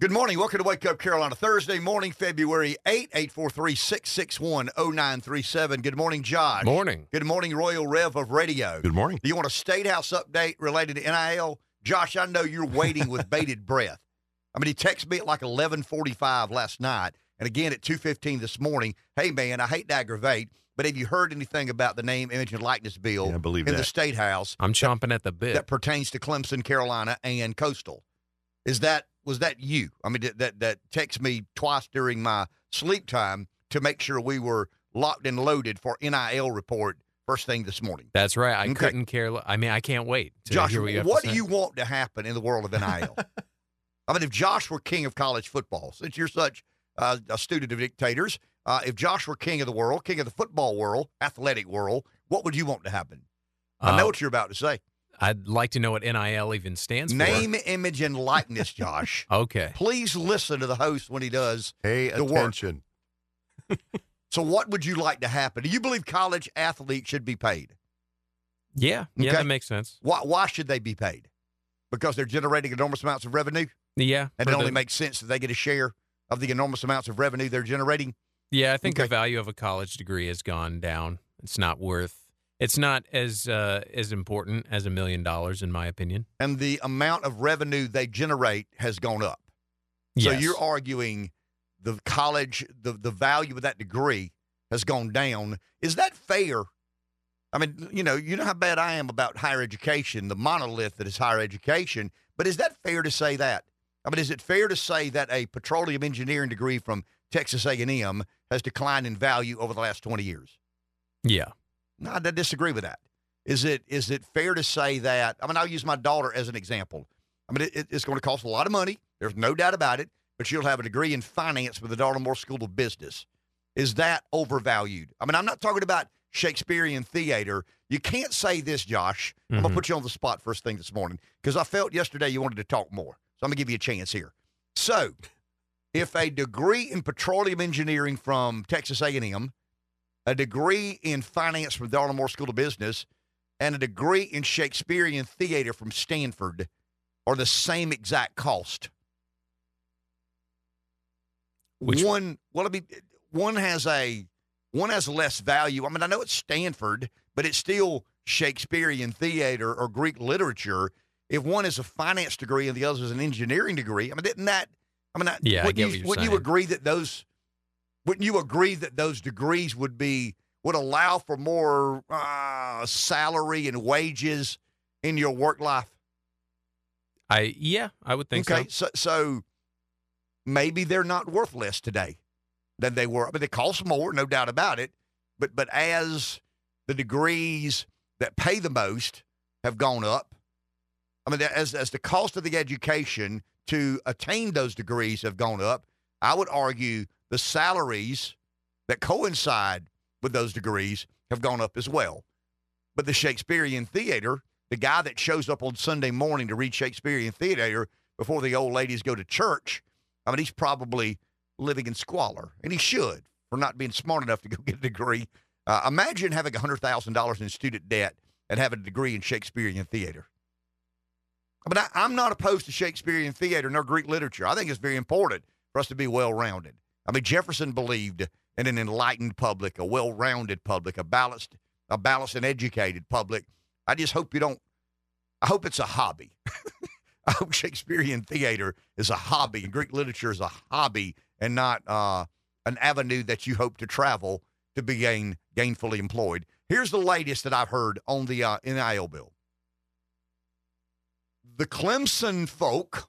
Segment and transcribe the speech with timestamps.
[0.00, 0.38] Good morning.
[0.38, 1.34] Welcome to Wake Up Carolina.
[1.34, 5.80] Thursday morning, February 8, 843 661 0937.
[5.82, 6.64] Good morning, Josh.
[6.64, 7.08] Morning.
[7.12, 8.80] Good morning, Royal Rev of Radio.
[8.80, 9.18] Good morning.
[9.20, 11.60] Do you want a State House update related to NIL?
[11.82, 13.98] Josh, I know you're waiting with bated breath.
[14.54, 18.60] I mean, he texted me at like 1145 last night and again at 215 this
[18.60, 18.94] morning.
[19.16, 22.52] Hey, man, I hate to aggravate, but have you heard anything about the name, image,
[22.52, 23.82] and likeness bill Yeah, I believe in the.
[23.82, 25.54] State House I'm chomping at the bit.
[25.54, 28.04] that pertains to Clemson, Carolina, and Coastal.
[28.68, 29.88] Is that was that you?
[30.04, 34.38] I mean, that that, text me twice during my sleep time to make sure we
[34.38, 38.10] were locked and loaded for NIL report first thing this morning.
[38.12, 38.54] That's right.
[38.54, 38.74] I Okay.
[38.74, 39.30] couldn't care.
[39.48, 41.76] I mean, I can't wait to Josh, hear what you have what do you want
[41.76, 43.16] to happen in the world of NIL?
[44.08, 46.62] I mean, if Josh were king of college football, since you're such
[46.98, 50.26] uh, a student of dictators, uh, if Josh were king of the world, king of
[50.26, 53.22] the football world, athletic world, what would you want to happen?
[53.80, 54.80] I know Uh, what you're about to say.
[55.20, 57.18] I'd like to know what NIL even stands for.
[57.18, 59.26] Name, image, and likeness, Josh.
[59.30, 59.72] Okay.
[59.74, 62.36] Please listen to the host when he does Pay The work.
[62.38, 62.82] attention.
[64.30, 65.62] So, what would you like to happen?
[65.62, 67.74] Do you believe college athletes should be paid?
[68.74, 69.06] Yeah.
[69.16, 69.36] Yeah, Okay.
[69.38, 69.98] that makes sense.
[70.02, 71.28] Why, why should they be paid?
[71.90, 73.64] Because they're generating enormous amounts of revenue,
[73.96, 74.28] Yeah.
[74.38, 75.94] and it only the- makes sense that they get a share
[76.28, 78.14] of the enormous amounts of revenue they're generating.
[78.50, 79.04] Yeah, I think Okay.
[79.04, 81.20] the value of a college degree has gone down.
[81.42, 82.26] It's not worth.
[82.60, 86.26] It's not as uh, as important as a million dollars, in my opinion.
[86.40, 89.40] And the amount of revenue they generate has gone up.
[90.18, 91.30] So you're arguing
[91.80, 94.32] the college, the, the value of that degree
[94.70, 95.58] has gone down.
[95.80, 96.64] Is that fair?
[97.52, 100.96] I mean, you know, you know how bad I am about higher education, the monolith
[100.96, 102.10] that is higher education.
[102.36, 103.64] But is that fair to say that?
[104.04, 108.24] I mean, is it fair to say that a petroleum engineering degree from Texas A&M
[108.50, 110.58] has declined in value over the last 20 years?
[111.24, 111.48] yeah.
[111.98, 113.00] No, I disagree with that.
[113.44, 115.36] Is it is it fair to say that?
[115.42, 117.08] I mean, I'll use my daughter as an example.
[117.48, 118.98] I mean, it, it's going to cost a lot of money.
[119.20, 120.10] There's no doubt about it.
[120.36, 123.26] But she'll have a degree in finance with the Darla Moore School of Business.
[123.74, 125.08] Is that overvalued?
[125.20, 127.64] I mean, I'm not talking about Shakespearean theater.
[127.90, 129.34] You can't say this, Josh.
[129.50, 129.68] I'm going Mhm.
[129.70, 132.40] to put you on the spot first thing this morning because I felt yesterday you
[132.40, 133.18] wanted to talk more.
[133.38, 134.32] So I'm going to give you a chance here.
[134.76, 135.14] So,
[135.92, 139.52] if a degree in petroleum engineering from Texas A&M
[140.28, 143.06] a degree in finance from the Darla Moore School of Business,
[143.58, 146.68] and a degree in Shakespearean theater from Stanford
[147.26, 148.90] are the same exact cost.
[151.78, 152.86] Which- one, well, I mean,
[153.30, 154.26] one has a
[154.72, 155.86] one has less value.
[155.86, 160.92] I mean, I know it's Stanford, but it's still Shakespearean theater or Greek literature.
[161.30, 164.26] If one is a finance degree and the other is an engineering degree, I mean,
[164.26, 164.68] isn't that?
[165.14, 167.24] I mean, I- Yeah, get you, what you're wouldn't you agree that those
[168.08, 173.84] wouldn't you agree that those degrees would be would allow for more uh, salary and
[173.84, 174.58] wages
[175.02, 175.88] in your work life?
[177.30, 178.86] I yeah, I would think okay, so.
[178.86, 178.90] so.
[178.94, 179.44] so
[180.46, 182.16] maybe they're not worth less today
[182.78, 183.28] than they were.
[183.28, 184.90] I mean, they cost more, no doubt about it.
[185.38, 186.40] But but as
[186.86, 187.86] the degrees
[188.18, 189.22] that pay the most
[189.62, 190.34] have gone up,
[191.26, 195.60] I mean, as as the cost of the education to attain those degrees have gone
[195.60, 195.84] up,
[196.22, 198.34] I would argue the salaries
[198.88, 199.84] that coincide
[200.22, 202.24] with those degrees have gone up as well.
[202.96, 207.32] But the Shakespearean theater, the guy that shows up on Sunday morning to read Shakespearean
[207.32, 209.82] theater before the old ladies go to church,
[210.26, 211.18] I mean, he's probably
[211.58, 214.80] living in squalor, and he should for not being smart enough to go get a
[214.80, 215.28] degree.
[215.66, 218.14] Uh, imagine having $100,000 in student debt
[218.50, 220.26] and having a degree in Shakespearean theater.
[221.66, 224.46] But I, I'm not opposed to Shakespearean theater nor Greek literature.
[224.46, 226.74] I think it's very important for us to be well rounded.
[227.08, 231.56] I mean, Jefferson believed in an enlightened public, a well rounded public, a balanced,
[231.88, 233.46] a balanced and educated public.
[233.86, 234.60] I just hope you don't.
[235.40, 236.32] I hope it's a hobby.
[237.26, 241.82] I hope Shakespearean theater is a hobby and Greek literature is a hobby and not
[241.86, 242.26] uh,
[242.66, 244.42] an avenue that you hope to travel
[244.76, 246.44] to be gain, gainfully employed.
[246.68, 249.32] Here's the latest that I've heard on the uh, NIL bill.
[251.56, 253.08] The Clemson folk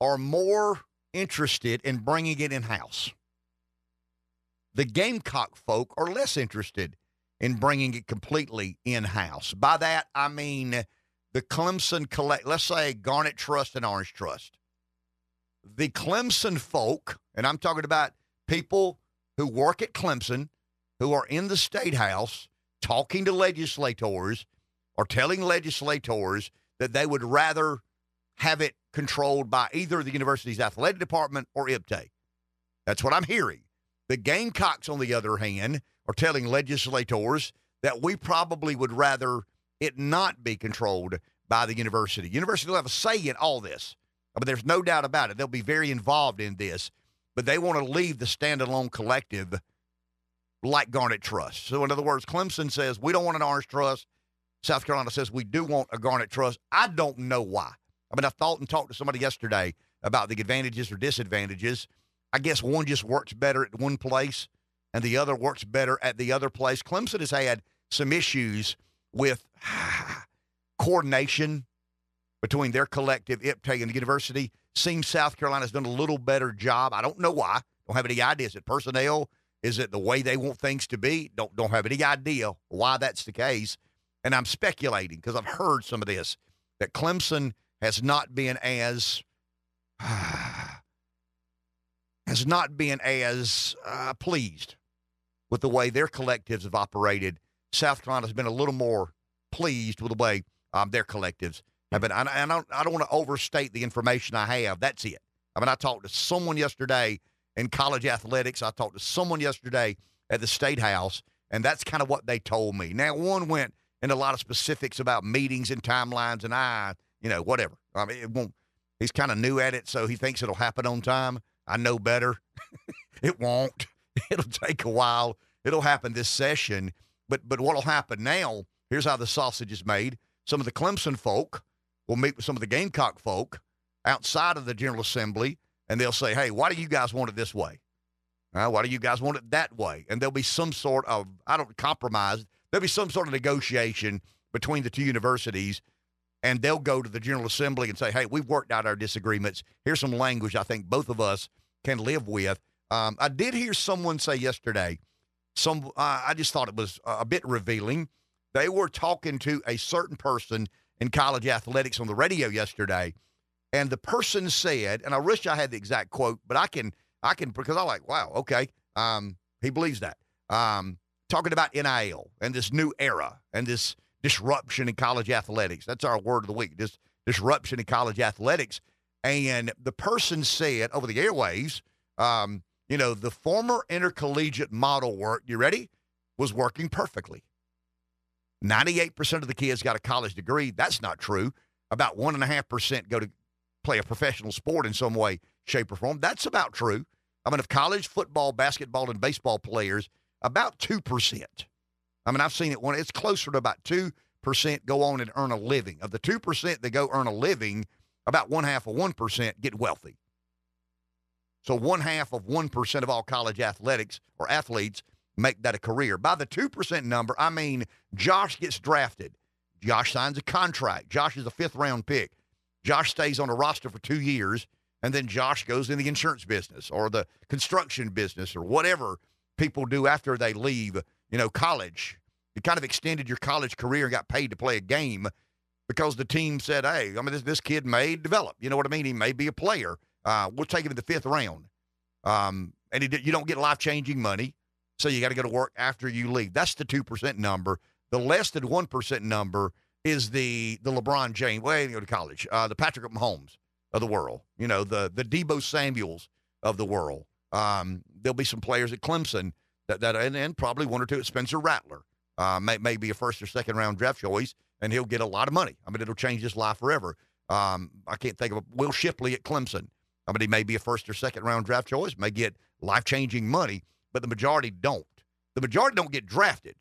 [0.00, 0.80] are more
[1.16, 3.10] interested in bringing it in house.
[4.74, 6.96] The Gamecock folk are less interested
[7.40, 9.54] in bringing it completely in house.
[9.54, 10.84] By that, I mean
[11.32, 14.58] the Clemson collect, let's say Garnet Trust and Orange Trust.
[15.64, 18.12] The Clemson folk, and I'm talking about
[18.46, 18.98] people
[19.36, 20.48] who work at Clemson,
[21.00, 22.48] who are in the state house
[22.80, 24.46] talking to legislators
[24.96, 27.78] or telling legislators that they would rather
[28.38, 32.08] have it controlled by either the university's athletic department or IPTAY.
[32.86, 33.60] That's what I'm hearing.
[34.08, 37.52] The Gamecocks, on the other hand, are telling legislators
[37.82, 39.42] that we probably would rather
[39.80, 42.26] it not be controlled by the university.
[42.30, 43.96] University will have a say in all this.
[44.34, 45.36] I mean, there's no doubt about it.
[45.36, 46.90] They'll be very involved in this,
[47.34, 49.60] but they want to leave the standalone collective
[50.62, 51.66] like Garnet Trust.
[51.66, 54.06] So, in other words, Clemson says we don't want an Orange Trust.
[54.62, 56.60] South Carolina says we do want a Garnet Trust.
[56.72, 57.72] I don't know why.
[58.10, 61.88] I mean, I thought and talked to somebody yesterday about the advantages or disadvantages.
[62.32, 64.48] I guess one just works better at one place
[64.94, 66.82] and the other works better at the other place.
[66.82, 68.76] Clemson has had some issues
[69.12, 69.44] with
[70.78, 71.66] coordination
[72.40, 74.52] between their collective, IPTAY, and the university.
[74.74, 76.92] Seems South Carolina's done a little better job.
[76.92, 77.60] I don't know why.
[77.86, 78.46] Don't have any idea.
[78.46, 79.28] Is it personnel?
[79.62, 81.30] Is it the way they want things to be?
[81.34, 83.76] Don't don't have any idea why that's the case.
[84.22, 86.36] And I'm speculating because I've heard some of this
[86.78, 89.22] that Clemson has not been as
[92.26, 94.74] has not been as uh, pleased
[95.50, 97.38] with the way their collectives have operated.
[97.72, 99.12] South Carolina's been a little more
[99.52, 100.42] pleased with the way
[100.72, 101.62] um, their collectives
[101.92, 102.12] have been.
[102.12, 104.80] And I don't, I don't want to overstate the information I have.
[104.80, 105.18] That's it.
[105.54, 107.20] I mean, I talked to someone yesterday
[107.56, 108.62] in college athletics.
[108.62, 109.96] I talked to someone yesterday
[110.28, 112.92] at the State House, and that's kind of what they told me.
[112.92, 116.94] Now, one went into a lot of specifics about meetings and timelines, and I,
[117.26, 117.74] you know, whatever.
[117.92, 118.54] I mean, it won't.
[119.00, 121.40] He's kind of new at it, so he thinks it'll happen on time.
[121.66, 122.36] I know better.
[123.22, 123.88] it won't.
[124.30, 125.36] It'll take a while.
[125.64, 126.92] It'll happen this session.
[127.28, 128.62] But but what'll happen now?
[128.88, 130.18] Here's how the sausage is made.
[130.46, 131.64] Some of the Clemson folk
[132.06, 133.60] will meet with some of the Gamecock folk
[134.04, 135.58] outside of the General Assembly,
[135.88, 137.80] and they'll say, "Hey, why do you guys want it this way?
[138.54, 141.26] Uh, why do you guys want it that way?" And there'll be some sort of
[141.46, 142.46] I don't compromise.
[142.70, 145.82] There'll be some sort of negotiation between the two universities
[146.42, 149.62] and they'll go to the General Assembly and say, hey, we've worked out our disagreements.
[149.84, 151.48] Here's some language I think both of us
[151.84, 152.60] can live with.
[152.90, 154.98] Um, I did hear someone say yesterday,
[155.54, 158.08] some uh, I just thought it was a bit revealing.
[158.54, 160.68] They were talking to a certain person
[161.00, 163.14] in college athletics on the radio yesterday,
[163.72, 166.92] and the person said, and I wish I had the exact quote, but I can,
[167.22, 170.18] I can, because I'm like, wow, okay, um, he believes that.
[170.48, 170.98] Um,
[171.28, 175.86] talking about NIL and this new era and this disruption in college athletics.
[175.86, 176.76] That's our word of the week.
[176.76, 178.80] This disruption in college athletics.
[179.24, 181.80] And the person said over the airwaves,
[182.18, 185.90] um, you know, the former intercollegiate model work, you ready?
[186.38, 187.42] Was working perfectly.
[188.64, 190.70] 98% of the kids got a college degree.
[190.70, 191.52] That's not true.
[191.90, 193.30] About 1.5% go to
[193.84, 196.18] play a professional sport in some way, shape, or form.
[196.20, 197.04] That's about true.
[197.44, 200.08] I mean, of college football, basketball, and baseball players,
[200.42, 201.44] about 2%.
[202.26, 204.12] I mean, I've seen it one, it's closer to about 2%
[204.84, 205.98] go on and earn a living.
[206.02, 207.86] Of the 2% that go earn a living,
[208.26, 210.18] about one half of 1% get wealthy.
[211.62, 215.02] So one half of 1% of all college athletics or athletes
[215.36, 216.18] make that a career.
[216.18, 217.84] By the 2% number, I mean
[218.14, 219.36] Josh gets drafted.
[219.80, 221.10] Josh signs a contract.
[221.10, 222.32] Josh is a fifth round pick.
[222.84, 224.66] Josh stays on a roster for two years,
[225.02, 229.18] and then Josh goes in the insurance business or the construction business or whatever
[229.58, 232.18] people do after they leave, you know, college.
[232.54, 235.28] You kind of extended your college career and got paid to play a game
[235.88, 238.56] because the team said, hey, I mean, this, this kid may develop.
[238.58, 239.04] You know what I mean?
[239.04, 239.96] He may be a player.
[240.24, 241.66] Uh, we'll take him in the fifth round.
[242.24, 244.54] Um, and he, you don't get life changing money.
[244.98, 246.54] So you got to go to work after you leave.
[246.54, 247.78] That's the 2% number.
[248.10, 249.72] The less than 1% number
[250.06, 253.56] is the the LeBron James, well, you go to college, uh, the Patrick Mahomes
[253.92, 256.28] of the world, you know, the the Deebo Samuels
[256.62, 257.24] of the world.
[257.50, 259.52] Um, there'll be some players at Clemson
[259.88, 262.02] that, that and, and probably one or two Spencer Rattler,
[262.38, 265.26] uh, may, may be a first or second round draft choice, and he'll get a
[265.26, 265.76] lot of money.
[265.86, 267.16] I mean, it'll change his life forever.
[267.48, 269.88] Um, I can't think of a, Will Shipley at Clemson.
[270.26, 273.04] I mean, he may be a first or second round draft choice, may get life
[273.04, 275.06] changing money, but the majority don't.
[275.54, 276.76] The majority don't get drafted.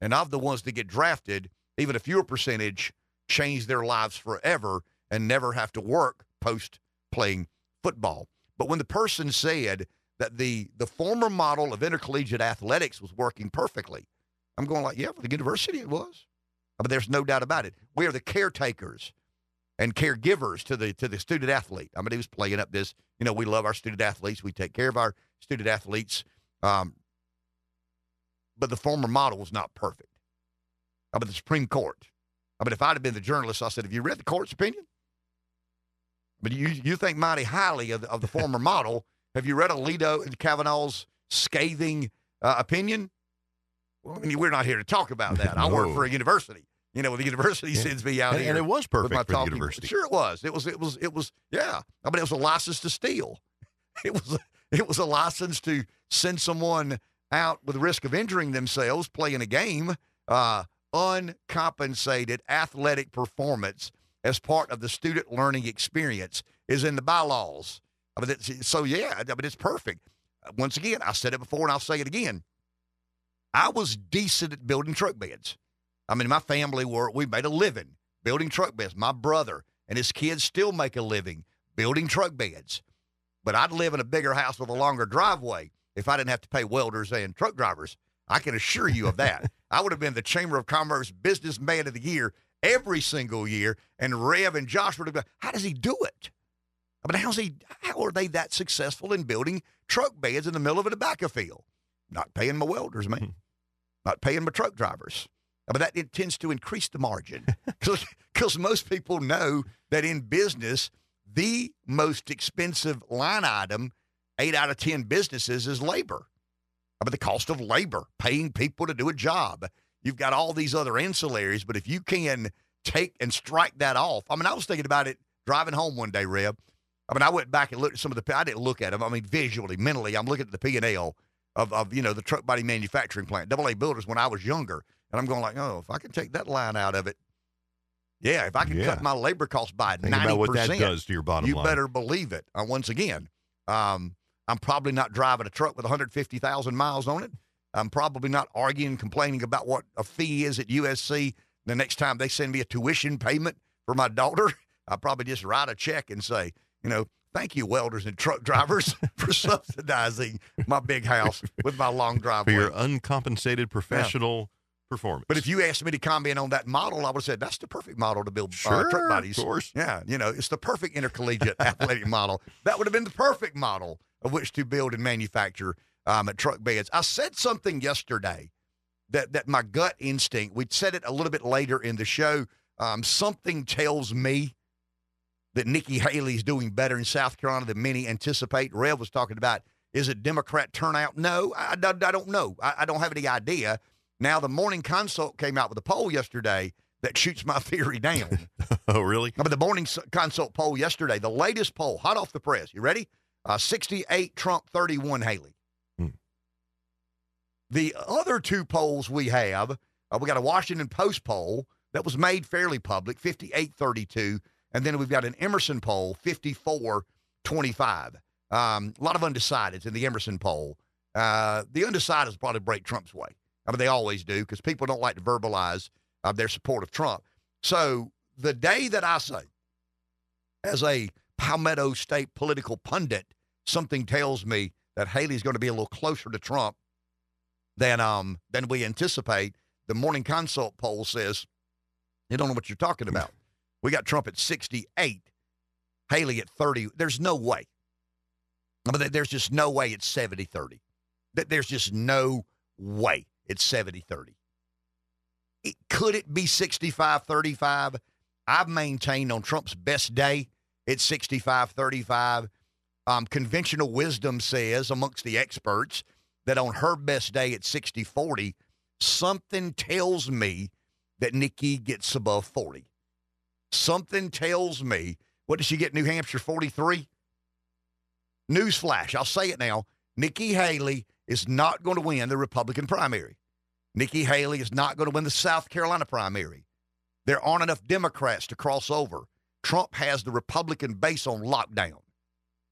[0.00, 2.92] And of the ones that get drafted, even a fewer percentage
[3.28, 6.78] change their lives forever and never have to work post
[7.10, 7.48] playing
[7.82, 8.28] football.
[8.58, 9.86] But when the person said
[10.20, 14.06] that the the former model of intercollegiate athletics was working perfectly,
[14.56, 16.26] I'm going like, yeah, for the university it was.
[16.78, 17.74] But there's no doubt about it.
[17.96, 19.12] We are the caretakers
[19.78, 21.90] and caregivers to the to the student athlete.
[21.96, 22.94] I mean, he was playing up this.
[23.18, 24.44] You know, we love our student athletes.
[24.44, 26.22] We take care of our student athletes.
[26.62, 26.94] Um,
[28.58, 30.10] but the former model was not perfect.
[31.14, 31.96] I mean, the Supreme Court.
[32.60, 34.52] I mean, if I'd have been the journalist, I said, "Have you read the court's
[34.52, 34.86] opinion?"
[36.42, 39.06] But you you think mighty highly of of the former model.
[39.34, 42.10] Have you read Alito and Kavanaugh's scathing
[42.42, 43.10] uh, opinion?
[44.02, 45.56] Well, I mean, we're not here to talk about that.
[45.56, 45.62] no.
[45.62, 46.66] I work for a university.
[46.94, 47.82] You know, the university yeah.
[47.82, 49.86] sends me out and, here, and it was perfect for the university.
[49.86, 50.44] Sure, it was.
[50.44, 50.66] It was.
[50.66, 50.96] It was.
[51.00, 51.30] It was.
[51.52, 51.82] Yeah.
[52.04, 53.38] I mean, it was a license to steal.
[54.04, 54.38] It was.
[54.72, 59.42] It was a license to send someone out with the risk of injuring themselves playing
[59.42, 59.96] a game.
[60.26, 63.90] Uh, uncompensated athletic performance
[64.24, 66.42] as part of the student learning experience.
[66.68, 67.80] is in the bylaws.
[68.16, 70.08] I mean, it's, so yeah, I mean, it's perfect.
[70.46, 72.42] Uh, once again, I said it before and I'll say it again.
[73.52, 75.56] I was decent at building truck beds.
[76.08, 78.96] I mean, my family were, we made a living building truck beds.
[78.96, 81.44] My brother and his kids still make a living
[81.76, 82.82] building truck beds.
[83.42, 86.42] But I'd live in a bigger house with a longer driveway if I didn't have
[86.42, 87.96] to pay welders and truck drivers.
[88.28, 89.50] I can assure you of that.
[89.70, 93.76] I would have been the Chamber of Commerce Businessman of the Year every single year,
[93.98, 95.24] and Rev and Josh would have been.
[95.38, 96.30] How does he do it?
[97.04, 97.54] I mean, how's he?
[97.80, 101.28] How are they that successful in building truck beds in the middle of a tobacco
[101.28, 101.64] field?
[102.10, 103.20] Not paying my welders, man.
[103.20, 103.30] Hmm.
[104.04, 105.28] Not paying my truck drivers.
[105.68, 107.46] I mean, that it tends to increase the margin
[108.34, 110.90] because most people know that in business,
[111.32, 113.92] the most expensive line item,
[114.38, 116.26] eight out of 10 businesses, is labor.
[117.00, 119.66] I mean, the cost of labor, paying people to do a job.
[120.02, 122.50] You've got all these other ancillaries, but if you can
[122.84, 126.10] take and strike that off, I mean, I was thinking about it driving home one
[126.10, 126.56] day, Reb.
[127.10, 128.36] I mean, I went back and looked at some of the.
[128.36, 129.02] I didn't look at them.
[129.02, 131.16] I mean, visually, mentally, I'm looking at the P and L
[131.56, 134.46] of, of you know the truck body manufacturing plant, Double A Builders, when I was
[134.46, 137.16] younger, and I'm going like, oh, if I can take that line out of it,
[138.20, 138.86] yeah, if I can yeah.
[138.86, 141.64] cut my labor costs by ninety percent, what that does to your bottom you line.
[141.64, 142.44] better believe it.
[142.54, 143.28] Uh, once again,
[143.66, 144.14] um,
[144.46, 147.30] I'm probably not driving a truck with 150,000 miles on it.
[147.72, 151.34] I'm probably not arguing, complaining about what a fee is at USC.
[151.66, 154.50] The next time they send me a tuition payment for my daughter,
[154.88, 158.42] I probably just write a check and say, you know, thank you, welders and truck
[158.42, 162.54] drivers, for subsidizing my big house with my long driveway.
[162.54, 164.50] For your uncompensated professional
[164.90, 165.24] performance.
[165.28, 167.58] But if you asked me to comment on that model, I would have said that's
[167.58, 169.38] the perfect model to build sure, uh, truck bodies.
[169.38, 169.72] Of course.
[169.74, 172.42] Yeah, you know, it's the perfect intercollegiate athletic model.
[172.64, 176.62] That would have been the perfect model of which to build and manufacture um, truck
[176.62, 176.90] beds.
[176.92, 178.50] I said something yesterday
[179.10, 180.54] that that my gut instinct.
[180.54, 182.46] We said it a little bit later in the show.
[182.78, 184.54] Um, something tells me
[185.54, 188.74] that Nikki Haley's doing better in South Carolina than many anticipate.
[188.74, 191.16] Rev was talking about is it Democrat turnout?
[191.16, 192.56] No, I, I, I don't know.
[192.62, 193.80] I, I don't have any idea.
[194.20, 198.48] Now, the Morning Consult came out with a poll yesterday that shoots my theory down.
[198.88, 199.32] oh, really?
[199.36, 202.72] Mean, the Morning Consult poll yesterday, the latest poll, hot off the press.
[202.72, 203.08] You ready?
[203.44, 205.56] Uh, 68 Trump, 31 Haley.
[205.98, 206.08] Hmm.
[207.70, 212.16] The other two polls we have, uh, we got a Washington Post poll that was
[212.18, 214.38] made fairly public, 58 32.
[214.72, 217.04] And then we've got an Emerson poll, 54
[217.44, 218.16] 25.
[218.50, 220.76] Um, a lot of undecideds in the Emerson poll.
[221.14, 223.28] Uh, the undecideds probably break Trump's way.
[223.66, 225.90] I mean, they always do because people don't like to verbalize
[226.24, 227.24] uh, their support of Trump.
[227.62, 229.42] So the day that I say,
[230.64, 231.08] as a
[231.38, 233.26] Palmetto State political pundit,
[233.66, 236.76] something tells me that Haley's going to be a little closer to Trump
[237.76, 239.54] than um than we anticipate.
[239.88, 241.46] The Morning Consult poll says
[242.28, 243.30] they don't know what you're talking about.
[243.82, 245.22] We got Trump at 68,
[246.10, 246.88] Haley at 30.
[246.96, 247.64] There's no way.
[248.88, 250.80] I mean, there's just no way it's 70 30.
[251.34, 252.44] There's just no
[252.78, 254.36] way it's 70 30.
[255.62, 257.96] It, could it be 65 35?
[258.46, 260.48] I've maintained on Trump's best day,
[260.86, 262.48] it's 65 35.
[263.06, 266.04] Um, conventional wisdom says, amongst the experts,
[266.46, 268.54] that on her best day at 60 40,
[269.00, 270.70] something tells me
[271.18, 272.89] that Nikki gets above 40.
[273.72, 277.08] Something tells me, what did she get New Hampshire 43?
[278.50, 279.84] Newsflash, I'll say it now.
[280.16, 283.36] Nikki Haley is not going to win the Republican primary.
[283.94, 286.66] Nikki Haley is not going to win the South Carolina primary.
[287.26, 289.22] There aren't enough Democrats to cross over.
[289.62, 292.00] Trump has the Republican base on lockdown.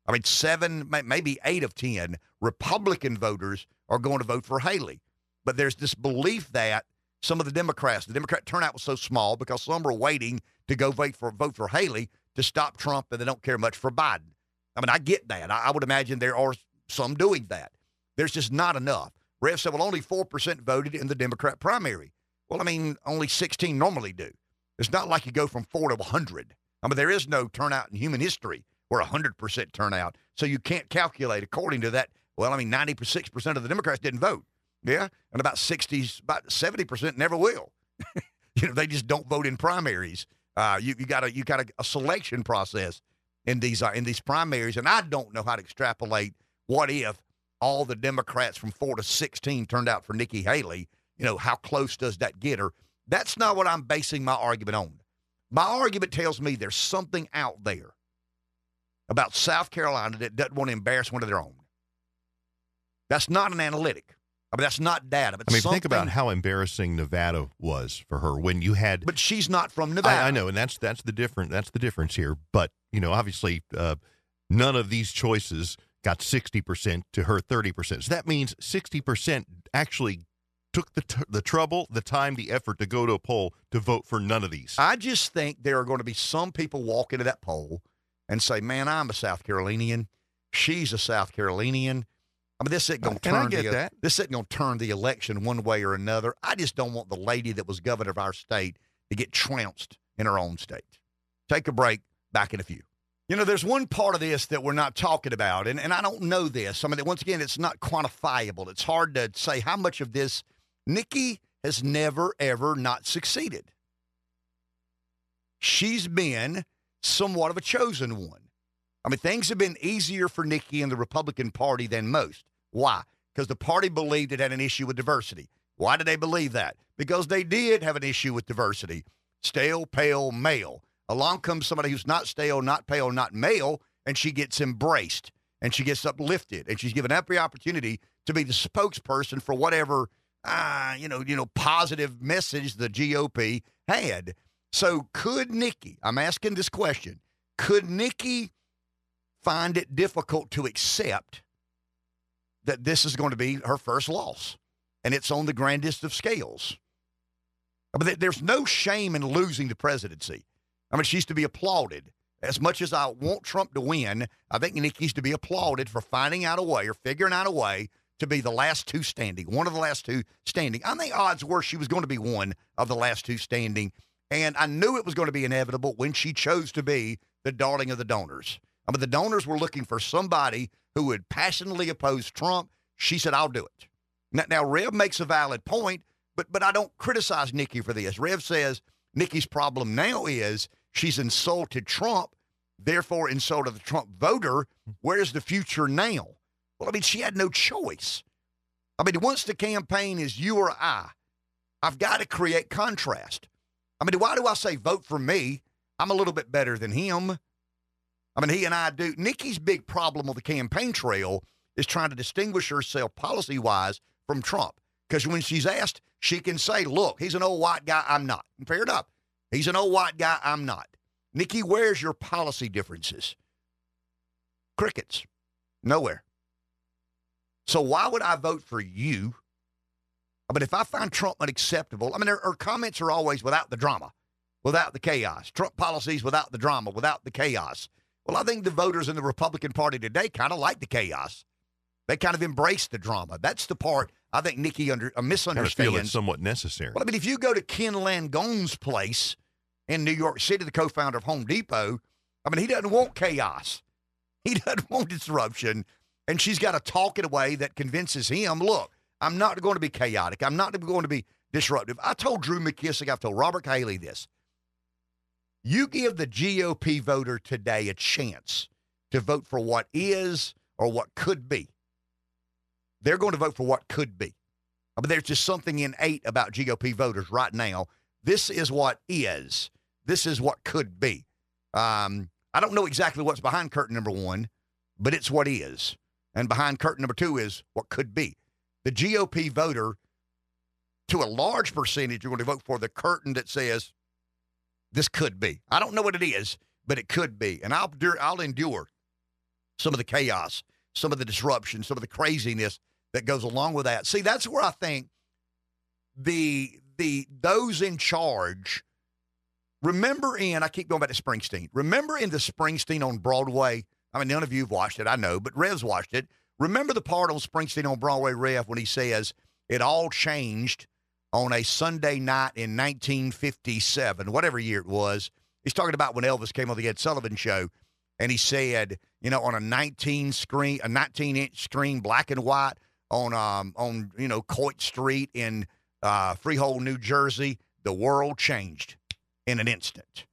[0.06, 5.00] I mean, seven, maybe eight of 10 Republican voters are going to vote for Haley.
[5.44, 6.86] But there's this belief that
[7.22, 10.76] some of the Democrats, the Democrat turnout was so small because some were waiting to
[10.76, 13.90] go vote for vote for Haley to stop Trump and they don't care much for
[13.90, 14.32] Biden.
[14.76, 15.50] I mean, I get that.
[15.50, 16.54] I, I would imagine there are
[16.88, 17.72] some doing that.
[18.16, 19.12] There's just not enough.
[19.40, 22.12] Rev said, well, only 4% voted in the Democrat primary.
[22.48, 24.30] Well, I mean, only 16 normally do.
[24.78, 26.54] It's not like you go from 4 to 100.
[26.82, 30.16] I mean, there is no turnout in human history where 100% turnout.
[30.37, 32.10] So you can't calculate according to that.
[32.37, 34.44] Well, I mean, 96% of the Democrats didn't vote.
[34.84, 35.08] Yeah.
[35.32, 37.72] And about 60, about 70% never will.
[38.54, 40.26] you know, they just don't vote in primaries.
[40.58, 43.00] Uh, you, you got a, you got a, a selection process
[43.44, 44.76] in these, uh, in these primaries.
[44.76, 46.34] And I don't know how to extrapolate
[46.66, 47.22] what if
[47.60, 50.88] all the Democrats from four to 16 turned out for Nikki Haley.
[51.16, 52.72] You know, how close does that get her?
[53.06, 54.94] That's not what I'm basing my argument on.
[55.48, 57.94] My argument tells me there's something out there
[59.08, 61.54] about South Carolina that doesn't want to embarrass one of their own.
[63.08, 64.16] That's not an analytic.
[64.50, 65.36] I mean, that's not data.
[65.36, 69.04] But I mean, think about how embarrassing Nevada was for her when you had.
[69.04, 70.22] But she's not from Nevada.
[70.22, 72.36] I, I know, and that's that's the different that's the difference here.
[72.52, 73.96] But you know, obviously, uh,
[74.48, 78.04] none of these choices got sixty percent to her thirty percent.
[78.04, 80.20] So that means sixty percent actually
[80.72, 83.80] took the t- the trouble, the time, the effort to go to a poll to
[83.80, 84.76] vote for none of these.
[84.78, 87.82] I just think there are going to be some people walk into that poll
[88.30, 90.08] and say, "Man, I'm a South Carolinian.
[90.54, 92.06] She's a South Carolinian."
[92.60, 93.92] I mean, this isn't going to And I turn get the, that.
[94.02, 96.34] this isn't going to turn the election one way or another.
[96.42, 98.78] I just don't want the lady that was governor of our state
[99.10, 100.84] to get trounced in her own state.
[101.48, 102.00] Take a break.
[102.30, 102.82] Back in a few.
[103.28, 106.02] You know, there's one part of this that we're not talking about, and, and I
[106.02, 106.84] don't know this.
[106.84, 108.68] I mean, once again, it's not quantifiable.
[108.68, 110.42] It's hard to say how much of this
[110.86, 113.72] Nikki has never, ever not succeeded.
[115.58, 116.64] She's been
[117.02, 118.48] somewhat of a chosen one.
[119.04, 122.44] I mean, things have been easier for Nikki and the Republican Party than most.
[122.70, 123.02] Why?
[123.34, 125.48] Because the party believed it had an issue with diversity.
[125.76, 126.76] Why did they believe that?
[126.96, 129.04] Because they did have an issue with diversity.
[129.42, 130.82] Stale, pale, male.
[131.08, 135.30] Along comes somebody who's not stale, not pale, not male, and she gets embraced
[135.62, 140.08] and she gets uplifted and she's given every opportunity to be the spokesperson for whatever
[140.44, 144.34] uh, you know, you know, positive message the GOP had.
[144.72, 147.20] So could Nikki, I'm asking this question,
[147.56, 148.52] could Nikki
[149.42, 151.42] find it difficult to accept
[152.68, 154.56] that this is going to be her first loss
[155.02, 156.76] and it's on the grandest of scales?
[157.98, 160.44] Mean, there's no shame in losing the presidency.
[160.92, 162.12] I mean, she's to be applauded.
[162.42, 166.00] As much as I want Trump to win, I think Nikki's to be applauded for
[166.00, 167.88] finding out a way or figuring out a way
[168.20, 170.80] to be the last two standing, one of the last two standing.
[170.84, 173.92] I think odds were she was going to be one of the last two standing.
[174.30, 177.52] And I knew it was going to be inevitable when she chose to be the
[177.52, 178.60] darling of the donors.
[178.87, 182.71] I mean, the donors were looking for somebody who would passionately oppose Trump.
[182.97, 183.88] She said, I'll do it.
[184.33, 186.02] Now, now Rev makes a valid point,
[186.37, 188.18] but but I don't criticize Nikki for this.
[188.18, 188.83] Rev says
[189.14, 192.35] Nikki's problem now is she's insulted Trump,
[192.78, 194.66] therefore insulted the Trump voter.
[195.00, 196.37] Where's the future now?
[196.78, 198.23] Well, I mean, she had no choice.
[198.99, 201.11] I mean, once the campaign is you or I,
[201.83, 203.48] I've got to create contrast.
[204.01, 205.62] I mean, why do I say vote for me?
[205.98, 207.38] I'm a little bit better than him.
[208.38, 209.14] I mean, he and I do.
[209.18, 211.42] Nikki's big problem on the campaign trail
[211.77, 214.74] is trying to distinguish herself policy wise from Trump.
[215.09, 218.05] Because when she's asked, she can say, look, he's an old white guy.
[218.07, 218.44] I'm not.
[218.57, 219.07] And fair enough.
[219.51, 220.38] He's an old white guy.
[220.44, 220.87] I'm not.
[221.35, 223.35] Nikki, where's your policy differences?
[224.77, 225.27] Crickets.
[225.83, 226.22] Nowhere.
[227.66, 229.35] So why would I vote for you?
[230.48, 233.70] I mean, if I find Trump unacceptable, I mean, her, her comments are always without
[233.70, 234.12] the drama,
[234.62, 235.51] without the chaos.
[235.51, 237.88] Trump policies without the drama, without the chaos.
[238.28, 241.44] Well, I think the voters in the Republican Party today kind of like the chaos.
[242.08, 243.38] They kind of embrace the drama.
[243.40, 245.98] That's the part I think Nikki under, uh, I feel misunderstands.
[245.98, 246.92] it's somewhat necessary.
[246.94, 249.36] Well, I mean, if you go to Ken Langone's place
[249.88, 252.00] in New York City, the co-founder of Home Depot,
[252.44, 253.82] I mean, he doesn't want chaos.
[254.44, 255.84] He doesn't want disruption.
[256.26, 259.74] And she's got to talk in a way that convinces him, look, I'm not going
[259.74, 260.42] to be chaotic.
[260.42, 261.98] I'm not going to be disruptive.
[262.02, 264.26] I told Drew McKissick, I've told Robert Cahaly this.
[265.70, 268.70] You give the GOP voter today a chance
[269.11, 271.68] to vote for what is or what could be.
[273.02, 274.35] They're going to vote for what could be.
[274.96, 277.85] I mean, there's just something innate about GOP voters right now.
[278.24, 279.70] This is what is.
[280.07, 281.26] This is what could be.
[281.74, 284.48] Um, I don't know exactly what's behind curtain number one,
[284.98, 285.98] but it's what is.
[286.35, 288.38] And behind curtain number two is what could be.
[288.87, 289.96] The GOP voter,
[291.09, 293.92] to a large percentage, are going to vote for the curtain that says
[294.92, 295.61] this could be.
[295.70, 297.61] I don't know what it is, but it could be.
[297.62, 298.90] And I'll, I'll endure
[299.79, 300.62] some of the chaos,
[300.94, 302.81] some of the disruption, some of the craziness
[303.12, 304.07] that goes along with that.
[304.07, 305.09] See, that's where I think
[306.16, 308.83] the the those in charge
[309.83, 311.68] remember in I keep going back to Springsteen.
[311.72, 313.85] Remember in the Springsteen on Broadway.
[314.12, 316.27] I mean, none of you have watched it, I know, but Rev's watched it.
[316.59, 319.33] Remember the part on Springsteen on Broadway, Rev, when he says
[319.68, 320.87] it all changed
[321.32, 325.30] on a Sunday night in 1957, whatever year it was.
[325.64, 327.68] He's talking about when Elvis came on the Ed Sullivan show,
[328.18, 332.44] and he said, you know, on a 19 screen, a 19 inch screen, black and
[332.44, 332.74] white,
[333.10, 335.66] on um on you know Coit Street in
[336.02, 338.96] uh, Freehold, New Jersey, the world changed
[339.46, 340.26] in an instant.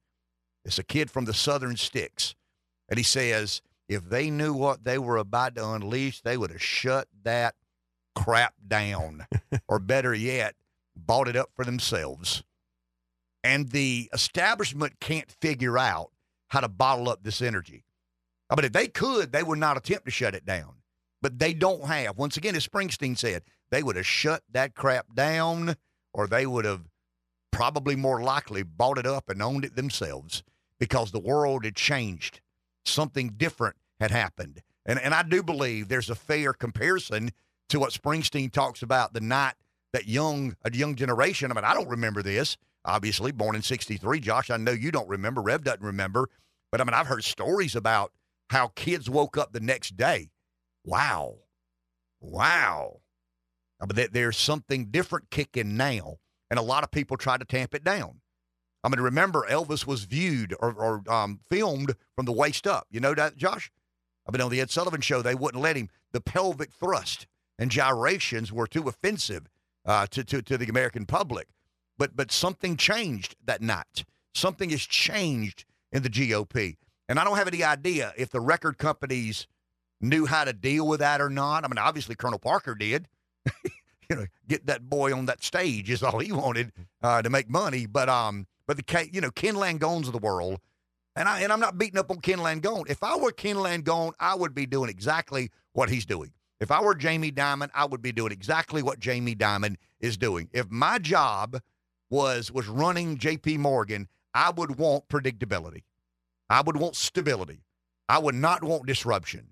[0.64, 2.34] It's a kid from the Southern Sticks,
[2.88, 6.62] and he says if they knew what they were about to unleash, they would have
[6.62, 7.54] shut that
[8.14, 9.26] crap down,
[9.68, 10.54] or better yet,
[10.96, 12.42] bought it up for themselves.
[13.44, 16.10] And the establishment can't figure out
[16.48, 17.84] how to bottle up this energy.
[18.50, 20.74] I mean, if they could, they would not attempt to shut it down.
[21.22, 22.18] But they don't have.
[22.18, 25.76] Once again, as Springsteen said, they would have shut that crap down
[26.12, 26.82] or they would have
[27.50, 30.42] probably more likely bought it up and owned it themselves
[30.78, 32.40] because the world had changed.
[32.84, 34.62] Something different had happened.
[34.84, 37.30] And, and I do believe there's a fair comparison
[37.70, 39.54] to what Springsteen talks about the night
[39.92, 41.50] that young a young generation.
[41.50, 42.56] I mean, I don't remember this.
[42.84, 44.50] Obviously, born in '63, Josh.
[44.50, 45.42] I know you don't remember.
[45.42, 46.28] Rev doesn't remember.
[46.70, 48.12] But I mean, I've heard stories about
[48.50, 50.30] how kids woke up the next day.
[50.84, 51.36] Wow,
[52.20, 53.00] wow.
[53.80, 56.16] But there's something different kicking now,
[56.50, 58.20] and a lot of people try to tamp it down.
[58.82, 62.86] I mean, remember Elvis was viewed or, or um, filmed from the waist up.
[62.88, 63.70] You know that, Josh?
[64.26, 65.88] I mean, on the Ed Sullivan Show, they wouldn't let him.
[66.12, 67.26] The pelvic thrust
[67.58, 69.48] and gyrations were too offensive
[69.86, 71.48] uh, to, to, to the American public.
[71.98, 74.04] But, but something changed that night.
[74.34, 76.76] Something has changed in the GOP.
[77.08, 79.46] And I don't have any idea if the record companies
[80.00, 81.64] knew how to deal with that or not.
[81.64, 83.08] I mean, obviously, Colonel Parker did.
[84.10, 86.72] you know, get that boy on that stage is all he wanted
[87.02, 87.86] uh, to make money.
[87.86, 90.60] But um, but the you know Ken Langones of the world,
[91.14, 92.88] and I and I'm not beating up on Ken Langone.
[92.88, 96.32] If I were Ken Langone, I would be doing exactly what he's doing.
[96.60, 100.48] If I were Jamie Dimon, I would be doing exactly what Jamie Dimon is doing.
[100.52, 101.60] If my job
[102.10, 105.82] was was running JP Morgan, I would want predictability.
[106.48, 107.62] I would want stability.
[108.08, 109.48] I would not want disruption.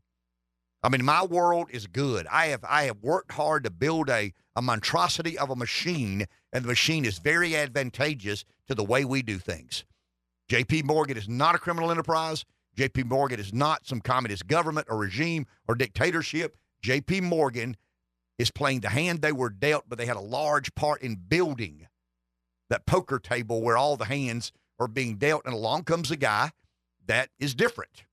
[0.83, 2.27] I mean, my world is good.
[2.31, 6.65] I have I have worked hard to build a, a monstrosity of a machine, and
[6.65, 9.85] the machine is very advantageous to the way we do things.
[10.51, 12.45] JP Morgan is not a criminal enterprise.
[12.77, 16.57] JP Morgan is not some communist government or regime or dictatorship.
[16.85, 17.77] JP Morgan
[18.39, 21.87] is playing the hand they were dealt, but they had a large part in building
[22.69, 25.47] that poker table where all the hands are being dealt.
[25.47, 26.51] And along comes a guy
[27.07, 28.05] that is different.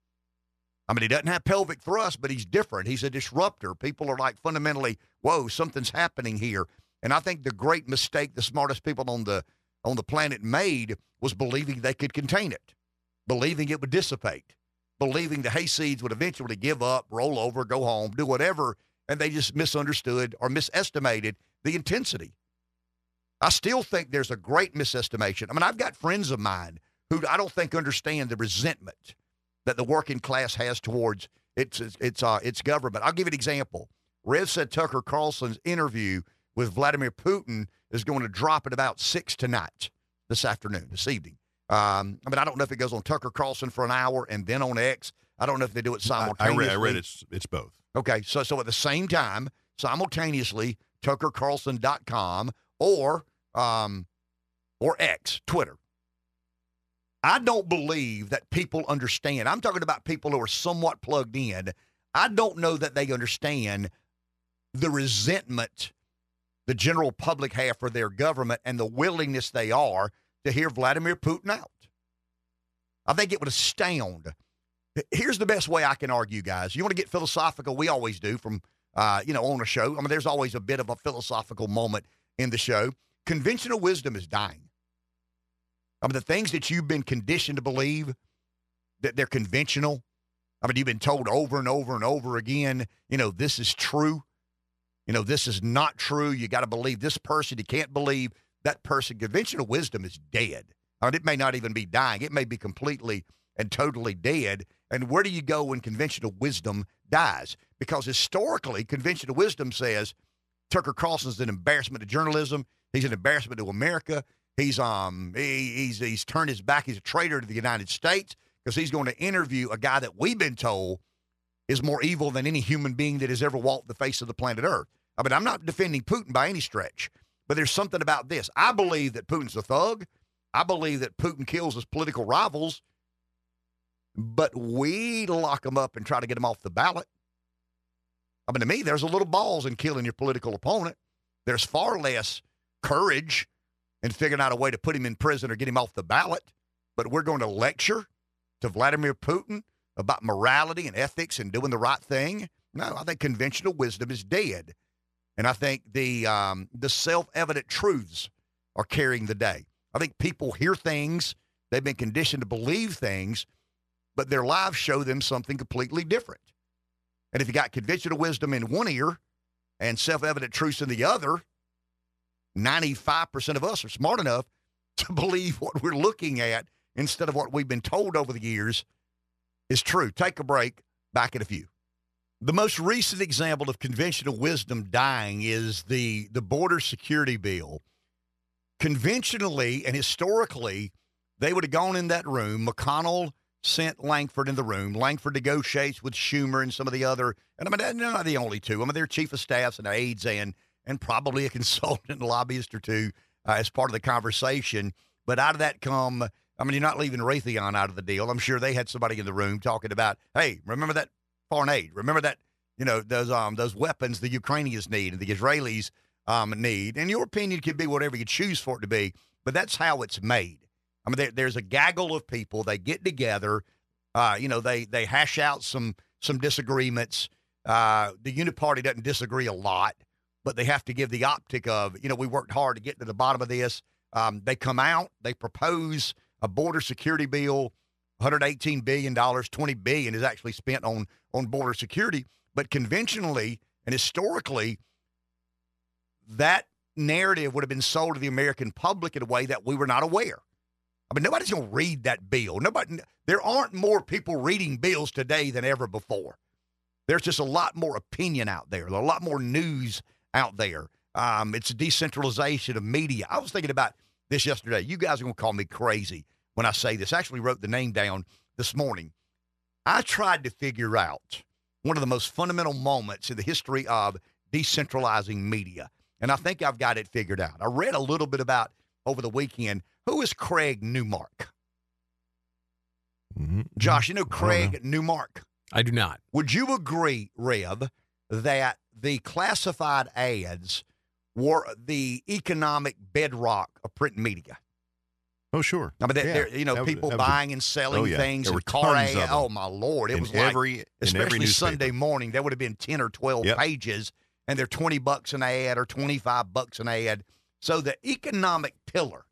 [0.88, 2.88] I mean, he doesn't have pelvic thrust, but he's different.
[2.88, 3.76] He's a disruptor.
[3.76, 6.66] People are like fundamentally, whoa, something's happening here.
[7.04, 9.44] And I think the great mistake the smartest people on the
[9.84, 12.76] on the planet made was believing they could contain it,
[13.28, 14.54] believing it would dissipate
[15.02, 18.78] believing the hayseeds would eventually give up, roll over, go home, do whatever,
[19.10, 22.36] and they just misunderstood or misestimated the intensity.
[23.42, 25.48] I still think there's a great misestimation.
[25.50, 26.78] I mean, I've got friends of mine
[27.10, 29.16] who I don't think understand the resentment
[29.66, 33.04] that the working class has towards its its uh, its government.
[33.04, 33.90] I'll give you an example.
[34.24, 36.22] Rev said Tucker Carlson's interview
[36.56, 39.90] with Vladimir Putin is going to drop at about six tonight,
[40.30, 41.40] this afternoon, this evening.
[41.72, 44.28] Um, I mean, I don't know if it goes on Tucker Carlson for an hour
[44.30, 45.14] and then on X.
[45.40, 46.68] I don't know if they do it simultaneously.
[46.68, 47.72] I, I read, I read it's it's both.
[47.96, 54.06] Okay, so so at the same time, simultaneously, TuckerCarlson.com or um,
[54.82, 55.78] or X, Twitter.
[57.24, 59.48] I don't believe that people understand.
[59.48, 61.72] I'm talking about people who are somewhat plugged in.
[62.14, 63.90] I don't know that they understand
[64.74, 65.94] the resentment
[66.68, 70.12] the general public have for their government and the willingness they are
[70.46, 71.72] to hear Vladimir Putin out.
[73.06, 74.34] I think it would astound.
[75.10, 76.76] Here's the best way I can argue, guys.
[76.76, 77.76] You want to get philosophical?
[77.76, 78.62] We always do from,
[78.96, 79.94] uh, you know, on a show.
[79.94, 82.06] I mean, there's always a bit of a philosophical moment
[82.38, 82.92] in the show.
[83.26, 84.70] Conventional wisdom is dying.
[86.02, 88.14] I mean, the things that you've been conditioned to believe
[89.02, 90.04] that they're conventional.
[90.62, 93.74] I mean, you've been told over and over and over again, you know, this is
[93.74, 94.24] true.
[95.08, 96.32] You know, this is not true.
[96.32, 97.58] You got to believe this person.
[97.58, 98.32] You can't believe
[98.64, 100.74] that person, conventional wisdom is dead.
[101.02, 103.26] I mean, it may not even be dying, it may be completely
[103.58, 104.66] and totally dead.
[104.90, 107.58] And where do you go when conventional wisdom dies?
[107.80, 110.14] Because historically, conventional wisdom says
[110.70, 112.66] Tucker Carlson's an embarrassment to journalism.
[112.94, 114.24] He's an embarrassment to America.
[114.58, 116.86] He's um he, he's he's turned his back.
[116.86, 120.20] He's a traitor to the United States because he's going to interview a guy that
[120.20, 121.00] we've been told
[121.68, 124.34] is more evil than any human being that has ever walked the face of the
[124.34, 124.88] planet Earth.
[125.18, 127.10] I mean, I'm not defending Putin by any stretch,
[127.52, 128.50] but there's something about this.
[128.56, 130.06] I believe that Putin's a thug.
[130.54, 132.82] I believe that Putin kills his political rivals,
[134.16, 137.08] but we lock them up and try to get them off the ballot.
[138.48, 140.96] I mean, to me, there's a little balls in killing your political opponent.
[141.46, 142.42] There's far less
[142.84, 143.50] courage
[144.02, 146.04] in figuring out a way to put him in prison or get him off the
[146.04, 146.54] ballot.
[146.96, 148.06] But we're going to lecture
[148.62, 149.64] to Vladimir Putin
[149.98, 152.48] about morality and ethics and doing the right thing.
[152.74, 154.74] No, I think conventional wisdom is dead.
[155.38, 158.30] And I think the um, the self evident truths
[158.76, 159.66] are carrying the day.
[159.94, 161.36] I think people hear things,
[161.70, 163.46] they've been conditioned to believe things,
[164.16, 166.42] but their lives show them something completely different.
[167.34, 169.20] And if you got conventional wisdom in one ear
[169.80, 171.44] and self evident truths in the other,
[172.58, 174.46] 95% of us are smart enough
[174.98, 176.66] to believe what we're looking at
[176.96, 178.86] instead of what we've been told over the years
[179.70, 180.12] is true.
[180.12, 180.82] Take a break.
[181.14, 181.68] Back in a few.
[182.44, 187.84] The most recent example of conventional wisdom dying is the the border security bill.
[188.80, 190.92] Conventionally and historically,
[191.38, 192.66] they would have gone in that room.
[192.66, 194.94] McConnell sent Lankford in the room.
[194.94, 198.38] Lankford negotiates with Schumer and some of the other, and I mean, they're not the
[198.38, 198.82] only two.
[198.82, 202.74] I mean, they're chief of staffs and aides and and probably a consultant and lobbyist
[202.74, 203.12] or two
[203.48, 204.94] uh, as part of the conversation.
[205.28, 206.28] But out of that come,
[206.58, 208.32] I mean, you're not leaving Raytheon out of the deal.
[208.32, 211.10] I'm sure they had somebody in the room talking about, hey, remember that
[211.52, 211.92] aid?
[211.94, 212.38] Remember that,
[212.78, 215.92] you know, those um those weapons the Ukrainians need and the Israelis
[216.28, 216.98] um need.
[216.98, 219.14] And your opinion could be whatever you choose for it to be,
[219.46, 220.60] but that's how it's made.
[221.06, 222.64] I mean, there, there's a gaggle of people.
[222.64, 223.64] They get together.
[224.14, 227.30] Uh, you know, they they hash out some some disagreements.
[227.66, 229.96] Uh, the unit party doesn't disagree a lot,
[230.44, 233.00] but they have to give the optic of, you know, we worked hard to get
[233.00, 233.82] to the bottom of this.
[234.14, 237.72] Um, they come out, they propose a border security bill,
[238.18, 242.26] 118 billion dollars, 20 billion is actually spent on on border security.
[242.54, 244.80] But conventionally and historically,
[246.28, 246.66] that
[246.96, 249.88] narrative would have been sold to the American public in a way that we were
[249.88, 250.40] not aware.
[251.10, 252.60] I mean, nobody's going to read that bill.
[252.60, 253.00] Nobody.
[253.26, 256.38] There aren't more people reading bills today than ever before.
[257.08, 258.88] There's just a lot more opinion out there.
[258.88, 260.02] a lot more news
[260.34, 260.88] out there.
[261.14, 263.28] Um, it's a decentralization of media.
[263.30, 263.94] I was thinking about
[264.30, 264.82] this yesterday.
[264.82, 267.12] You guys are going to call me crazy when I say this.
[267.12, 268.26] I actually wrote the name down
[268.58, 269.12] this morning.
[269.86, 271.44] I tried to figure out
[271.84, 274.18] one of the most fundamental moments in the history of
[274.52, 275.90] decentralizing media.
[276.20, 277.56] And I think I've got it figured out.
[277.60, 278.72] I read a little bit about
[279.06, 281.50] over the weekend who is Craig Newmark?
[283.40, 283.62] Mm-hmm.
[283.78, 284.80] Josh, you know Craig know.
[284.84, 285.44] Newmark?
[285.74, 286.20] I do not.
[286.34, 287.90] Would you agree, Rev,
[288.30, 290.84] that the classified ads
[291.36, 294.58] were the economic bedrock of print media?
[295.54, 295.94] Oh, sure.
[296.00, 298.18] I mean, they're, you know, people buying and selling oh, yeah.
[298.18, 298.96] things and car.
[299.30, 300.10] Oh, my Lord.
[300.10, 303.10] It in was every, like, especially every Sunday morning, there would have been 10 or
[303.10, 303.58] 12 yep.
[303.58, 304.14] pages,
[304.48, 307.26] and they're 20 bucks an ad or 25 bucks an ad.
[307.60, 309.26] So the economic pillar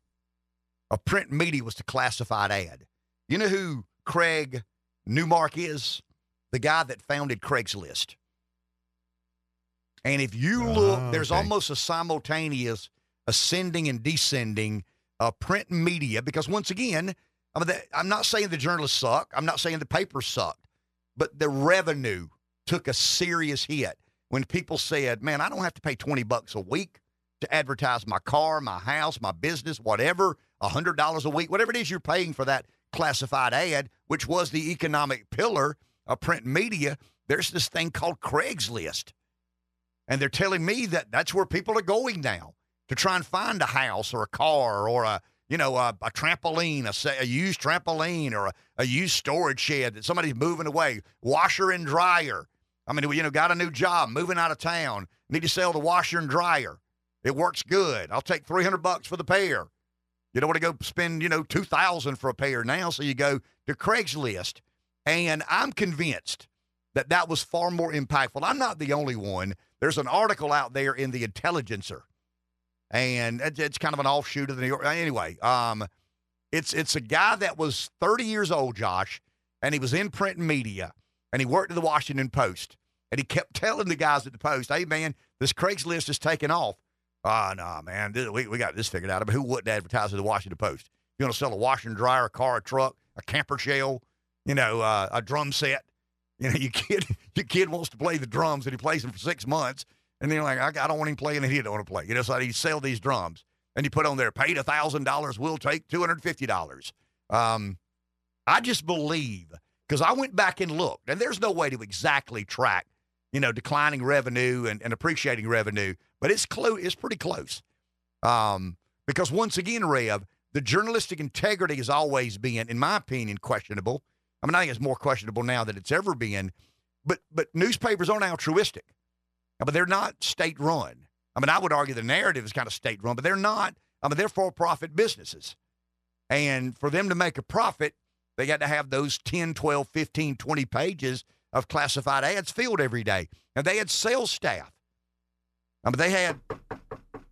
[0.90, 2.84] of print media was the classified ad.
[3.28, 4.62] You know who Craig
[5.06, 6.02] Newmark is?
[6.52, 8.16] The guy that founded Craigslist.
[10.04, 12.90] And if you look, oh, there's almost a simultaneous
[13.26, 14.84] ascending and descending
[15.20, 17.14] of print media because once again,
[17.54, 19.32] I mean, the, I'm not saying the journalists suck.
[19.36, 20.64] I'm not saying the papers sucked,
[21.16, 22.28] but the revenue
[22.66, 23.98] took a serious hit
[24.30, 27.00] when people said, "Man, I don't have to pay 20 bucks a week
[27.42, 31.90] to advertise my car, my house, my business, whatever, $100 a week, whatever it is
[31.90, 37.50] you're paying for that classified ad, which was the economic pillar of print media, there's
[37.50, 39.12] this thing called Craigslist.
[40.06, 42.54] And they're telling me that that's where people are going now
[42.90, 46.10] to try and find a house or a car or a, you know, a, a
[46.10, 51.00] trampoline, a, a, used trampoline or a, a used storage shed that somebody's moving away,
[51.22, 52.48] washer and dryer.
[52.88, 55.72] I mean, you know, got a new job, moving out of town, need to sell
[55.72, 56.80] the washer and dryer.
[57.22, 58.10] It works good.
[58.10, 59.66] I'll take 300 bucks for the pair.
[60.34, 63.14] You don't want to go spend, you know, 2000 for a pair now, so you
[63.14, 64.62] go to Craigslist.
[65.06, 66.48] And I'm convinced
[66.94, 68.40] that that was far more impactful.
[68.42, 69.54] I'm not the only one.
[69.78, 72.02] There's an article out there in the Intelligencer,
[72.90, 74.84] and it's kind of an offshoot of the New York.
[74.84, 75.84] Anyway, um,
[76.52, 79.22] it's it's a guy that was 30 years old, Josh,
[79.62, 80.92] and he was in print media,
[81.32, 82.76] and he worked at the Washington Post,
[83.10, 86.50] and he kept telling the guys at the Post, "Hey, man, this Craigslist is taking
[86.50, 86.76] off."
[87.22, 88.14] Ah, oh, no, nah, man.
[88.32, 89.26] We, we got this figured out.
[89.26, 90.88] Mean, who wouldn't advertise at the Washington Post?
[91.18, 94.02] You want to sell a washer and dryer, a car, a truck, a camper shell,
[94.46, 95.82] you know, uh, a drum set.
[96.42, 97.04] You know, your kid,
[97.36, 99.84] your kid wants to play the drums and he plays them for six months.
[100.20, 101.90] And then you're like, I, I don't want him playing and he don't want to
[101.90, 102.04] play.
[102.06, 103.44] You know, so you sell these drums
[103.76, 106.92] and you put on there, paid $1,000, we'll take $250.
[107.30, 107.78] Um,
[108.46, 109.52] I just believe,
[109.88, 112.86] because I went back and looked, and there's no way to exactly track,
[113.32, 116.78] you know, declining revenue and, and appreciating revenue but it's close.
[116.82, 117.62] It's pretty close.
[118.22, 124.02] Um, because once again, Rev, the journalistic integrity has always been, in my opinion, questionable.
[124.42, 126.52] I mean, I think it's more questionable now than it's ever been.
[127.04, 128.84] But but newspapers aren't altruistic,
[129.66, 131.06] but they're not state run.
[131.36, 133.74] I mean, I would argue the narrative is kind of state run, but they're not.
[134.02, 135.56] I mean, they're for profit businesses.
[136.28, 137.94] And for them to make a profit,
[138.36, 143.04] they got to have those 10, 12, 15, 20 pages of classified ads filled every
[143.04, 143.28] day.
[143.54, 144.72] And they had sales staff
[145.84, 146.40] I mean, they had,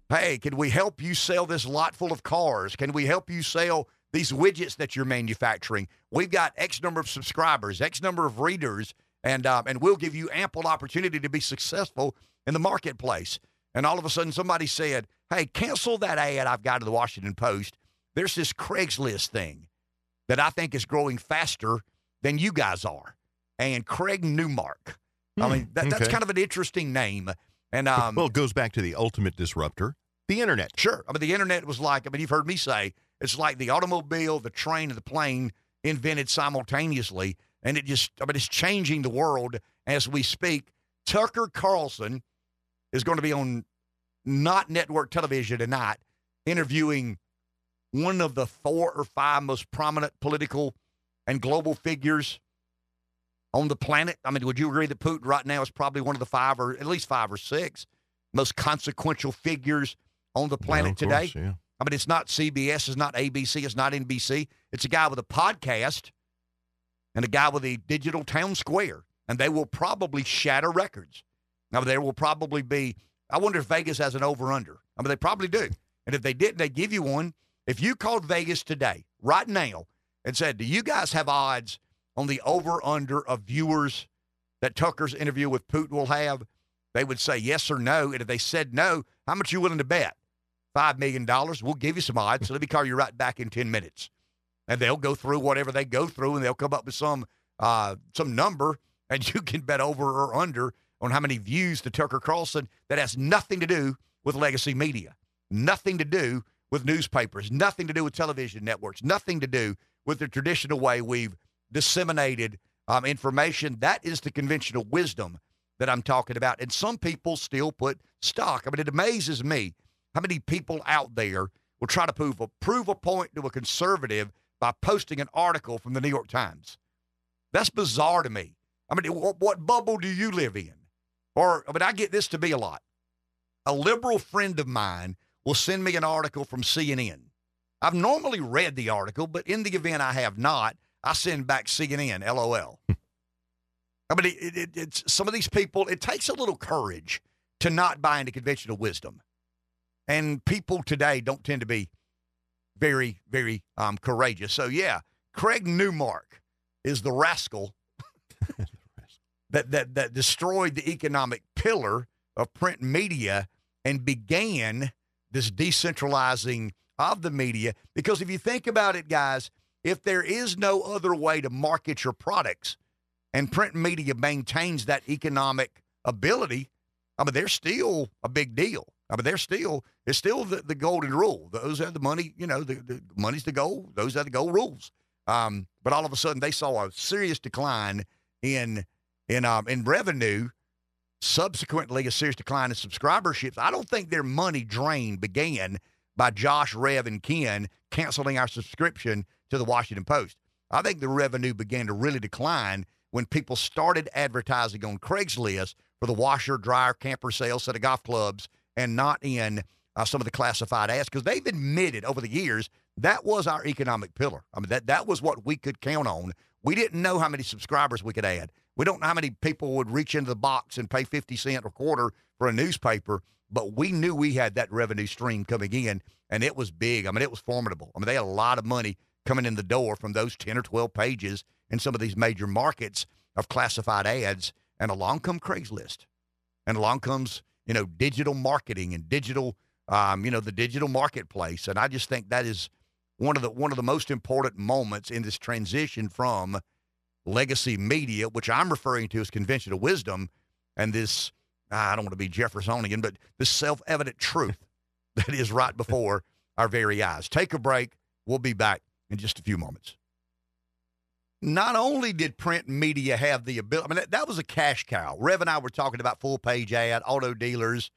[0.08, 2.76] hey, can we help you sell this lot full of cars?
[2.76, 5.88] Can we help you sell these widgets that you're manufacturing?
[6.10, 10.14] We've got X number of subscribers, X number of readers, and um, and we'll give
[10.14, 12.14] you ample opportunity to be successful
[12.46, 13.38] in the marketplace.
[13.74, 16.92] And all of a sudden, somebody said, "Hey, cancel that ad I've got to the
[16.92, 17.76] Washington Post."
[18.14, 19.66] There's this Craigslist thing
[20.28, 21.80] that I think is growing faster
[22.22, 23.16] than you guys are.
[23.58, 24.98] And Craig Newmark
[25.40, 26.10] I mean, that, that's okay.
[26.10, 27.30] kind of an interesting name.
[27.72, 29.94] And um, well, it goes back to the ultimate disruptor,
[30.26, 30.72] the internet.
[30.76, 31.04] Sure.
[31.08, 33.70] I mean, the internet was like, I mean, you've heard me say, it's like the
[33.70, 35.52] automobile, the train, and the plane
[35.84, 37.36] invented simultaneously.
[37.62, 40.68] And it just, I mean, it's changing the world as we speak.
[41.06, 42.22] Tucker Carlson
[42.92, 43.64] is going to be on
[44.24, 45.96] not network television tonight
[46.46, 47.18] interviewing
[47.92, 50.74] one of the four or five most prominent political
[51.26, 52.38] and global figures
[53.54, 54.16] on the planet.
[54.24, 56.60] I mean, would you agree that Putin right now is probably one of the five
[56.60, 57.86] or at least five or six
[58.34, 59.96] most consequential figures
[60.34, 61.32] on the planet Yeah, today?
[61.32, 61.52] course, yeah.
[61.80, 64.48] I mean, it's not CBS, it's not ABC, it's not NBC.
[64.72, 66.10] It's a guy with a podcast
[67.14, 71.22] and a guy with a digital town square, and they will probably shatter records.
[71.70, 72.96] Now, there will probably be,
[73.30, 74.78] I wonder if Vegas has an over under.
[74.96, 75.68] I mean, they probably do.
[76.06, 77.34] And if they didn't, they give you one.
[77.66, 79.86] If you called Vegas today, right now,
[80.24, 81.78] and said, Do you guys have odds
[82.16, 84.06] on the over under of viewers
[84.60, 86.42] that Tucker's interview with Putin will have?
[86.94, 88.12] They would say yes or no.
[88.12, 90.16] And if they said no, how much you willing to bet?
[90.76, 91.26] $5 million.
[91.62, 92.48] We'll give you some odds.
[92.48, 94.10] So let me call you right back in 10 minutes.
[94.68, 97.26] And they'll go through whatever they go through and they'll come up with some
[97.58, 98.78] uh, some number
[99.10, 102.98] and you can bet over or under on how many views to Tucker Carlson that
[102.98, 105.16] has nothing to do with legacy media,
[105.50, 110.18] nothing to do with newspapers, nothing to do with television networks, nothing to do with
[110.18, 111.36] the traditional way we've
[111.72, 113.76] disseminated um, information.
[113.80, 115.38] That is the conventional wisdom
[115.78, 116.60] that I'm talking about.
[116.60, 118.64] And some people still put stock.
[118.66, 119.74] I mean, it amazes me
[120.14, 121.48] how many people out there
[121.80, 125.78] will try to prove a, prove a point to a conservative by posting an article
[125.78, 126.78] from the New York Times.
[127.52, 128.56] That's bizarre to me.
[128.90, 130.74] I mean, what, what bubble do you live in?
[131.36, 132.82] Or, I mean, I get this to be a lot.
[133.66, 137.20] A liberal friend of mine will send me an article from CNN.
[137.80, 141.66] I've normally read the article, but in the event I have not, I send back
[141.66, 142.80] CNN, LOL.
[142.88, 142.94] Hmm.
[144.10, 147.20] I mean, it, it, it's some of these people, it takes a little courage
[147.60, 149.20] to not buy into conventional wisdom.
[150.06, 151.88] And people today don't tend to be
[152.78, 154.52] very, very um, courageous.
[154.52, 155.00] So, yeah,
[155.34, 156.42] Craig Newmark
[156.84, 157.74] is the rascal
[159.50, 163.48] that, that, that destroyed the economic pillar of print media
[163.84, 164.92] and began
[165.30, 167.74] this decentralizing of the media.
[167.94, 169.50] Because if you think about it, guys,
[169.84, 172.76] if there is no other way to market your products
[173.32, 176.68] and print media maintains that economic ability,
[177.18, 178.86] I mean, they're still a big deal.
[179.10, 181.48] I mean, they're still, it's still the, the golden rule.
[181.52, 183.90] Those are the money, you know, the, the money's the goal.
[183.94, 184.92] Those are the gold rules.
[185.26, 188.04] Um, but all of a sudden, they saw a serious decline
[188.42, 188.84] in
[189.28, 190.48] in um, in revenue.
[191.20, 193.58] Subsequently, a serious decline in subscriberships.
[193.58, 195.78] I don't think their money drain began
[196.16, 200.36] by Josh, Rev, and Ken canceling our subscription to the Washington Post.
[200.70, 206.06] I think the revenue began to really decline when people started advertising on Craigslist for
[206.06, 209.62] the washer, dryer, camper sales, set of golf clubs, and not in
[209.96, 213.66] uh, some of the classified ads because they've admitted over the years that was our
[213.66, 214.44] economic pillar.
[214.54, 216.32] I mean, that that was what we could count on.
[216.62, 218.50] We didn't know how many subscribers we could add.
[218.76, 221.64] We don't know how many people would reach into the box and pay 50 cent
[221.64, 226.00] or quarter for a newspaper, but we knew we had that revenue stream coming in,
[226.30, 227.06] and it was big.
[227.06, 227.90] I mean, it was formidable.
[227.94, 230.56] I mean, they had a lot of money coming in the door from those 10
[230.56, 234.52] or 12 pages in some of these major markets of classified ads.
[234.78, 236.06] And along come Craigslist.
[236.66, 239.54] And along comes, you know, digital marketing and digital,
[239.88, 241.68] um, you know, the digital marketplace.
[241.68, 242.70] And I just think that is
[243.18, 246.58] one of the one of the most important moments in this transition from
[247.26, 250.30] legacy media, which I'm referring to as conventional wisdom,
[250.76, 251.30] and this
[251.70, 254.56] I don't want to be Jeffersonian, but this self-evident truth
[255.16, 256.24] that is right before
[256.56, 257.28] our very eyes.
[257.28, 257.92] Take a break.
[258.24, 259.97] We'll be back in just a few moments.
[261.40, 264.84] Not only did print media have the ability, I mean, that, that was a cash
[264.84, 265.16] cow.
[265.20, 267.90] Rev and I were talking about full page ad, auto dealers,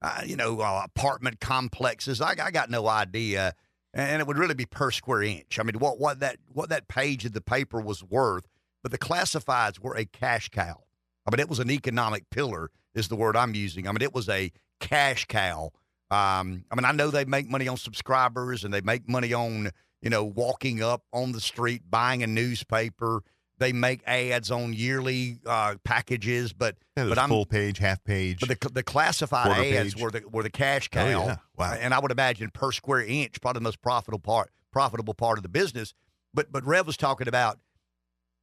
[0.00, 2.20] uh, you know, uh, apartment complexes.
[2.20, 3.54] I, I got no idea
[3.94, 5.58] and it would really be per square inch.
[5.58, 8.46] I mean, what what that what that page of the paper was worth,
[8.82, 10.84] but the classifieds were a cash cow.
[11.26, 13.88] I mean, it was an economic pillar, is the word I'm using.
[13.88, 15.72] I mean, it was a cash cow.
[16.10, 19.70] Um, I mean, I know they make money on subscribers and they make money on
[20.02, 23.22] you know walking up on the street buying a newspaper.
[23.60, 28.38] They make ads on yearly uh, packages, but Yeah, but I'm full page, half page.
[28.38, 30.00] but the the classified ads page.
[30.02, 31.08] were the were the cash Oh, cow.
[31.08, 31.36] yeah.
[31.56, 31.72] Wow.
[31.80, 35.42] And I would imagine per square inch, probably the most profitable part profitable part of
[35.42, 35.92] the business.
[36.32, 37.58] But but Rev was talking about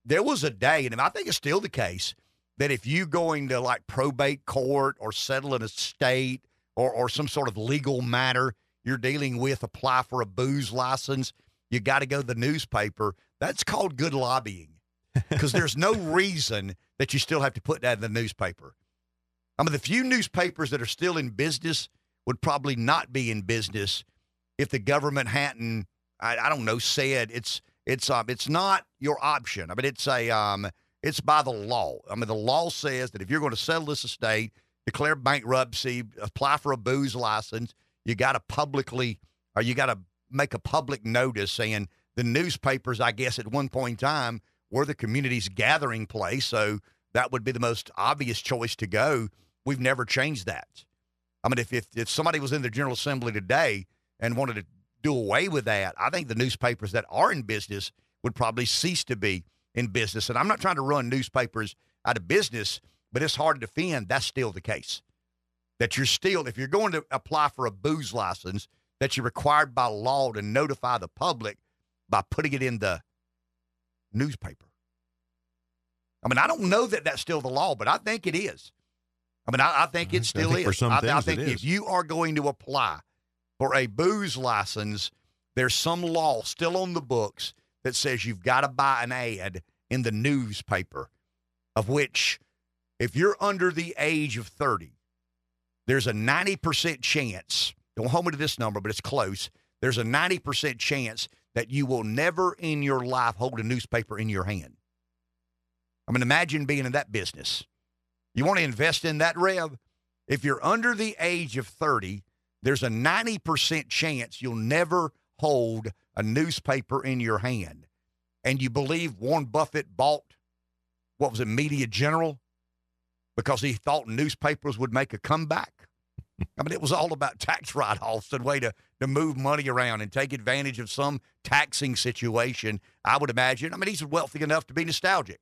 [0.04, 2.14] there was a day, and I think it's still the case,
[2.58, 6.42] that if you going to like probate court or settle an estate
[6.76, 8.54] or or some sort of legal matter
[8.84, 11.32] you're dealing with, apply for a booze license,
[11.70, 13.16] you got to go to the newspaper.
[13.40, 14.76] That's called good lobbying.
[15.30, 18.76] because there's no reason that you still have to put that in the newspaper.
[19.58, 21.90] I mean, the few newspapers that are still in business
[22.26, 24.04] would probably not be in business
[24.58, 25.88] if the government hadn't,
[26.20, 29.72] I, I don't know, said it's it's um it's not your option.
[29.72, 30.68] I mean, it's a um
[31.04, 32.00] it's by the law.
[32.10, 34.52] I mean, the law says that if you're going to settle this estate,
[34.86, 37.74] declare bankruptcy, apply for a booze license,
[38.06, 39.20] you got to publicly
[39.56, 40.00] or you got to
[40.30, 44.86] make a public notice saying the newspapers, I guess, at one point in time were
[44.86, 46.46] the community's gathering place.
[46.46, 46.80] So
[47.14, 49.30] that would be the most obvious choice to go.
[49.66, 50.68] We've never changed that.
[51.44, 53.86] I mean, if, if, if somebody was in the General Assembly today
[54.20, 54.66] and wanted to
[55.04, 57.92] do away with that, I think the newspapers that are in business
[58.24, 59.44] would probably cease to be
[59.76, 60.30] in business.
[60.30, 62.82] And I'm not trying to run newspapers out of business,
[63.14, 64.08] but it's hard to defend.
[64.08, 65.02] That's still the case.
[65.80, 68.68] That you're still, if you're going to apply for a booze license,
[69.00, 71.58] that you're required by law to notify the public
[72.10, 73.02] by putting it in the
[74.14, 74.66] newspaper.
[76.24, 78.72] I mean, I don't know that that's still the law, but I think it is.
[79.48, 80.66] I mean, I, I think it still think is.
[80.66, 81.64] for some I, I think if is.
[81.64, 83.00] you are going to apply
[83.60, 85.12] for a booze license,
[85.56, 89.62] there's some law still on the books that says you've got to buy an ad
[89.90, 91.10] in the newspaper,
[91.76, 92.40] of which,
[93.00, 94.94] if you're under the age of 30,
[95.86, 99.50] there's a 90% chance, don't hold me to this number, but it's close.
[99.82, 104.30] There's a 90% chance that you will never in your life hold a newspaper in
[104.30, 104.78] your hand.
[106.08, 107.64] I mean, imagine being in that business.
[108.34, 109.78] You want to invest in that, Rev?
[110.28, 112.24] If you're under the age of 30,
[112.62, 117.88] there's a 90% chance you'll never hold a newspaper in your hand.
[118.44, 120.36] And you believe Warren Buffett bought,
[121.18, 122.40] what was it, Media General?
[123.38, 125.74] Because he thought newspapers would make a comeback.
[126.40, 129.70] I mean, it was all about tax write offs and way to, to move money
[129.70, 133.74] around and take advantage of some taxing situation, I would imagine.
[133.74, 135.40] I mean, he's wealthy enough to be nostalgic.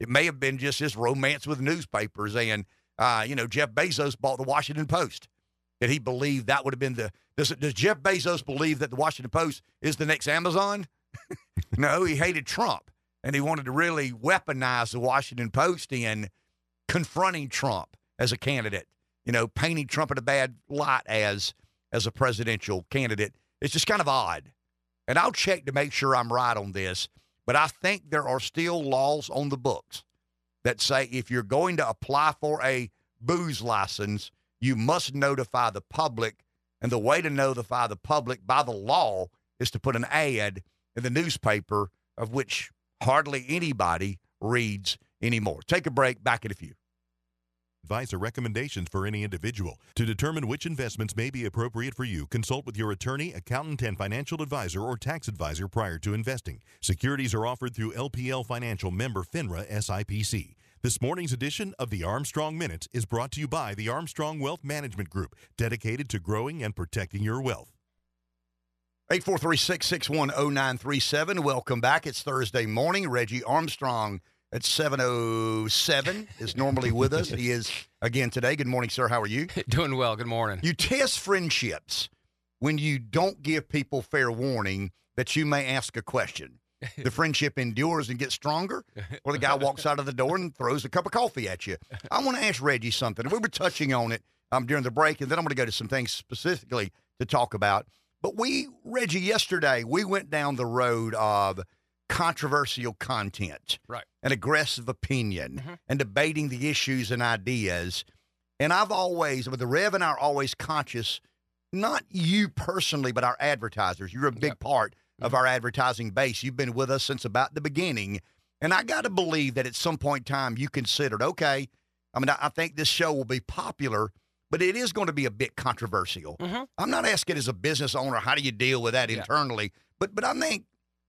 [0.00, 2.34] It may have been just his romance with newspapers.
[2.34, 2.64] And,
[2.98, 5.28] uh, you know, Jeff Bezos bought the Washington Post.
[5.80, 7.10] That he believed that would have been the.
[7.36, 10.86] Does, does Jeff Bezos believe that the Washington Post is the next Amazon?
[11.76, 12.90] no, he hated Trump.
[13.24, 16.30] And he wanted to really weaponize the Washington Post in
[16.86, 18.86] confronting Trump as a candidate,
[19.24, 21.54] you know, painting Trump in a bad light as
[21.92, 23.34] as a presidential candidate.
[23.60, 24.52] It's just kind of odd.
[25.06, 27.08] And I'll check to make sure I'm right on this,
[27.46, 30.02] but I think there are still laws on the books
[30.64, 35.82] that say if you're going to apply for a booze license, you must notify the
[35.82, 36.36] public.
[36.80, 39.26] And the way to notify the public by the law
[39.58, 40.62] is to put an ad
[40.96, 42.70] in the newspaper, of which
[43.02, 45.60] hardly anybody reads anymore.
[45.66, 46.22] Take a break.
[46.22, 46.74] Back in a few.
[47.84, 49.78] Advice or recommendations for any individual.
[49.96, 53.98] To determine which investments may be appropriate for you, consult with your attorney, accountant, and
[53.98, 56.62] financial advisor or tax advisor prior to investing.
[56.80, 60.54] Securities are offered through LPL Financial member FINRA SIPC.
[60.80, 64.64] This morning's edition of the Armstrong Minute is brought to you by the Armstrong Wealth
[64.64, 67.76] Management Group, dedicated to growing and protecting your wealth.
[69.12, 71.40] 843-661-0937.
[71.40, 72.06] Welcome back.
[72.06, 73.10] It's Thursday morning.
[73.10, 74.22] Reggie Armstrong
[74.54, 77.28] at 707 is normally with us.
[77.28, 78.54] He is again today.
[78.54, 79.08] Good morning, sir.
[79.08, 79.48] How are you?
[79.68, 80.14] Doing well.
[80.14, 80.60] Good morning.
[80.62, 82.08] You test friendships
[82.60, 86.60] when you don't give people fair warning that you may ask a question.
[86.96, 88.84] The friendship endures and gets stronger,
[89.24, 91.66] or the guy walks out of the door and throws a cup of coffee at
[91.66, 91.76] you.
[92.12, 93.28] I want to ask Reggie something.
[93.28, 95.64] We were touching on it um, during the break, and then I'm going to go
[95.64, 97.86] to some things specifically to talk about.
[98.22, 101.60] But we, Reggie, yesterday, we went down the road of
[102.08, 104.04] controversial content Right.
[104.22, 105.78] and aggressive opinion Mhm.
[105.88, 108.04] and debating the issues and ideas.
[108.60, 111.20] And I've always, but the Rev and I are always conscious,
[111.72, 114.12] not you personally, but our advertisers.
[114.12, 114.60] You're a big Yep.
[114.60, 116.42] part of our advertising base.
[116.42, 118.20] You've been with us since about the beginning.
[118.60, 121.68] And I got to believe that at some point in time you considered, okay,
[122.14, 124.12] I mean, I, think this show will be popular,
[124.50, 126.36] but it is going to be a bit controversial.
[126.38, 126.68] Mhm.
[126.78, 129.18] I'm not asking as a business owner, how do you deal with that Yeah.
[129.18, 129.72] internally?
[129.98, 130.64] But but I think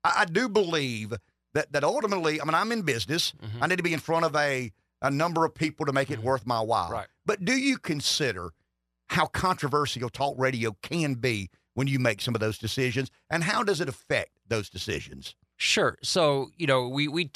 [0.06, 1.14] I, I do believe
[1.54, 3.34] that that ultimately, I mean, I'm in business.
[3.44, 3.62] Mhm.
[3.62, 6.20] I need to be in front of a a number of people to make it
[6.20, 6.24] Mhm.
[6.24, 6.90] worth my while.
[6.90, 7.08] Right.
[7.26, 8.52] But do you consider
[9.10, 13.62] how controversial talk radio can be when you make some of those decisions, and how
[13.64, 15.36] does it affect those decisions?
[15.58, 15.98] Sure.
[16.02, 17.30] So, you know, we we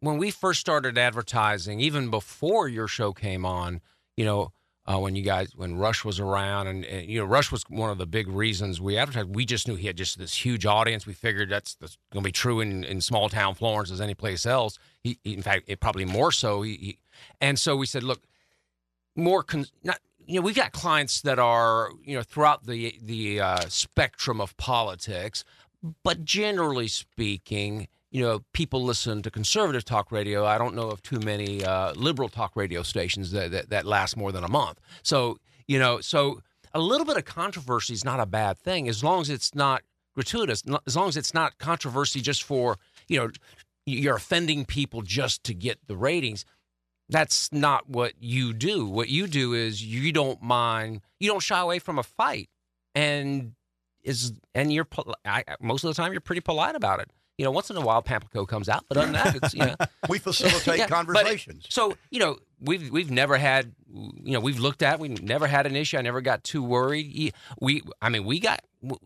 [0.00, 3.80] when we first started advertising, even before your show came on,
[4.16, 4.52] you know,
[4.86, 7.90] uh, when you guys when Rush was around, and, and you know, Rush was one
[7.90, 9.34] of the big reasons we advertised.
[9.34, 11.06] We just knew he had just this huge audience.
[11.06, 14.14] We figured that's, that's going to be true in, in small town Florence as any
[14.14, 14.78] place else.
[15.02, 16.62] He, he- in fact, it probably more so.
[16.62, 16.98] He, he,
[17.40, 18.22] and so we said, look,
[19.16, 23.40] more con- not you know we've got clients that are you know throughout the the
[23.40, 25.42] uh, spectrum of politics
[26.02, 30.44] but generally speaking you know, people listen to conservative talk radio.
[30.44, 34.16] I don't know of too many uh, liberal talk radio stations that, that that last
[34.16, 34.80] more than a month.
[35.02, 36.40] So you know, so
[36.72, 39.82] a little bit of controversy is not a bad thing as long as it's not
[40.14, 40.62] gratuitous.
[40.86, 42.78] As long as it's not controversy just for
[43.08, 43.30] you know
[43.86, 46.44] you're offending people just to get the ratings.
[47.08, 48.84] That's not what you do.
[48.84, 52.50] What you do is you don't mind, you don't shy away from a fight,
[52.94, 53.52] and
[54.02, 54.88] is and you're
[55.24, 57.10] I, most of the time you're pretty polite about it.
[57.38, 59.60] You know, once in a while Pamplico comes out, but other than that, it's you
[59.60, 59.74] know
[60.08, 61.66] we facilitate Yeah, conversations.
[61.68, 65.66] so you know we've we've never had you know we've looked at we never had
[65.66, 65.98] an issue.
[65.98, 67.32] I never got too worried.
[67.60, 68.60] We I mean we got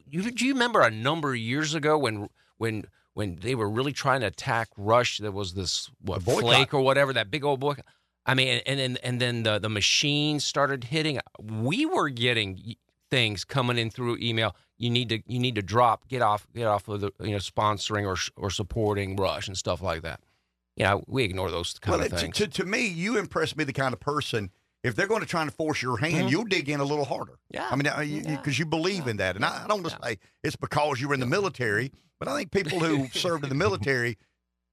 [0.09, 2.29] you do you remember a number of years ago when
[2.59, 5.19] when when they were really trying to attack Rush?
[5.19, 7.85] There was this what flake or whatever that big old boycott.
[8.27, 11.19] I mean, and and and then the the machines started hitting.
[11.41, 12.77] We were getting
[13.11, 14.55] things coming in through email.
[14.81, 17.37] You need to you need to drop get off get off of the you know
[17.37, 20.21] sponsoring or or supporting Rush and stuff like that.
[20.77, 22.35] You know, we ignore those kind well, of things.
[22.39, 24.51] to, to me, you impress me the kind of person.
[24.83, 26.31] If they're going to try to force your hand, Mhm.
[26.31, 27.39] you'll dig in a little harder.
[27.51, 27.69] Yeah.
[27.71, 28.43] I mean, because you, Yeah.
[28.47, 30.09] you believe in that, and I, I don't just Yeah.
[30.11, 33.51] say it's because you were in the military, but I think people who served in
[33.51, 34.17] the military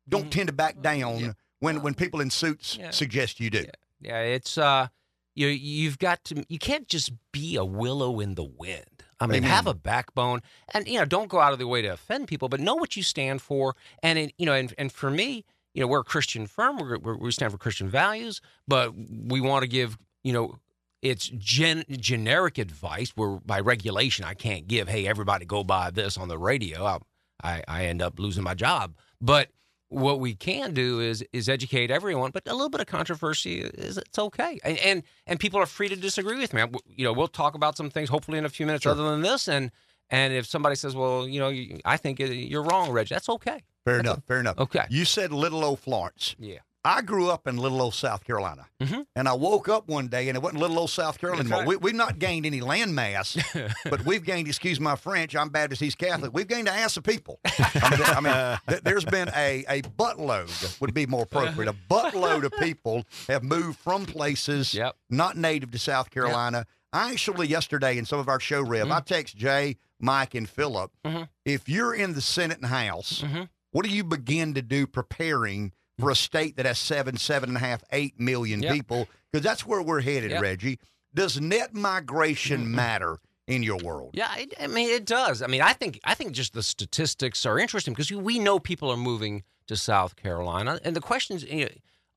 [0.08, 0.32] don't Mhm.
[0.32, 1.34] tend to back down Yeah.
[1.60, 2.92] when when people in suits Yeah.
[2.92, 3.66] suggest you do.
[3.66, 3.72] Yeah.
[4.00, 4.88] Yeah, it's uh
[5.36, 8.97] you you've got to you can't just be a willow in the wind.
[9.20, 9.50] I mean, Amen.
[9.50, 10.42] have a backbone
[10.74, 12.96] and you know, don't go out of the way to offend people, but know what
[12.96, 13.76] you stand for.
[14.04, 15.44] And it, you know, and, and for me,
[15.74, 16.78] you know, we're a Christian firm.
[16.78, 20.56] We're, we're, we stand for Christian values, but we want to give, you know,
[21.02, 26.18] it's gen, generic advice where by regulation I can't give, hey, everybody go buy this
[26.18, 26.84] on the radio.
[26.86, 26.98] I,
[27.44, 28.96] I, I end up losing my job.
[29.22, 29.50] But
[29.90, 33.98] what we can do is is educate everyone, but a little bit of controversy is
[33.98, 36.62] it's okay, and and, and people are free to disagree with me.
[36.62, 38.92] I- You know, we'll talk about some things hopefully in a few minutes Sure.
[38.92, 39.72] other than this, and
[40.10, 43.30] and if somebody says, well, you know, you- I think uh, you're wrong, Reggie, that's
[43.30, 43.64] okay.
[43.86, 44.22] Fair enough.
[44.28, 44.58] Fair enough.
[44.58, 44.86] Okay.
[44.90, 46.36] You said little old Florence.
[46.40, 46.60] Yeah.
[46.88, 49.06] I grew up in little old South Carolina, Mhm.
[49.16, 51.60] and I woke up one day and it wasn't little old South Carolina anymore.
[51.60, 51.68] right.
[51.68, 53.38] We, we've not gained any land mass,
[53.90, 54.48] but we've gained.
[54.48, 55.36] Excuse my French.
[55.36, 55.82] I'm Baptist.
[55.82, 56.32] He's Catholic.
[56.34, 57.40] We've gained an ass of people.
[57.46, 61.70] I mean, I mean th- there's been a a buttload would be more appropriate.
[61.70, 64.96] A buttload of people have moved from places Yep.
[65.10, 66.66] not native to South Carolina.
[66.94, 70.92] I actually yesterday in some of our show rev, I text Jay, Mike, and Philip.
[71.06, 71.28] Mhm.
[71.44, 73.50] If you're in the Senate and House, Mhm.
[73.72, 77.58] what do you begin to do preparing for a state that has seven, seven and
[77.58, 78.74] a half, eight million Yep.
[78.74, 79.08] people?
[79.32, 80.42] Because that's where we're headed, Yep.
[80.42, 80.80] Reggie.
[81.14, 82.72] Does net migration Mm-mm.
[82.76, 83.18] matter
[83.48, 84.12] in your world?
[84.14, 85.42] Yeah, it, I mean it does.
[85.42, 88.92] I mean, I think I think just the statistics are interesting because we know people
[88.92, 91.44] are moving to South Carolina, and the questions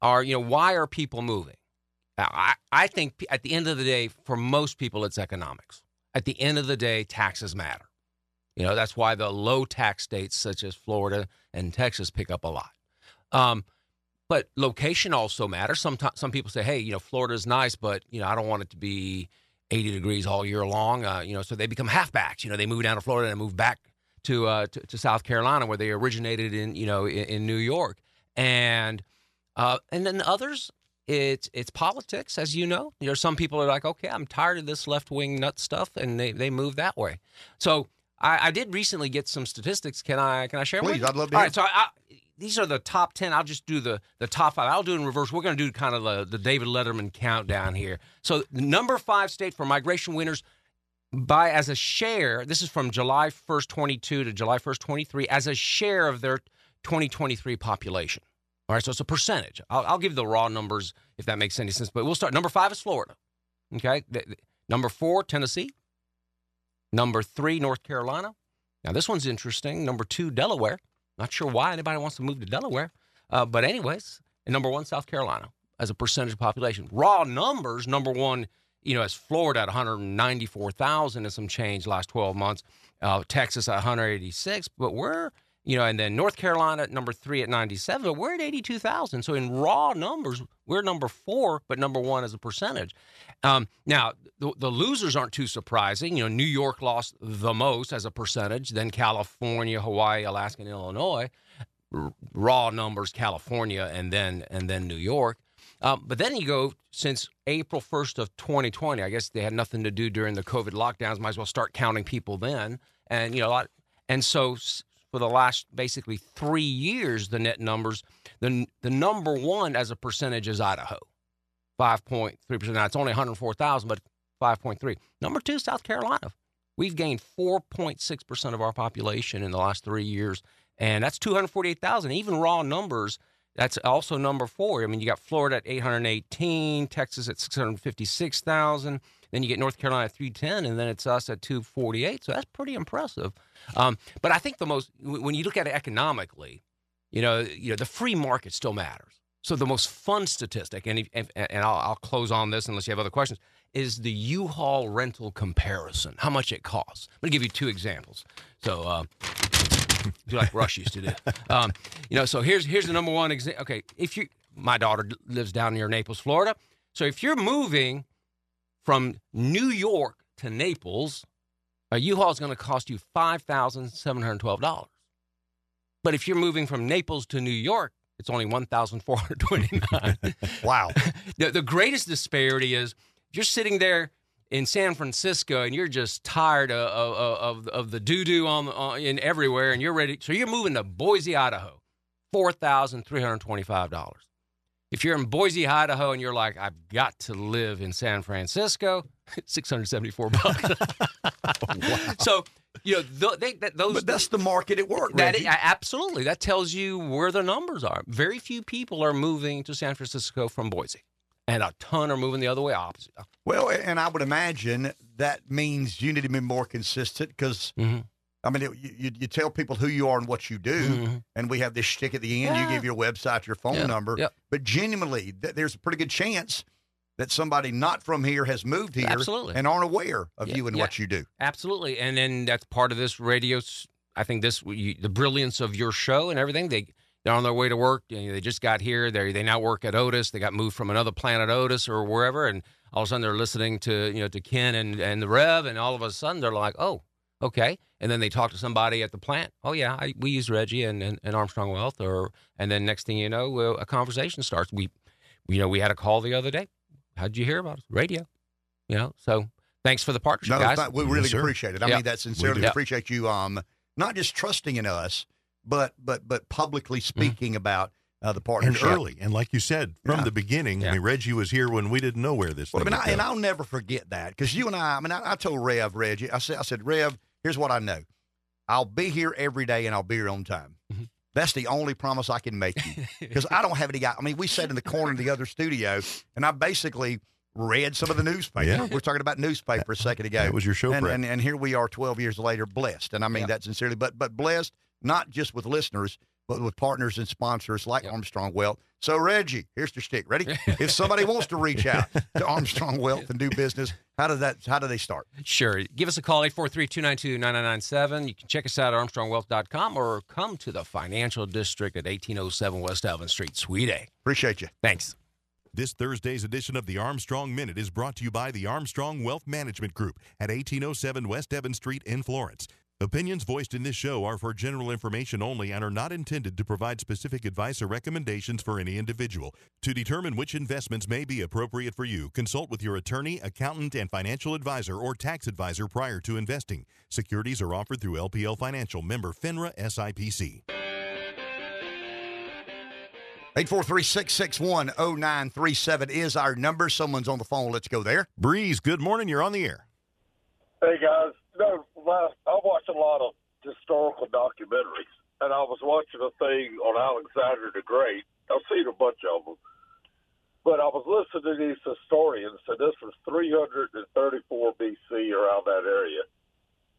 [0.02, 1.56] are, you know, why are people moving?
[2.18, 5.82] Now, I I think at the end of the day, for most people, it's economics.
[6.14, 7.86] At the end of the day, taxes matter.
[8.56, 12.44] You know, that's why the low tax states such as Florida and Texas pick up
[12.44, 12.70] a lot.
[13.32, 13.64] Um,
[14.28, 15.80] but location also matters.
[15.80, 18.62] Sometimes some people say, hey, you know, Florida's nice, but you know, I don't want
[18.62, 19.28] it to be
[19.70, 21.04] 80 degrees all year long.
[21.04, 22.44] Uh, you know, so they become halfbacks.
[22.44, 23.80] You know, they move down to Florida and move back
[24.24, 27.56] to, uh, to to South Carolina where they originated in you know in, in New
[27.56, 27.98] York,
[28.36, 29.02] and
[29.56, 30.70] uh, and then others.
[31.08, 32.92] It's it's politics, as you know.
[33.00, 35.96] You know, some people are like, okay, I'm tired of this left wing nut stuff,
[35.96, 37.18] and they, they move that way.
[37.58, 37.88] So
[38.20, 40.02] I, I did recently get some statistics.
[40.02, 40.82] Can I can I share?
[40.82, 41.06] Please, you?
[41.06, 41.86] I'd love to All hear right, so I,
[42.40, 43.32] these are the top ten.
[43.32, 44.68] I'll just do the the top five.
[44.68, 45.32] I'll do it in reverse.
[45.32, 48.00] We're going to do kind of the, the David Letterman countdown here.
[48.22, 50.42] So number five state for migration winners
[51.12, 52.44] by as a share.
[52.44, 56.08] This is from July first, twenty two to July first, twenty three, as a share
[56.08, 56.40] of their
[56.82, 58.22] twenty twenty three population.
[58.68, 59.60] All right, so it's a percentage.
[59.68, 61.90] I'll, I'll give the raw numbers if that makes any sense.
[61.90, 62.32] But we'll start.
[62.32, 63.14] Number five is Florida.
[63.74, 64.02] Okay.
[64.68, 65.70] Number four, Tennessee.
[66.92, 68.34] Number three, North Carolina.
[68.84, 69.84] Now this one's interesting.
[69.84, 70.78] Number two, Delaware.
[71.20, 72.92] Not sure why anybody wants to move to Delaware,
[73.28, 76.88] uh, but anyways, number one, South Carolina as a percentage of population.
[76.90, 78.46] Raw numbers, number one,
[78.82, 82.62] you know, as Florida at 194,000 and some change last 12 months.
[83.02, 85.30] Uh, Texas at 186, but we're
[85.64, 89.22] you know, and then North Carolina at number three at 97, but we're at 82,000.
[89.22, 92.94] So in raw numbers, we're number four, but number one as a percentage.
[93.42, 96.16] Um, now, the, the losers aren't too surprising.
[96.16, 100.70] You know, New York lost the most as a percentage, then California, Hawaii, Alaska, and
[100.70, 101.28] Illinois.
[101.92, 105.38] R- raw numbers, California, and then and then New York.
[105.82, 109.02] Um, but then you go since April 1st of 2020.
[109.02, 111.18] I guess they had nothing to do during the COVID lockdowns.
[111.18, 112.78] Might as well start counting people then.
[113.08, 113.68] And you know, a lot,
[114.08, 114.56] and so
[115.10, 118.02] for the last basically three years, the net numbers,
[118.40, 120.98] the the number one as a percentage is Idaho,
[121.78, 122.76] five point three percent.
[122.76, 124.00] Now it's only one hundred four thousand, but
[124.38, 124.96] five point three.
[125.20, 126.32] Number two, South Carolina.
[126.76, 130.42] We've gained four point six percent of our population in the last three years,
[130.78, 132.10] and that's 248,000.
[132.12, 133.18] Even raw numbers,
[133.54, 134.82] that's also number four.
[134.82, 139.00] I mean, you got Florida at 818, Texas at 656,000.
[139.30, 142.24] Then you get North Carolina at 310, and then it's us at 248.
[142.24, 143.32] So that's pretty impressive.
[143.76, 146.62] Um, but I think the most, when you look at it economically,
[147.10, 149.20] you know, you know, the free market still matters.
[149.42, 152.92] So the most fun statistic, and and, and I'll, I'll close on this unless you
[152.92, 153.40] have other questions,
[153.72, 156.14] is the U-Haul rental comparison.
[156.18, 157.08] How much it costs.
[157.10, 158.24] I'm going to give you two examples.
[158.62, 159.04] So, uh,
[160.30, 161.08] like Rush used to do.
[161.48, 161.72] Um,
[162.08, 163.62] you know, so here's here's the number one example.
[163.62, 166.54] Okay, if you, my daughter lives down near Naples, Florida.
[166.92, 168.04] So if you're moving
[168.84, 171.24] from New York to Naples,
[171.90, 174.90] a U-Haul is going to cost you five thousand seven hundred twelve dollars.
[176.02, 179.40] But if you're moving from Naples to New York, it's only one thousand four hundred
[179.40, 180.16] twenty-nine.
[180.64, 180.90] wow.
[181.38, 182.94] the, the greatest disparity is
[183.32, 184.10] you're sitting there
[184.50, 188.68] in San Francisco and you're just tired of of, of, of the doo doo on,
[188.68, 190.18] on in everywhere, and you're ready.
[190.20, 191.80] So you're moving to Boise, Idaho,
[192.32, 194.22] four thousand three hundred twenty-five dollars.
[194.90, 199.04] If you're in Boise, Idaho, and you're like, I've got to live in San Francisco,
[199.46, 200.62] six hundred seventy-four bucks.
[201.68, 201.98] wow.
[202.20, 202.44] So
[202.84, 203.94] you know, th- they, that, those.
[203.94, 205.12] But that's the market at work.
[205.14, 208.02] That is, absolutely, that tells you where the numbers are.
[208.06, 211.02] Very few people are moving to San Francisco from Boise,
[211.48, 213.12] and a ton are moving the other way opposite.
[213.44, 217.72] Well, and I would imagine that means you need to be more consistent because.
[217.78, 218.00] Mm-hmm.
[218.42, 221.16] I mean, it, you, you tell people who you are and what you do, mm-hmm.
[221.36, 222.56] and we have this shtick at the end.
[222.56, 222.70] Yeah.
[222.70, 223.86] You give your website, your phone yeah.
[223.86, 224.32] number, yep.
[224.50, 226.64] but genuinely, th- there's a pretty good chance
[227.20, 229.54] that somebody not from here has moved here Absolutely.
[229.54, 230.82] and aren't aware of yeah, you and yeah.
[230.82, 231.26] what you do.
[231.38, 231.98] Absolutely.
[231.98, 233.60] And then that's part of this radio.
[234.16, 236.70] I think this you, the brilliance of your show and everything.
[236.70, 236.86] They
[237.22, 238.04] they're on their way to work.
[238.08, 239.10] You know, they just got here.
[239.10, 240.30] They they now work at Otis.
[240.30, 243.34] They got moved from another planet Otis or wherever, and all of a sudden they're
[243.34, 246.40] listening to you know to Ken and and the Rev, and all of a sudden
[246.40, 247.02] they're like, oh,
[247.42, 247.78] okay.
[248.00, 249.52] And then they talk to somebody at the plant.
[249.62, 253.04] Oh yeah, I, we use Reggie and, and, and Armstrong Wealth, or and then next
[253.04, 254.72] thing you know, a conversation starts.
[254.72, 254.88] We,
[255.50, 256.68] you know, we had a call the other day
[257.20, 257.84] how'd you hear about us?
[257.90, 258.26] Radio.
[258.88, 259.46] You know, so
[259.84, 260.78] thanks for the partnership, no, guys.
[260.78, 261.82] Th- we really yes, appreciate it.
[261.82, 261.96] I yep.
[261.98, 262.64] mean that sincerely.
[262.64, 263.60] Appreciate you um
[263.96, 265.26] not just trusting in us,
[265.64, 267.58] but but but publicly speaking mm-hmm.
[267.58, 267.92] about
[268.22, 269.16] uh, the partnership and early.
[269.20, 270.24] And like you said, from yeah.
[270.24, 270.90] the beginning, yeah.
[270.90, 272.72] I mean, Reggie was here when we didn't know where this.
[272.72, 273.22] Well, thing I mean, would I, and.
[273.22, 274.96] I'll never forget that because you and I.
[274.96, 276.30] I mean, I, I told Rev Reggie.
[276.30, 278.00] I said, I said, Rev, here's what I know.
[278.68, 280.76] I'll be here every day, and I'll be here on time.
[280.92, 281.04] Mm-hmm.
[281.34, 284.14] That's the only promise I can make you because I don't have any guy.
[284.18, 286.00] I mean, we sat in the corner of the other studio,
[286.34, 287.20] and I basically
[287.54, 288.66] read some of the newspaper.
[288.66, 288.86] Yeah.
[288.90, 290.42] We're talking about newspaper a second ago.
[290.42, 293.12] That was your show, and, and, and here we are 12 years later, blessed.
[293.14, 293.46] And I mean Yeah.
[293.48, 294.72] that sincerely, but but blessed
[295.02, 296.18] not just with listeners,
[296.50, 298.12] but with partners and sponsors like Yep.
[298.12, 298.78] Armstrong Wealth.
[299.00, 300.28] So Reggie, here's the stick.
[300.28, 300.46] Ready?
[300.66, 304.56] if somebody wants to reach out to Armstrong Wealth and do business, how does that?
[304.66, 305.28] How do they start?
[305.44, 305.84] Sure.
[305.94, 308.28] Give us a call, 843-292-9997.
[308.28, 312.80] You can check us out at armstrongwealth.com or come to the Financial District at 1807
[312.80, 314.08] West Alvin Street, Suite A.
[314.24, 314.68] Appreciate you.
[314.82, 315.14] Thanks.
[315.72, 319.46] This Thursday's edition of the Armstrong Minute is brought to you by the Armstrong Wealth
[319.46, 322.66] Management Group at 1807 West Evan Street in Florence.
[323.02, 326.66] Opinions voiced in this show are for general information only and are not intended to
[326.66, 329.54] provide specific advice or recommendations for any individual.
[329.80, 334.10] To determine which investments may be appropriate for you, consult with your attorney, accountant, and
[334.10, 336.84] financial advisor or tax advisor prior to investing.
[337.08, 340.64] Securities are offered through LPL Financial member FINRA SIPC.
[343.56, 346.90] 843-661-0937 is our number.
[346.90, 347.72] Someone's on the phone.
[347.72, 348.26] Let's go there.
[348.36, 349.26] Breeze, good morning.
[349.26, 349.86] You're on the air.
[350.82, 351.84] Hey guys, no,
[352.48, 355.12] I watch a lot of historical documentaries,
[355.44, 358.24] and I was watching a thing on Alexander the Great.
[358.48, 359.60] I've seen a bunch of them,
[360.64, 363.92] but I was listening to these historians, and this was 334
[364.80, 366.24] BC around that area,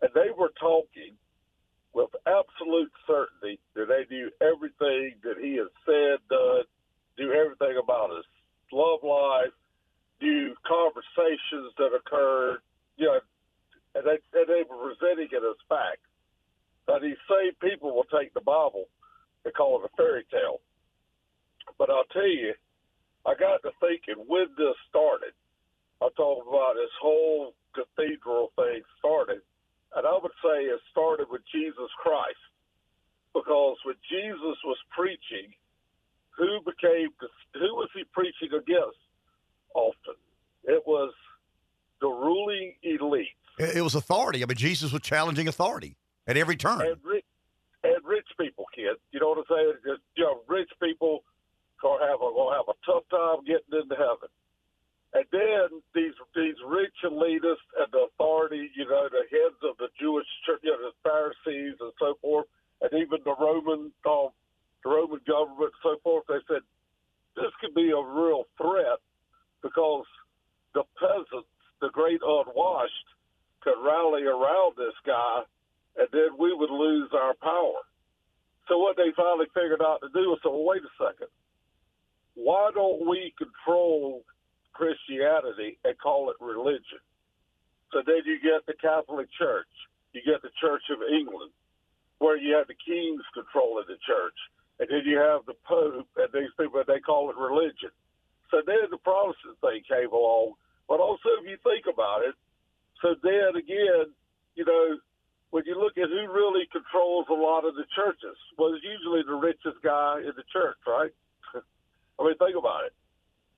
[0.06, 1.18] and they were talking
[1.94, 6.64] with absolute certainty that they knew everything that he had said, done,
[7.18, 8.26] knew everything about his
[8.72, 9.52] love life,
[10.22, 12.60] knew conversations that occurred,
[12.96, 13.20] you know,
[13.96, 16.04] and they, and they were presenting it as fact.
[16.88, 18.86] Now, these same people will take the Bible
[19.46, 20.62] and call it a fairy tale.
[21.78, 22.54] But I'll tell you,
[23.26, 25.34] I got to thinking when this started.
[26.02, 29.42] I talked about this whole cathedral thing started,
[29.96, 32.42] and I would say it started with Jesus Christ.
[33.34, 35.54] Because when Jesus was preaching,
[36.36, 37.14] who became
[37.54, 39.00] who was he preaching against
[39.76, 40.18] often?
[40.64, 41.14] It was
[42.02, 44.44] the ruling elite It, was authority.
[44.44, 45.98] I mean, Jesus was challenging authority
[46.28, 46.82] at every turn.
[46.82, 47.26] and rich
[47.84, 48.98] and rich people, kid.
[49.12, 49.74] You know what I'm saying?
[49.86, 51.24] Just, you know, rich people
[51.82, 54.30] gonna have a gonna have a tough time getting into heaven.
[55.14, 59.90] And then these these rich elitists and the authority, you know, the heads of the
[60.00, 62.48] Jewish church, you know, the Pharisees and so forth,
[62.82, 64.30] and even the Roman, uh,
[64.84, 66.24] the Roman government, and so forth.
[66.30, 66.62] They said
[67.36, 69.00] this could be a real threat
[69.62, 70.06] because
[70.74, 71.50] the peasants,
[71.82, 73.10] the great unwashed,
[73.62, 75.44] could rally around this guy,
[75.98, 77.82] and then we would lose our power.
[78.68, 81.28] So what they finally figured out to do was, well, wait a second,
[82.36, 84.24] why don't we control
[84.74, 87.04] Christianity and call it religion?
[87.92, 89.68] So then you get the Catholic Church,
[90.14, 91.52] you get the Church of England,
[92.20, 94.38] where you have the kings controlling the church,
[94.80, 97.90] and then you have the Pope and these people, they call it religion.
[98.50, 100.54] So then the Protestant thing came along.
[100.88, 102.36] But also, if you think about it,
[103.02, 104.14] so then again,
[104.56, 104.98] you know,
[105.52, 109.22] when you look at who really controls a lot of the churches, well, it's usually
[109.28, 111.12] the richest guy in the church, right?
[112.20, 112.96] I mean, think about it.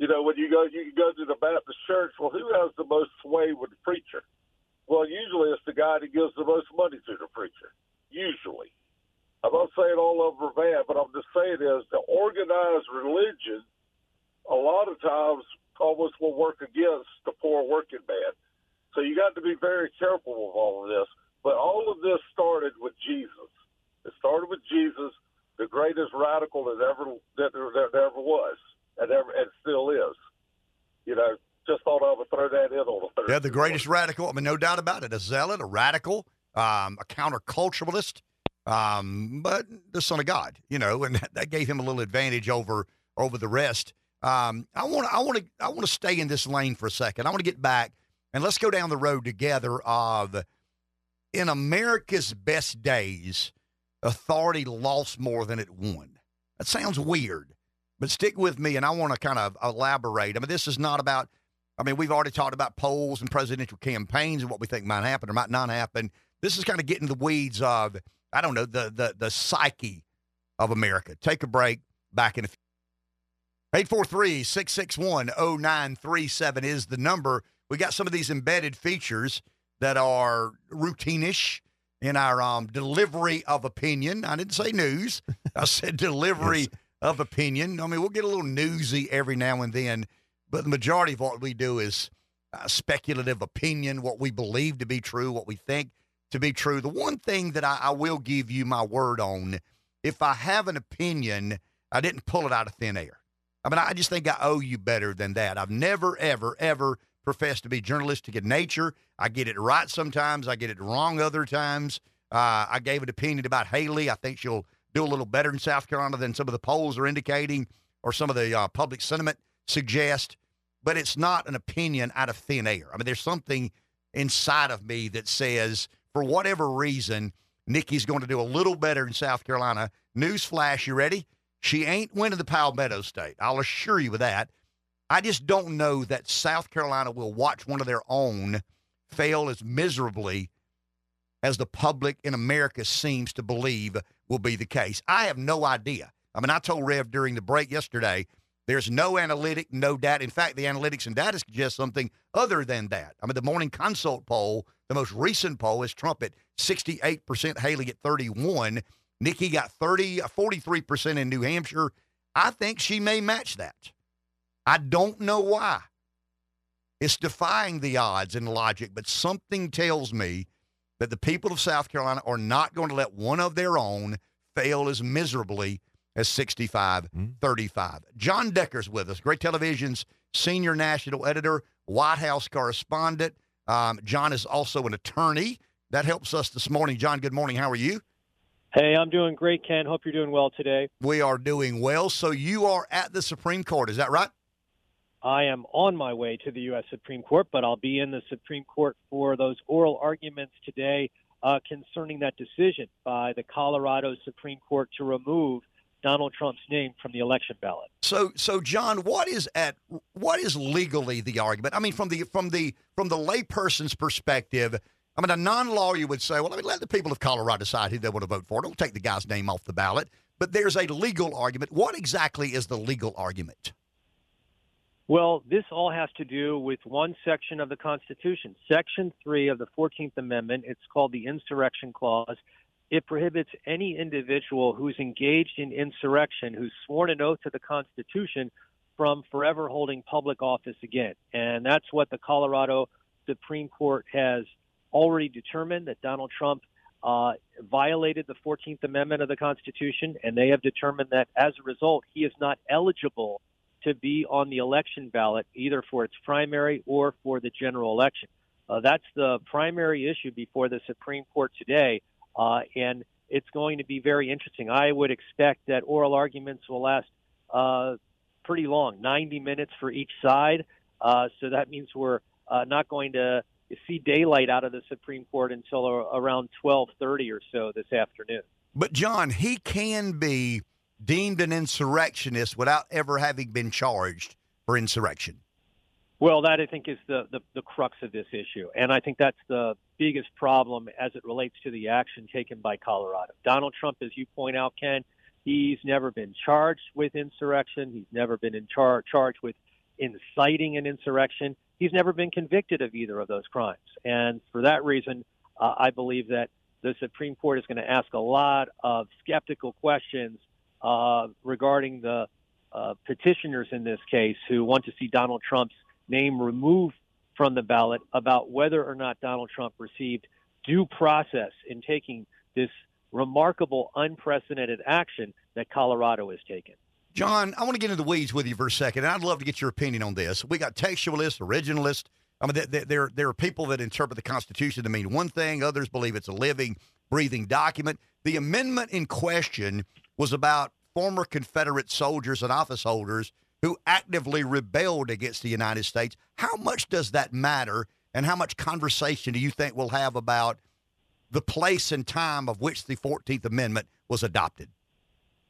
[0.01, 2.11] You know, when you go, you can go to the Baptist church.
[2.19, 4.25] Well, who has the most sway with the preacher?
[4.87, 7.71] Well, usually it's the guy that gives the most money to the preacher.
[8.09, 8.73] Usually,
[9.45, 12.89] I'm not saying all of them are bad, but I'm just saying is the organized
[12.89, 13.63] religion
[14.49, 15.45] a lot of times
[15.79, 18.33] almost will work against the poor working man.
[18.95, 21.07] So you got to be very careful with all of this.
[21.43, 23.51] But all of this started with Jesus.
[24.05, 25.11] It started with Jesus,
[25.57, 28.57] the greatest radical that ever that there, that ever was,
[28.97, 30.15] and ever and still is.
[31.05, 31.35] You know,
[31.67, 34.29] just thought I would throw that in on the Yeah, the greatest radical.
[34.29, 35.13] I mean, no doubt about it.
[35.13, 36.25] A zealot, a radical,
[36.55, 38.21] um, a counterculturalist,
[38.65, 40.59] um, but the son of God.
[40.69, 42.87] You know, and that, that gave him a little advantage over
[43.17, 43.93] over the rest.
[44.21, 46.91] Um, I want I want to I want to stay in this lane for a
[46.91, 47.27] second.
[47.27, 47.91] I want to get back
[48.33, 50.43] and let's go down the road together of
[51.33, 53.51] in America's best days,
[54.01, 56.19] authority lost more than it won.
[56.57, 57.53] That sounds weird,
[57.99, 60.35] but stick with me and I want to kind of elaborate.
[60.35, 61.29] I mean, this is not about
[61.77, 65.03] I mean, we've already talked about polls and presidential campaigns and what we think might
[65.03, 66.11] happen or might not happen.
[66.41, 67.97] This is kind of getting the weeds of
[68.31, 70.03] I don't know the the the psyche
[70.59, 71.15] of America.
[71.19, 71.79] Take a break.
[72.13, 72.57] Back in a few.
[73.73, 77.43] 843 661 0937 is the number.
[77.73, 79.41] We got some of these embedded features
[79.81, 81.59] that are routinish
[82.03, 84.23] in our um, delivery of opinion.
[84.25, 85.23] I didn't say news,
[85.55, 86.69] I said delivery yes.
[87.01, 87.79] of opinion.
[87.79, 90.05] I mean, we'll get a little newsy every now and then,
[90.51, 92.11] but the majority of what we do is
[92.53, 95.89] uh, speculative opinion, what we believe to be true, what we think
[96.29, 96.79] to be true.
[96.79, 99.57] The one thing that I, I will give you my word on
[100.03, 101.57] if I have an opinion,
[101.91, 103.17] I didn't pull it out of thin air.
[103.65, 105.57] I mean, I just think I owe you better than that.
[105.57, 108.93] I've never, ever, ever professed to be journalistic in nature.
[109.17, 111.99] I get it right sometimes, I get it wrong other times.
[112.31, 114.09] Uh, I gave an opinion about Haley.
[114.09, 116.97] I think she'll do a little better in South Carolina than some of the polls
[116.97, 117.67] are indicating
[118.01, 120.35] or some of the uh, public sentiment suggest.
[120.83, 122.89] But it's not an opinion out of thin air.
[122.93, 123.71] I mean, there's something
[124.13, 127.33] inside of me that says, for whatever reason,
[127.67, 129.89] Nikki's going to do a little better in South Carolina.
[130.17, 131.25] Newsflash, you ready?
[131.61, 133.35] She ain't winning the Palmetto State.
[133.39, 134.49] I'll assure you of that.
[135.13, 138.63] I just don't know that South Carolina will watch one of their own
[139.11, 140.49] fail as miserably
[141.43, 143.95] as the public in America seems to believe
[144.27, 145.03] will be the case.
[145.07, 146.11] I have no idea.
[146.33, 148.25] I mean, I told Rev during the break yesterday,
[148.65, 150.23] there's no analytic, no data.
[150.23, 153.13] In fact, the analytics and data suggest something other than that.
[153.21, 157.89] I mean, the morning consult poll, the most recent poll, is Trump at 68%, Haley
[157.89, 158.81] at 31.
[159.21, 161.91] Nikki got 30, 43% in New Hampshire.
[162.33, 163.75] I think she may match that.
[164.65, 165.81] I don't know why.
[166.99, 170.47] It's defying the odds and logic, but something tells me
[170.99, 174.17] that the people of South Carolina are not going to let one of their own
[174.55, 175.81] fail as miserably
[176.15, 177.25] as 65 mm-hmm.
[177.41, 178.05] 35.
[178.15, 183.35] Jon Decker's with us, Gray Television's senior national editor, White House correspondent.
[183.67, 185.59] Um, Jon is also an attorney.
[185.91, 186.97] That helps us this morning.
[186.97, 187.55] Jon, good morning.
[187.55, 188.01] How are you?
[188.73, 189.85] Hey, I'm doing great, Ken.
[189.85, 190.89] Hope you're doing well today.
[191.01, 192.09] We are doing well.
[192.09, 194.29] So you are at the Supreme Court, is that right?
[195.23, 196.83] I am on my way to the U.S.
[196.89, 201.09] Supreme Court, but I'll be in the Supreme Court for those oral arguments today
[201.41, 205.63] uh, concerning that decision by the Colorado Supreme Court to remove
[206.03, 207.89] Donald Trump's name from the election ballot.
[208.01, 209.77] So, so Jon, what is at
[210.13, 211.73] what is legally the argument?
[211.73, 214.77] I mean, from the from the from the layperson's perspective,
[215.15, 217.91] I mean, a non-lawyer would say, well, I mean, let the people of Colorado decide
[217.91, 218.61] who they want to vote for.
[218.61, 220.09] Don't take the guy's name off the ballot.
[220.39, 221.71] But there's a legal argument.
[221.71, 223.71] What exactly is the legal argument?
[225.09, 229.57] Well, this all has to do with one section of the Constitution, Section 3 of
[229.57, 230.63] the 14th Amendment.
[230.65, 232.37] It's called the Insurrection Clause.
[232.89, 238.49] It prohibits any individual who's engaged in insurrection, who's sworn an oath to the Constitution,
[238.95, 241.15] from forever holding public office again.
[241.33, 242.87] And that's what the Colorado
[243.25, 244.45] Supreme Court has
[244.93, 246.61] already determined that Donald Trump
[247.03, 251.63] uh, violated the 14th Amendment of the Constitution, and they have determined that as a
[251.63, 253.41] result, he is not eligible
[253.83, 258.29] to be on the election ballot either for its primary or for the general election.
[258.69, 262.01] Uh, that's the primary issue before the Supreme Court today,
[262.35, 264.69] uh, and it's going to be very interesting.
[264.69, 267.07] I would expect that oral arguments will last
[267.53, 267.95] uh,
[268.43, 270.65] pretty long 90 minutes for each side.
[271.01, 273.43] Uh, so that means we're uh, not going to
[273.87, 278.41] see daylight out of the Supreme Court until around 12:30 or so this afternoon.
[278.75, 280.61] But Jon, he can be
[281.03, 284.35] deemed an insurrectionist without ever having been charged
[284.65, 285.39] for insurrection.
[286.19, 288.69] Well, that I think is the, the, the crux of this issue.
[288.75, 292.77] And I think that's the biggest problem as it relates to the action taken by
[292.77, 293.33] Colorado.
[293.43, 295.03] Donald Trump, as you point out, Ken,
[295.43, 297.91] he's never been charged with insurrection.
[297.91, 299.55] He's never been in char- charged with
[299.97, 301.57] inciting an insurrection.
[301.77, 303.79] He's never been convicted of either of those crimes.
[304.05, 305.25] And for that reason,
[305.59, 306.49] uh, I believe that
[306.83, 310.39] the Supreme Court is going to ask a lot of skeptical questions
[310.83, 312.27] uh, regarding the
[312.71, 315.75] uh, petitioners in this case who want to see Donald Trump's
[316.09, 316.95] name removed
[317.37, 320.27] from the ballot about whether or not Donald Trump received
[320.65, 322.25] due process in taking
[322.55, 322.69] this
[323.11, 326.75] remarkable, unprecedented action that Colorado has taken.
[327.13, 329.23] Jon, I want to get into the weeds with you for a second, and I'd
[329.23, 330.43] love to get your opinion on this.
[330.43, 332.05] We got textualists, originalists.
[332.41, 335.63] I mean, there, there are people that interpret the Constitution to mean one thing.
[335.63, 336.75] Others believe it's a living,
[337.09, 337.99] breathing document.
[338.23, 339.85] The amendment in question
[340.23, 346.15] was about former Confederate soldiers and office holders who actively rebelled against the United States.
[346.37, 350.59] How much does that matter, and how much conversation do you think we'll have about
[351.29, 354.69] the place and time of which the 14th Amendment was adopted?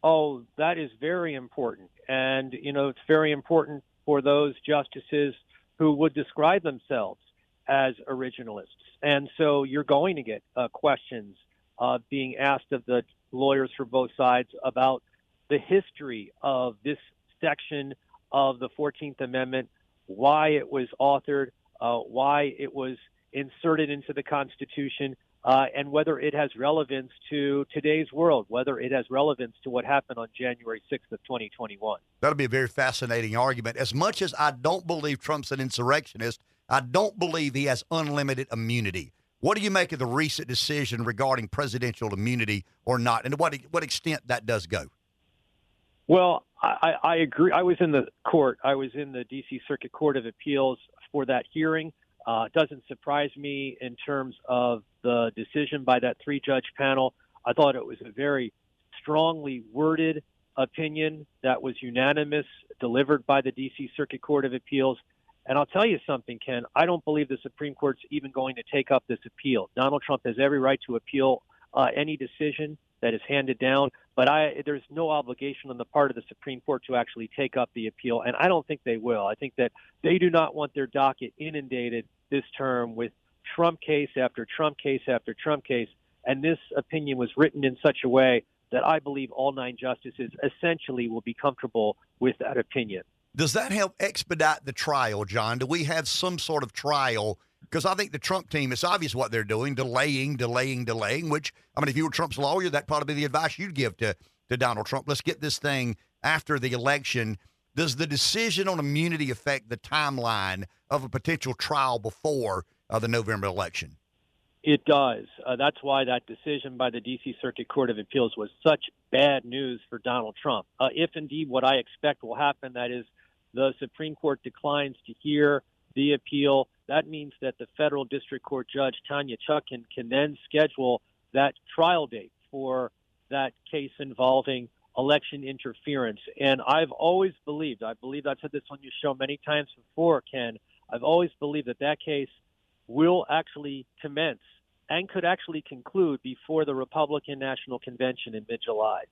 [0.04, 1.92] Oh, that is very important.
[2.08, 5.36] And, you know, it's very important for those justices
[5.78, 7.22] who would describe themselves
[7.68, 8.66] as originalists.
[9.04, 11.38] And so you're going to get uh, questions
[11.84, 13.04] uh, being asked of the
[13.34, 15.04] lawyers for both sides about
[15.50, 16.98] the history of this
[17.42, 17.94] section
[18.32, 19.70] of the 14th Amendment,
[20.06, 21.48] why it was authored,
[21.82, 22.96] uh, why it was
[23.34, 28.94] inserted into the Constitution, uh, and whether it has relevance to today's world, whether it
[28.94, 32.00] has relevance to what happened on January 6th of 2021.
[32.22, 33.76] That'll be a very fascinating argument.
[33.76, 38.48] As much as I don't believe Trump's an insurrectionist, I don't believe he has unlimited
[38.54, 39.12] immunity.
[39.44, 43.38] What do you make of the recent decision regarding presidential immunity or not, and to
[43.38, 44.86] what what extent that does go?
[46.08, 47.52] Well, I, I agree.
[47.52, 48.58] I was in the court.
[48.64, 49.60] I was in the D.C.
[49.68, 50.80] Circuit Court of Appeals
[51.12, 51.92] for that hearing.
[52.26, 57.14] Uh, doesn't surprise me in terms of the decision by that three judge panel.
[57.46, 58.54] I thought it was a very
[59.02, 60.24] strongly worded
[60.56, 62.46] opinion that was unanimous,
[62.80, 63.92] delivered by the D.C.
[63.98, 65.00] Circuit Court of Appeals.
[65.46, 66.64] And I'll tell you something, Ken.
[66.76, 69.70] I don't believe the Supreme Court's even going to take up this appeal.
[69.76, 74.30] Donald Trump has every right to appeal uh, any decision that is handed down, but
[74.30, 77.70] I, there's no obligation on the part of the Supreme Court to actually take up
[77.74, 79.28] the appeal, and I don't think they will.
[79.28, 79.74] I think that
[80.04, 83.12] they do not want their docket inundated this term with
[83.56, 85.90] Trump case after Trump case after Trump case.
[86.26, 90.32] And this opinion was written in such a way that I believe all nine justices
[90.42, 93.04] essentially will be comfortable with that opinion.
[93.36, 95.58] Does that help expedite the trial, Jon?
[95.58, 97.40] Do we have some sort of trial?
[97.62, 101.52] Because I think the Trump team, it's obvious what they're doing delaying, delaying, delaying, which,
[101.76, 104.16] I mean, if you were Trump's lawyer, that'd probably be the advice you'd give to,
[104.50, 105.08] to Donald Trump.
[105.08, 107.40] Let's get this thing after the election.
[107.76, 113.08] Does the decision on immunity affect the timeline of a potential trial before uh, the
[113.08, 113.98] November election?
[114.64, 115.26] It does.
[115.46, 117.36] Uh, that's why that decision by the D.C.
[117.42, 120.68] Circuit Court of Appeals was such bad news for Donald Trump.
[120.80, 123.06] Uh, if indeed what I expect will happen, that is,
[123.54, 125.64] the Supreme Court declines to hear
[125.96, 131.02] the appeal, that means that the federal district court judge, Tanya Chutkan, can then schedule
[131.34, 132.92] that trial date for
[133.30, 136.20] that case involving election interference.
[136.40, 140.22] And I've always believed, I believe I've said this on your show many times before,
[140.22, 140.58] Ken,
[140.92, 142.30] I've always believed that that case
[142.88, 144.42] will actually commence
[144.90, 149.04] and could actually conclude before the Republican National Convention in mid July.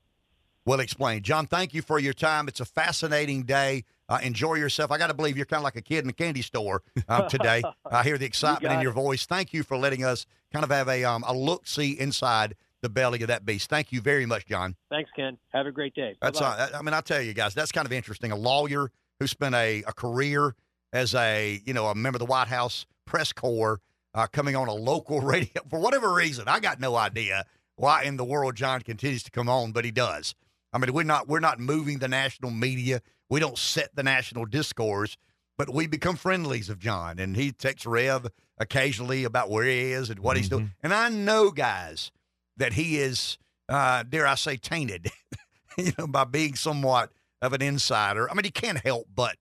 [0.65, 1.23] Well explained.
[1.23, 2.47] Jon, thank you for your time.
[2.47, 3.85] It's a fascinating day.
[4.11, 4.91] Uh, enjoy yourself.
[4.91, 7.21] I got to believe you're kind of like a kid in a candy store uh,
[7.29, 7.63] today.
[7.89, 9.25] I hear the excitement you in your voice.
[9.25, 12.89] Thank you for letting us kind of have a, um, a look see inside the
[12.89, 13.69] belly of that beast.
[13.69, 14.75] Thank you very much, Jon.
[14.89, 15.37] Thanks, Ken.
[15.53, 16.17] Have a great day.
[16.21, 18.33] That's uh, I mean, I tell you guys, that's kind of interesting.
[18.33, 18.91] A lawyer
[19.21, 20.55] who spent a, a career
[20.91, 23.79] as a you know a member of the White House press corps,
[24.13, 26.49] uh, coming on a local radio for whatever reason.
[26.49, 27.45] I got no idea
[27.77, 30.35] why in the world Jon continues to come on, but he does.
[30.73, 33.01] I mean, we're not we're not moving the national media.
[33.31, 35.15] We don't set the national discourse,
[35.57, 38.27] but we become friendlies of Jon, and he texts Rev
[38.57, 40.37] occasionally about where he is and what mm-hmm.
[40.37, 40.71] he's doing.
[40.83, 42.11] And I know, guys,
[42.57, 43.37] that he is,
[43.69, 45.09] uh, dare I say, tainted,
[45.77, 48.29] you know, by being somewhat of an insider.
[48.29, 49.37] I mean, he can't help but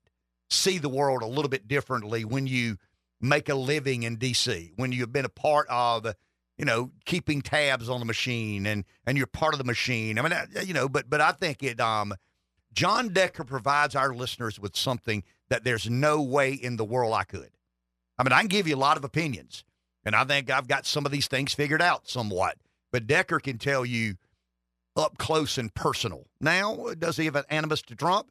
[0.48, 2.76] see the world a little bit differently when you
[3.20, 6.06] make a living in D.C., when you've been a part of,
[6.56, 10.16] you know, keeping tabs on the machine and and you're part of the machine.
[10.16, 10.32] I mean,
[10.64, 11.80] you know, but but I think it.
[11.80, 12.14] Um,
[12.72, 17.24] Jon Decker provides our listeners with something that there's no way in the world I
[17.24, 17.50] could.
[18.18, 19.64] I mean, I can give you a lot of opinions,
[20.04, 22.56] and I think I've got some of these things figured out somewhat.
[22.92, 24.16] But Decker can tell you
[24.96, 26.26] up close and personal.
[26.40, 28.30] Now, does he have an animus to Trump?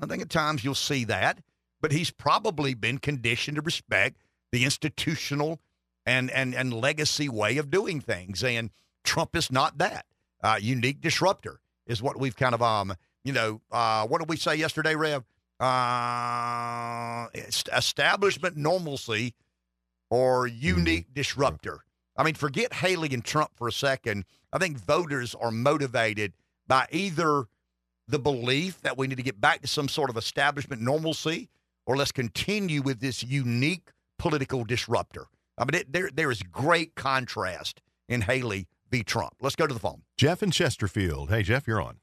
[0.00, 1.40] I think at times you'll see that,
[1.80, 4.22] but he's probably been conditioned to respect
[4.52, 5.60] the institutional
[6.06, 8.42] and and and legacy way of doing things.
[8.44, 8.70] And
[9.02, 10.06] Trump is not that.
[10.42, 12.94] Uh, unique disruptor is what we've kind of um
[13.24, 15.24] you know uh, what did we say yesterday, Rev?
[15.60, 17.26] Uh,
[17.72, 19.34] establishment normalcy
[20.10, 21.14] or unique mm-hmm.
[21.14, 21.80] disruptor.
[22.16, 24.24] I mean, forget Haley and Trump for a second.
[24.52, 26.32] I think voters are motivated
[26.66, 27.46] by either
[28.06, 31.48] the belief that we need to get back to some sort of establishment normalcy
[31.86, 35.26] or let's continue with this unique political disruptor.
[35.58, 39.02] I mean, it, there there is great contrast in Haley v.
[39.02, 39.34] Trump.
[39.40, 40.02] Let's go to the phone.
[40.16, 41.30] Jeff in Chesterfield.
[41.30, 41.98] Hey, Jeff, you're on.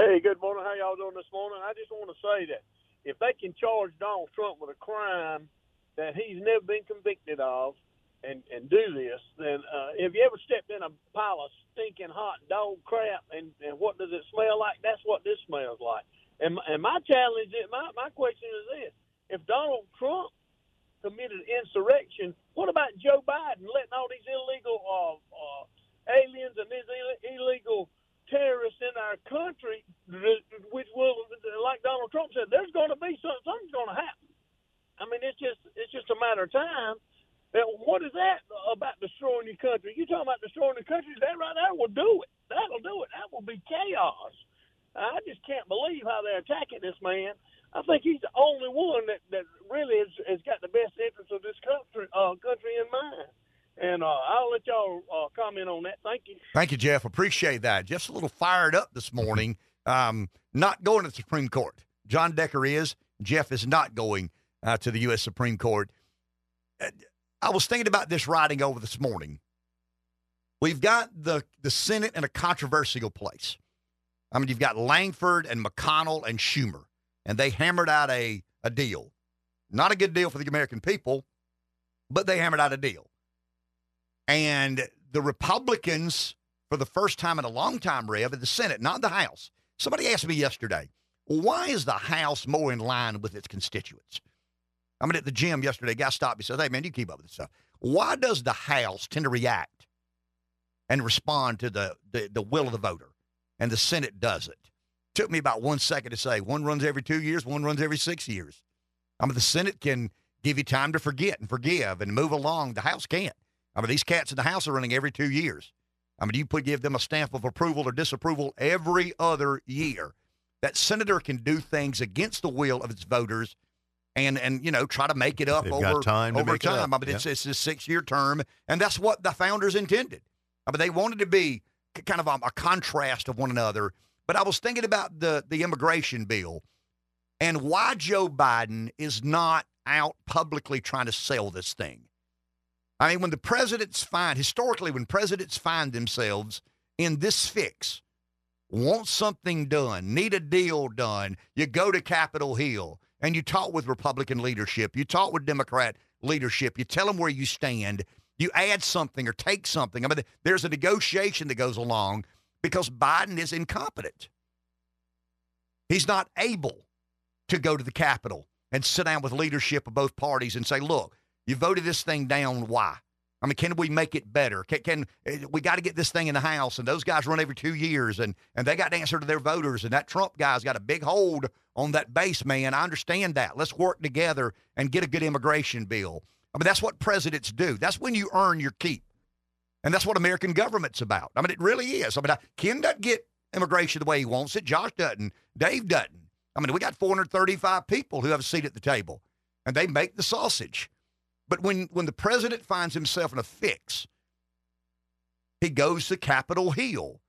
[0.00, 0.64] Hey, good morning.
[0.64, 1.60] How y'all doing this morning?
[1.60, 2.64] I just want to say that
[3.04, 5.52] if they can charge Donald Trump with a crime
[6.00, 7.76] that he's never been convicted of,
[8.24, 12.08] and and do this, then uh, have you ever stepped in a pile of stinking
[12.08, 14.80] hot dog crap and and what does it smell like?
[14.80, 16.08] That's what this smells like.
[16.40, 18.92] And and my challenge, my my question is this:
[19.28, 20.32] If Donald Trump
[21.02, 25.64] committed insurrection, what about Joe Biden letting all these illegal uh, uh,
[26.10, 26.88] aliens and these
[27.24, 27.90] illegal
[28.34, 29.86] terrorists in our country,
[30.74, 31.14] which will,
[31.62, 34.28] like Donald Trump said, there's going to be something, something's going to happen.
[34.98, 36.98] I mean, it's just it's just a matter of time
[37.62, 39.94] what is that about destroying your country?
[39.94, 41.14] You talking about destroying the country?
[41.22, 42.30] That right there will do it.
[42.50, 43.10] That'll do it.
[43.14, 44.34] That will be chaos.
[44.98, 47.38] I just can't believe how they're attacking this man.
[47.74, 51.30] I think he's the only one that, that really has, has got the best interest
[51.34, 53.30] of this country uh, country in mind.
[53.80, 55.98] And uh, I'll let y'all uh, comment on that.
[56.04, 56.36] Thank you.
[56.54, 57.04] Thank you, Jeff.
[57.04, 57.86] Appreciate that.
[57.86, 59.56] Jeff's a little fired up this morning.
[59.84, 61.74] Um, not going to the Supreme Court.
[62.06, 62.94] Jon Decker is.
[63.22, 64.30] Jeff is not going
[64.62, 65.22] uh, to the U.S.
[65.22, 65.90] Supreme Court.
[66.80, 66.90] Uh,
[67.42, 69.40] I was thinking about this writing over this morning.
[70.60, 73.58] We've got the, the Senate in a controversial place.
[74.32, 76.84] I mean, you've got Lankford and McConnell and Schumer,
[77.26, 79.12] and they hammered out a, a deal.
[79.70, 81.24] Not a good deal for the American people,
[82.10, 83.10] but they hammered out a deal.
[84.26, 86.34] And the Republicans,
[86.70, 89.50] for the first time in a long time, Rev, in the Senate, not the House.
[89.78, 90.88] Somebody asked me yesterday,
[91.26, 94.20] why is the House more in line with its constituents?
[95.00, 96.90] I mean, at the gym yesterday, a guy stopped me and said, Hey, man, you
[96.90, 97.50] keep up with this stuff.
[97.80, 99.86] Why does the House tend to react
[100.88, 103.10] and respond to the, the, the will of the voter
[103.58, 104.56] and the Senate doesn't?
[105.14, 107.98] Took me about one second to say one runs every two years, one runs every
[107.98, 108.62] six years.
[109.20, 110.10] I mean, the Senate can
[110.42, 112.74] give you time to forget and forgive and move along.
[112.74, 113.34] The House can't.
[113.76, 115.72] I mean, these cats in the House are running every two years.
[116.18, 120.14] I mean, you put give them a stamp of approval or disapproval every other year.
[120.62, 123.56] That senator can do things against the will of its voters
[124.16, 126.94] and and you know try to make it up They've over time over time.
[126.94, 130.22] I mean, it's it's a six year term, and that's what the founders intended.
[130.66, 131.62] I mean, they wanted to be
[132.06, 133.92] kind of a, a, contrast of one another.
[134.26, 136.62] But I was thinking about the the immigration bill
[137.40, 142.04] and why Joe Biden is not out publicly trying to sell this thing.
[143.00, 146.62] I mean, when the presidents find historically, when presidents find themselves
[146.96, 148.02] in this fix,
[148.70, 153.72] want something done, need a deal done, you go to Capitol Hill and you talk
[153.72, 158.04] with Republican leadership, you talk with Democrat leadership, you tell them where you stand,
[158.38, 160.04] you add something or take something.
[160.04, 162.24] I mean, there's a negotiation that goes along
[162.62, 164.28] because Biden is incompetent.
[165.88, 166.86] He's not able
[167.48, 170.80] to go to the Capitol and sit down with leadership of both parties and say,
[170.80, 171.16] look,
[171.46, 172.66] you voted this thing down.
[172.66, 172.96] Why?
[173.44, 174.64] I mean, can we make it better?
[174.64, 176.78] Can, can eh, we got to get this thing in the House?
[176.78, 179.38] And those guys run every two years, and and they got to answer to their
[179.38, 179.84] voters.
[179.84, 182.72] And that Trump guy's got a big hold on that base, man.
[182.72, 183.58] I understand that.
[183.58, 186.22] Let's work together and get a good immigration bill.
[186.54, 187.76] I mean, that's what presidents do.
[187.76, 189.02] That's when you earn your keep,
[189.82, 191.30] and that's what American government's about.
[191.36, 192.16] I mean, it really is.
[192.16, 194.64] I mean, Ken doesn't get immigration the way he wants it.
[194.64, 195.34] Josh doesn't.
[195.54, 196.18] Dave doesn't.
[196.56, 199.20] I mean, we got 435 people who have a seat at the table,
[199.66, 200.88] and they make the sausage.
[201.48, 204.06] But when, when the president finds himself in a fix,
[205.60, 207.20] he goes to Capitol Hill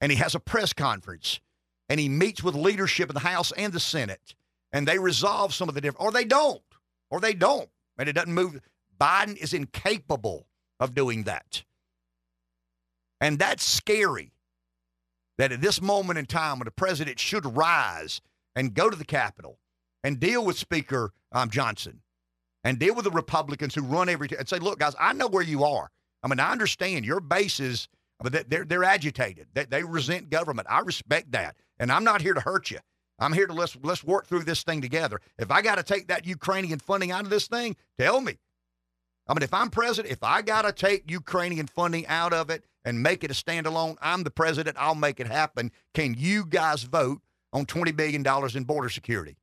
[0.00, 1.40] and he has a press conference
[1.88, 4.34] and he meets with leadership in the House and the Senate
[4.72, 6.62] and they resolve some of the different, or they don't,
[7.10, 8.60] or they don't, and it doesn't move.
[9.00, 10.46] Biden is incapable
[10.80, 11.64] of doing that.
[13.20, 14.32] And that's scary
[15.38, 18.20] that at this moment in time when the president should rise
[18.54, 19.58] and go to the Capitol
[20.02, 22.00] and deal with Speaker um, Johnson
[22.66, 25.44] and deal with the Republicans who run every and say, look, guys, I know where
[25.44, 25.88] you are.
[26.24, 27.86] I mean, I understand your bases,
[28.20, 29.46] but they're, they're agitated.
[29.54, 30.66] They, they resent government.
[30.68, 31.54] I respect that.
[31.78, 32.80] And I'm not here to hurt you.
[33.20, 35.20] I'm here to let's let's work through this thing together.
[35.38, 38.36] If I got to take that Ukrainian funding out of this thing, tell me.
[39.28, 42.64] I mean, if I'm president, if I got to take Ukrainian funding out of it
[42.84, 44.76] and make it a standalone, I'm the president.
[44.78, 45.70] I'll make it happen.
[45.94, 47.20] Can you guys vote
[47.52, 49.36] on $20 billion in border security?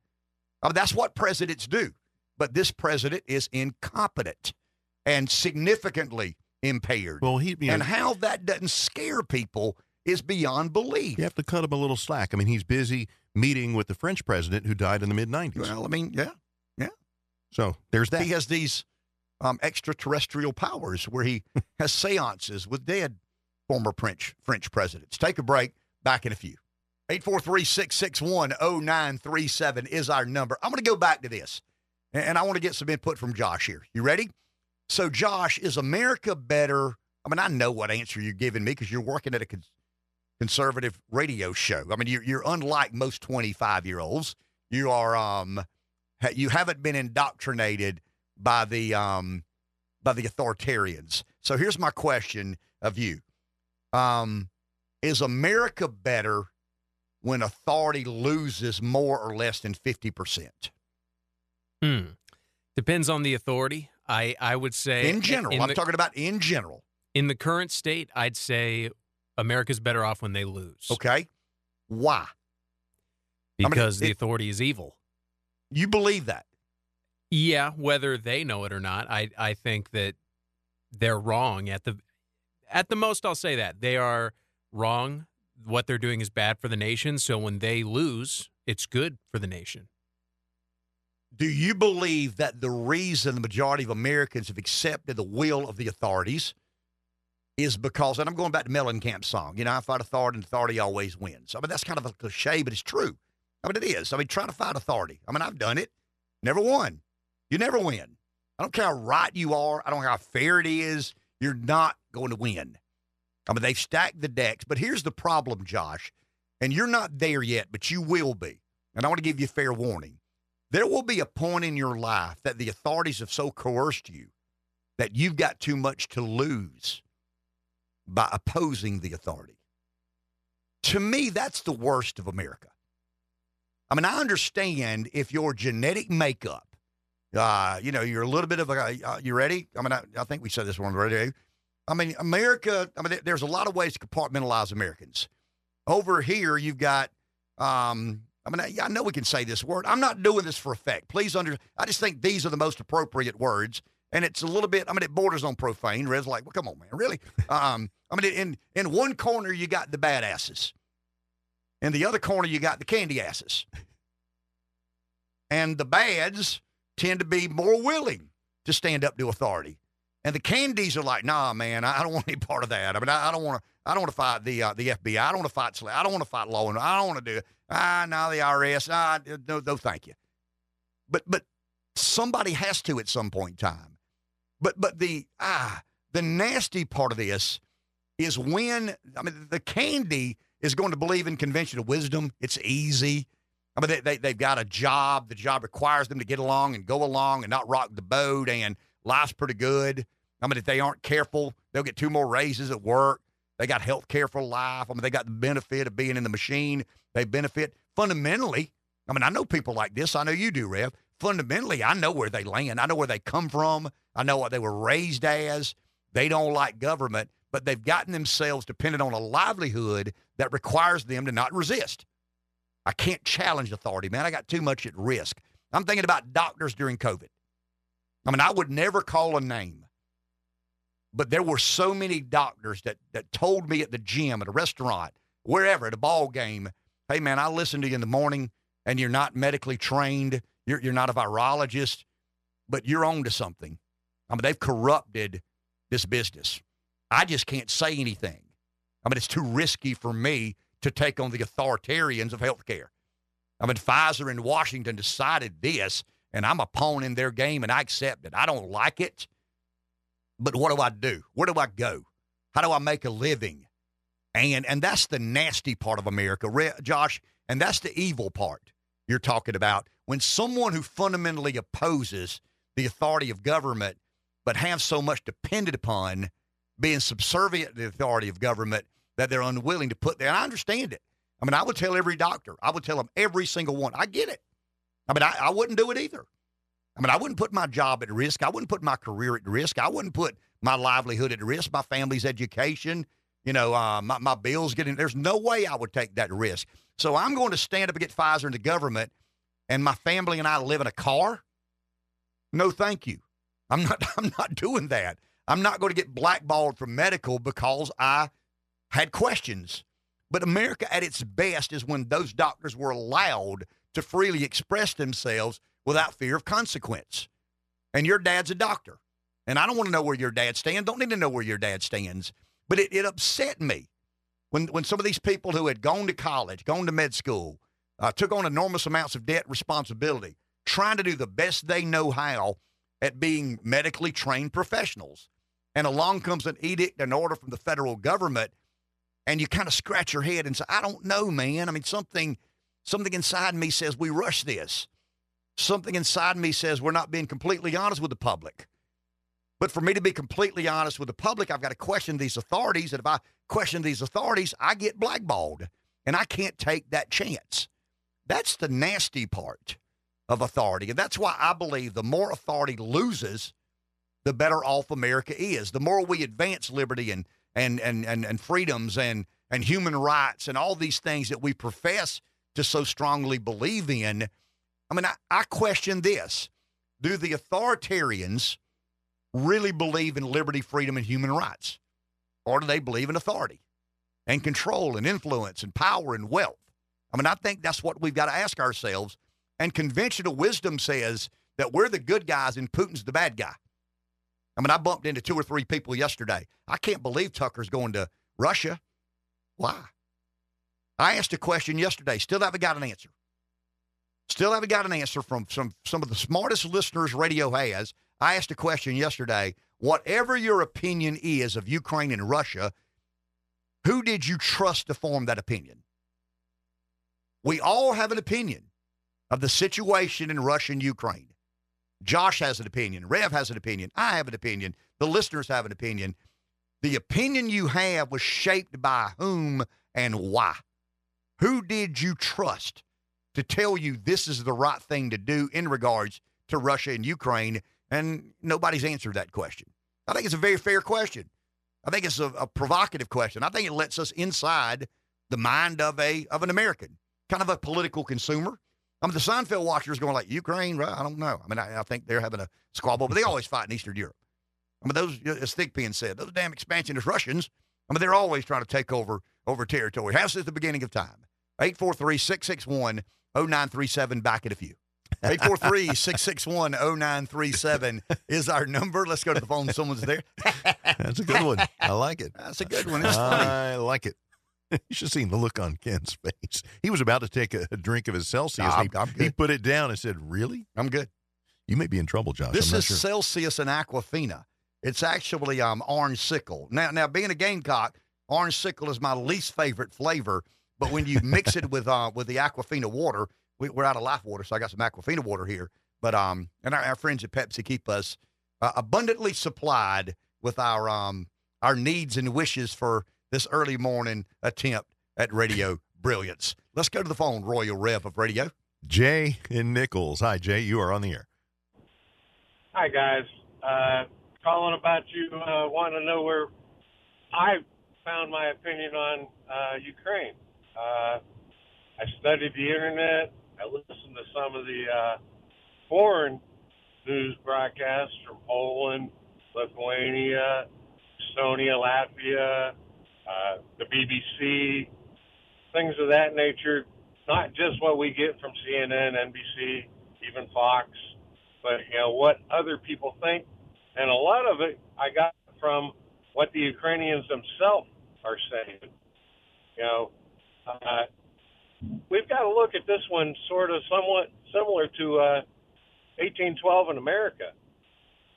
[0.62, 1.94] I mean, that's what presidents do.
[2.36, 4.52] But this president is incompetent
[5.06, 7.20] and significantly impaired.
[7.22, 11.18] Well, he you know, and how that doesn't scare people is beyond belief.
[11.18, 12.34] you have to cut him a little slack.
[12.34, 15.56] I mean, he's busy meeting with the French president who died in the mid 90s.
[15.56, 16.30] Well, I mean, yeah.
[16.76, 16.88] Yeah.
[17.50, 18.22] So there's that.
[18.22, 18.84] He has these
[19.40, 21.42] um, extraterrestrial powers where he
[21.78, 23.16] has seances with dead
[23.68, 25.16] former French French presidents.
[25.18, 25.72] Take a break.
[26.02, 26.56] Back in a few.
[27.10, 30.58] 843-661-0937 is our number.
[30.62, 31.60] I'm going to go back to this,
[32.14, 33.82] and I want to get some input from Josh here.
[33.92, 34.30] You ready?
[34.88, 36.96] So, Josh, is America better?
[37.24, 39.46] I mean, I know what answer you're giving me because you're working at a
[40.38, 41.84] conservative radio show.
[41.90, 44.36] I mean, you're, you're unlike most 25 year olds.
[44.70, 45.60] You are, um,
[46.34, 48.00] you haven't been indoctrinated
[48.36, 49.44] by the um,
[50.02, 51.22] by the authoritarians.
[51.40, 53.20] So here's my question of you:
[53.92, 54.48] um,
[55.02, 56.44] Is America better
[57.22, 60.70] when authority loses more or less than fifty percent?
[61.84, 62.04] Hmm.
[62.76, 63.90] Depends on the authority.
[64.08, 66.84] I I would say In general, in I'm the, talking about in general.
[67.14, 68.90] in the current state, I'd say
[69.36, 71.28] America's better off when they lose Okay,
[71.88, 72.26] why?
[73.58, 74.96] mean, because the it- authority is evil.
[75.70, 76.46] You believe that?
[77.30, 80.14] Yeah, whether they know it or not, I I think that
[80.92, 81.98] they're wrong at the
[82.70, 83.80] at the most I'll say that.
[83.80, 84.32] They are
[84.72, 85.26] wrong.
[85.64, 89.38] What they're doing is bad for the nation, so when they lose, it's good for
[89.38, 89.88] the nation.
[91.36, 95.76] Do you believe that the reason the majority of Americans have accepted the will of
[95.76, 96.54] the authorities
[97.56, 100.44] is because, and I'm going back to Mellencamp's song, you know, I fight authority and
[100.44, 101.54] authority always wins.
[101.54, 103.16] I mean, that's kind of a cliche, but it's true.
[103.62, 104.12] I mean, it is.
[104.12, 105.20] I mean, trying to fight authority.
[105.26, 105.90] I mean, I've done it.
[106.42, 107.00] Never won.
[107.50, 108.16] You never win.
[108.58, 109.82] I don't care how right you are.
[109.84, 111.14] I don't care how fair it is.
[111.40, 112.78] You're not going to win.
[113.48, 114.64] I mean, they've stacked the decks.
[114.64, 116.12] But here's the problem, Josh,
[116.60, 118.60] and you're not there yet, but you will be.
[118.94, 120.18] And I want to give you fair warning.
[120.74, 124.30] There will be a point in your life that the authorities have so coerced you
[124.98, 127.00] that you've got too much to lose
[128.08, 129.60] by opposing the authority.
[130.82, 132.70] To me, that's the worst of America.
[133.88, 136.66] I mean, I understand if your genetic makeup,
[137.36, 139.68] uh, you know, you're a little bit of a, uh, you ready?
[139.78, 141.32] I mean, I, I think we said this one already.
[141.86, 145.28] I mean, America, I mean, there's a lot of ways to compartmentalize Americans.
[145.86, 147.10] Over here, you've got,
[147.58, 149.86] um, I mean, I, I know we can say this word.
[149.86, 151.08] I'm not doing this for effect.
[151.08, 153.82] Please under, I just think these are the most appropriate words.
[154.12, 156.06] And it's a little bit, I mean, it borders on profane.
[156.06, 157.20] Red's like, well, come on, man, really?
[157.48, 160.72] Um, I mean, in, in one corner, you got the badasses.
[161.82, 163.66] In the other corner, you got the candy asses.
[165.50, 166.62] And the bads
[166.96, 168.30] tend to be more willing
[168.64, 169.78] to stand up to authority.
[170.24, 172.96] And the candies are like, nah, man, I don't want any part of that.
[172.96, 173.68] I mean, I, I don't want to.
[173.86, 175.18] I don't want to fight the uh, the FBI.
[175.18, 175.82] I don't want to fight.
[175.92, 177.46] I don't want to fight law and I don't want to do it.
[177.70, 178.88] Ah, no, the IRS.
[178.92, 180.14] Ah, no, no, thank you.
[181.08, 181.44] But but
[181.96, 183.98] somebody has to at some point in time.
[184.60, 185.82] But but the ah
[186.12, 187.60] the nasty part of this
[188.18, 192.32] is when I mean the candy is going to believe in conventional wisdom.
[192.40, 193.26] It's easy.
[193.76, 195.28] I mean they, they they've got a job.
[195.28, 198.48] The job requires them to get along and go along and not rock the boat.
[198.48, 200.06] And life's pretty good.
[200.40, 203.20] I mean if they aren't careful, they'll get two more raises at work.
[203.64, 204.90] They got health care for life.
[204.90, 206.84] I mean they got the benefit of being in the machine.
[207.14, 208.72] They benefit fundamentally.
[209.08, 210.14] I mean I know people like this.
[210.14, 212.78] I know you do, Rev fundamentally, I know where they land.
[212.78, 213.88] I know where they come from.
[214.14, 215.74] I know what they were raised as.
[216.12, 221.26] They don't like government, but they've gotten themselves dependent on a livelihood that requires them
[221.26, 222.04] to not resist.
[222.86, 224.26] I can't challenge authority, man.
[224.26, 225.40] I got too much at risk.
[225.72, 227.28] I'm thinking about doctors during COVID.
[228.26, 229.83] I mean, I would never call a name,
[231.14, 234.52] but there were so many doctors that that told me at the gym, at a
[234.52, 235.12] restaurant,
[235.44, 236.70] wherever, at a ball game,
[237.08, 238.50] hey man, I listen to you in the morning
[238.84, 242.04] and you're not medically trained you're, you're not a virologist,
[242.68, 243.78] but you're on to something.
[244.30, 245.42] I mean, they've corrupted
[245.90, 246.60] this business.
[247.10, 248.42] I just can't say anything.
[249.04, 252.86] I mean, it's too risky for me to take on the authoritarians of healthcare.
[253.60, 257.70] I mean, Pfizer and Washington decided this, and I'm a pawn in their game, and
[257.70, 258.32] I accept it.
[258.34, 259.26] I don't like it,
[260.38, 261.22] but what do I do?
[261.34, 262.02] Where do I go?
[262.54, 263.66] How do I make a living?
[264.34, 268.72] And and that's the nasty part of America, Re- Josh, and that's the evil part
[269.06, 269.88] you're talking about.
[270.06, 272.40] When someone who fundamentally opposes
[272.76, 273.96] the authority of government
[274.44, 276.30] but have so much depended upon
[276.78, 278.84] being subservient to the authority of government
[279.16, 280.28] that they're unwilling to put there.
[280.28, 281.00] And I understand it.
[281.40, 283.92] I mean, I would tell every doctor, I would tell them every single one.
[283.94, 284.40] I get it.
[285.08, 286.24] I mean, I, I wouldn't do it either.
[286.96, 288.42] I mean, I wouldn't put my job at risk.
[288.42, 289.78] I wouldn't put my career at risk.
[289.78, 293.04] I wouldn't put my livelihood at risk, my family's education,
[293.44, 294.96] you know, uh, my, my bills getting.
[294.96, 296.66] There's no way I would take that risk.
[296.98, 299.12] So I'm going to stand up against Pfizer and the government,
[299.68, 301.42] and my family and I live in a car.
[302.52, 303.18] No, thank you.
[303.68, 304.02] I'm not.
[304.16, 305.18] I'm not doing that.
[305.46, 308.30] I'm not going to get blackballed from medical because I
[308.90, 309.84] had questions.
[310.30, 315.60] But America at its best is when those doctors were allowed to freely express themselves
[315.84, 317.28] without fear of consequence.
[317.92, 318.98] And your dad's a doctor.
[319.46, 320.86] And I don't want to know where your dad stands.
[320.86, 322.32] Don't need to know where your dad stands.
[322.68, 323.88] But it, it upset me
[324.50, 327.58] when, when some of these people who had gone to college, gone to med school,
[327.98, 332.10] uh, took on enormous amounts of debt responsibility, trying to do the best they know
[332.10, 332.56] how
[333.02, 335.28] at being medically trained professionals.
[335.74, 338.52] And along comes an edict, an order from the federal government,
[339.26, 341.68] and you kind of scratch your head and say, I don't know, man.
[341.68, 342.38] I mean, something
[342.84, 344.86] something inside me says we rush this.
[345.56, 348.66] Something inside me says we're not being completely honest with the public.
[349.60, 352.36] But for me to be completely honest with the public, I've got to question these
[352.36, 352.92] authorities.
[352.92, 353.18] And if I
[353.48, 355.68] question these authorities, I get blackballed.
[356.06, 357.68] And I can't take that chance.
[358.26, 359.78] That's the nasty part
[360.28, 360.90] of authority.
[360.90, 363.52] And that's why I believe the more authority loses,
[364.24, 365.70] the better off America is.
[365.70, 370.48] The more we advance liberty and and and and, and freedoms and and human rights
[370.48, 372.20] and all these things that we profess
[372.54, 374.28] to so strongly believe in.
[374.90, 376.48] I mean, I, I question this.
[377.00, 378.56] Do the authoritarians
[379.32, 381.78] really believe in liberty, freedom, and human rights?
[382.46, 383.60] Or do they believe in authority
[384.26, 386.58] and control and influence and power and wealth?
[387.12, 389.16] I mean, I think that's what we've got to ask ourselves.
[389.58, 391.28] And conventional wisdom says
[391.58, 393.54] that we're the good guys and Putin's the bad guy.
[394.56, 396.46] I mean, I bumped into two or three people yesterday.
[396.68, 398.08] I can't believe Tucker's going to
[398.38, 398.80] Russia.
[399.56, 399.76] Why?
[400.98, 403.10] I asked a question yesterday, still haven't got an answer.
[404.28, 407.92] Still haven't got an answer from some, some of the smartest listeners radio has.
[408.20, 409.54] I asked a question yesterday.
[409.78, 412.72] Whatever your opinion is of Ukraine and Russia,
[413.84, 415.82] who did you trust to form that opinion?
[417.42, 418.70] We all have an opinion
[419.30, 421.28] of the situation in Russia and Ukraine.
[422.02, 423.06] Josh has an opinion.
[423.08, 423.90] Rev has an opinion.
[423.94, 424.74] I have an opinion.
[424.98, 426.14] The listeners have an opinion.
[426.82, 429.64] The opinion you have was shaped by whom
[429.94, 430.56] and why.
[431.40, 432.82] Who did you trust
[433.34, 437.04] to tell you this is the right thing to do in regards to Russia and
[437.04, 437.62] Ukraine?
[437.90, 439.68] And nobody's answered that question.
[440.06, 441.30] I think it's a very fair question.
[441.86, 443.42] I think it's a, a provocative question.
[443.42, 444.88] I think it lets us inside
[445.30, 446.96] the mind of a of an American,
[447.28, 448.58] kind of a political consumer.
[449.02, 450.96] I mean, the Seinfeld watchers going like Ukraine, right?
[450.96, 451.40] I don't know.
[451.44, 453.96] I mean, I, I think they're having a squabble, but they always fight in Eastern
[453.96, 454.16] Europe.
[454.82, 457.50] I mean, those, as Thigpen said, those damn expansionist Russians.
[457.88, 460.14] I mean, they're always trying to take over over territory.
[460.14, 461.26] Has since the beginning of time.
[461.60, 463.02] 843 661
[463.34, 464.20] 0937.
[464.20, 464.74] Back in a few.
[465.22, 469.06] 843 661 0937 is our number.
[469.06, 469.68] Let's go to the phone.
[469.72, 470.22] Someone's there.
[470.98, 471.58] That's a good one.
[471.80, 472.32] I like it.
[472.38, 473.04] That's a good one.
[473.04, 473.44] It's funny.
[473.44, 474.14] I like it.
[474.70, 476.62] You should have seen the look on Ken's face.
[476.82, 478.66] He was about to take a, a drink of his Celsius.
[478.66, 479.36] Nah, he, I'm- I'm he good.
[479.36, 480.66] put it down and said, Really?
[480.74, 481.08] I'm good.
[481.68, 482.52] You may be in trouble, Josh.
[482.52, 482.96] This I'm not is sure.
[482.96, 484.46] Celsius and Aquafina.
[484.82, 486.66] It's actually um, orange sickle.
[486.70, 487.98] Now, now being a Gamecock,
[488.28, 490.42] orange sickle is my least favorite flavor.
[490.84, 493.26] But when you mix it with uh, with the Aquafina water,
[493.58, 495.70] we, we're out of life water, so I got some Aquafina water here.
[496.02, 498.18] But um, and our, our friends at Pepsi keep us
[498.60, 501.28] uh, abundantly supplied with our um
[501.62, 506.54] our needs and wishes for this early morning attempt at radio brilliance.
[506.76, 508.50] Let's go to the phone, Royal Rev of Radio.
[508.86, 510.20] Jay in Nichols.
[510.20, 510.60] Hi, Jay.
[510.60, 511.28] You are on the air.
[512.74, 513.24] Hi guys,
[513.62, 514.04] uh,
[514.42, 515.34] calling about you.
[515.34, 516.48] Uh, want to know where
[517.32, 517.64] I
[518.04, 520.34] found my opinion on uh, Ukraine.
[520.76, 521.18] Uh,
[522.00, 523.32] I studied the internet.
[523.60, 525.16] I listened to some of the uh,
[525.88, 526.40] foreign
[527.06, 529.10] news broadcasts from Poland,
[529.54, 530.66] Lithuania,
[531.20, 534.88] Estonia, Latvia, uh, the BBC,
[535.72, 536.86] things of that nature.
[537.28, 539.86] Not just what we get from CNN, NBC,
[540.28, 540.88] even Fox
[541.64, 543.46] but you know what other people think,
[543.96, 545.92] and a lot of it I got from
[546.34, 547.88] what the Ukrainians themselves
[548.22, 548.92] are saying.
[549.78, 550.10] You know,
[550.66, 551.04] uh,
[552.10, 555.40] we've got to look at this one sort of somewhat similar to uh,
[556.18, 557.52] 1812 in America.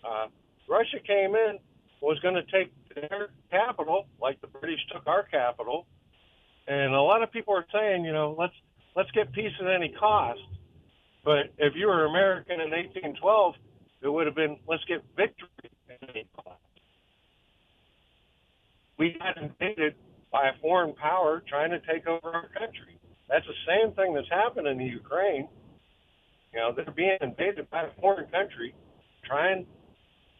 [0.03, 0.27] Uh,
[0.67, 1.59] Russia came in,
[2.01, 5.85] was going to take their capital, like the British took our capital,
[6.67, 8.53] and a lot of people are saying, you know, let's
[8.95, 10.39] let's get peace at any cost.
[11.23, 13.55] But if you were American in 1812,
[14.01, 15.47] it would have been let's get victory
[15.89, 16.59] at any cost.
[18.97, 19.95] We got invaded
[20.37, 22.99] by a foreign power trying to take over our country.
[23.27, 25.47] That's the same thing that's happened in the Ukraine.
[26.53, 28.75] You know, they're being invaded by a foreign country,
[29.25, 29.65] trying.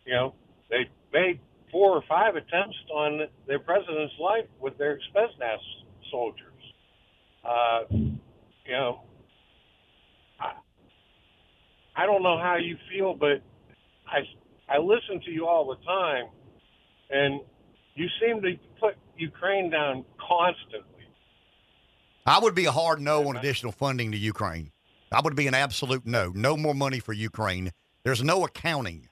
[0.06, 0.36] You know,
[0.70, 1.40] they made
[1.72, 5.58] four or five attempts on their president's life with their Spetsnaz
[6.12, 6.62] soldiers.
[7.44, 9.02] Uh, you know,
[10.40, 10.54] I,
[11.96, 13.42] I don't know how you feel, but
[14.08, 14.20] I
[14.70, 16.28] I listen to you all the time,
[17.10, 17.42] and
[17.96, 21.06] you seem to put Ukraine down constantly.
[22.26, 24.72] I would be a hard no on additional funding to Ukraine.
[25.12, 26.32] I would be an absolute no.
[26.36, 27.72] No more money for Ukraine.
[28.04, 29.08] There's no accounting.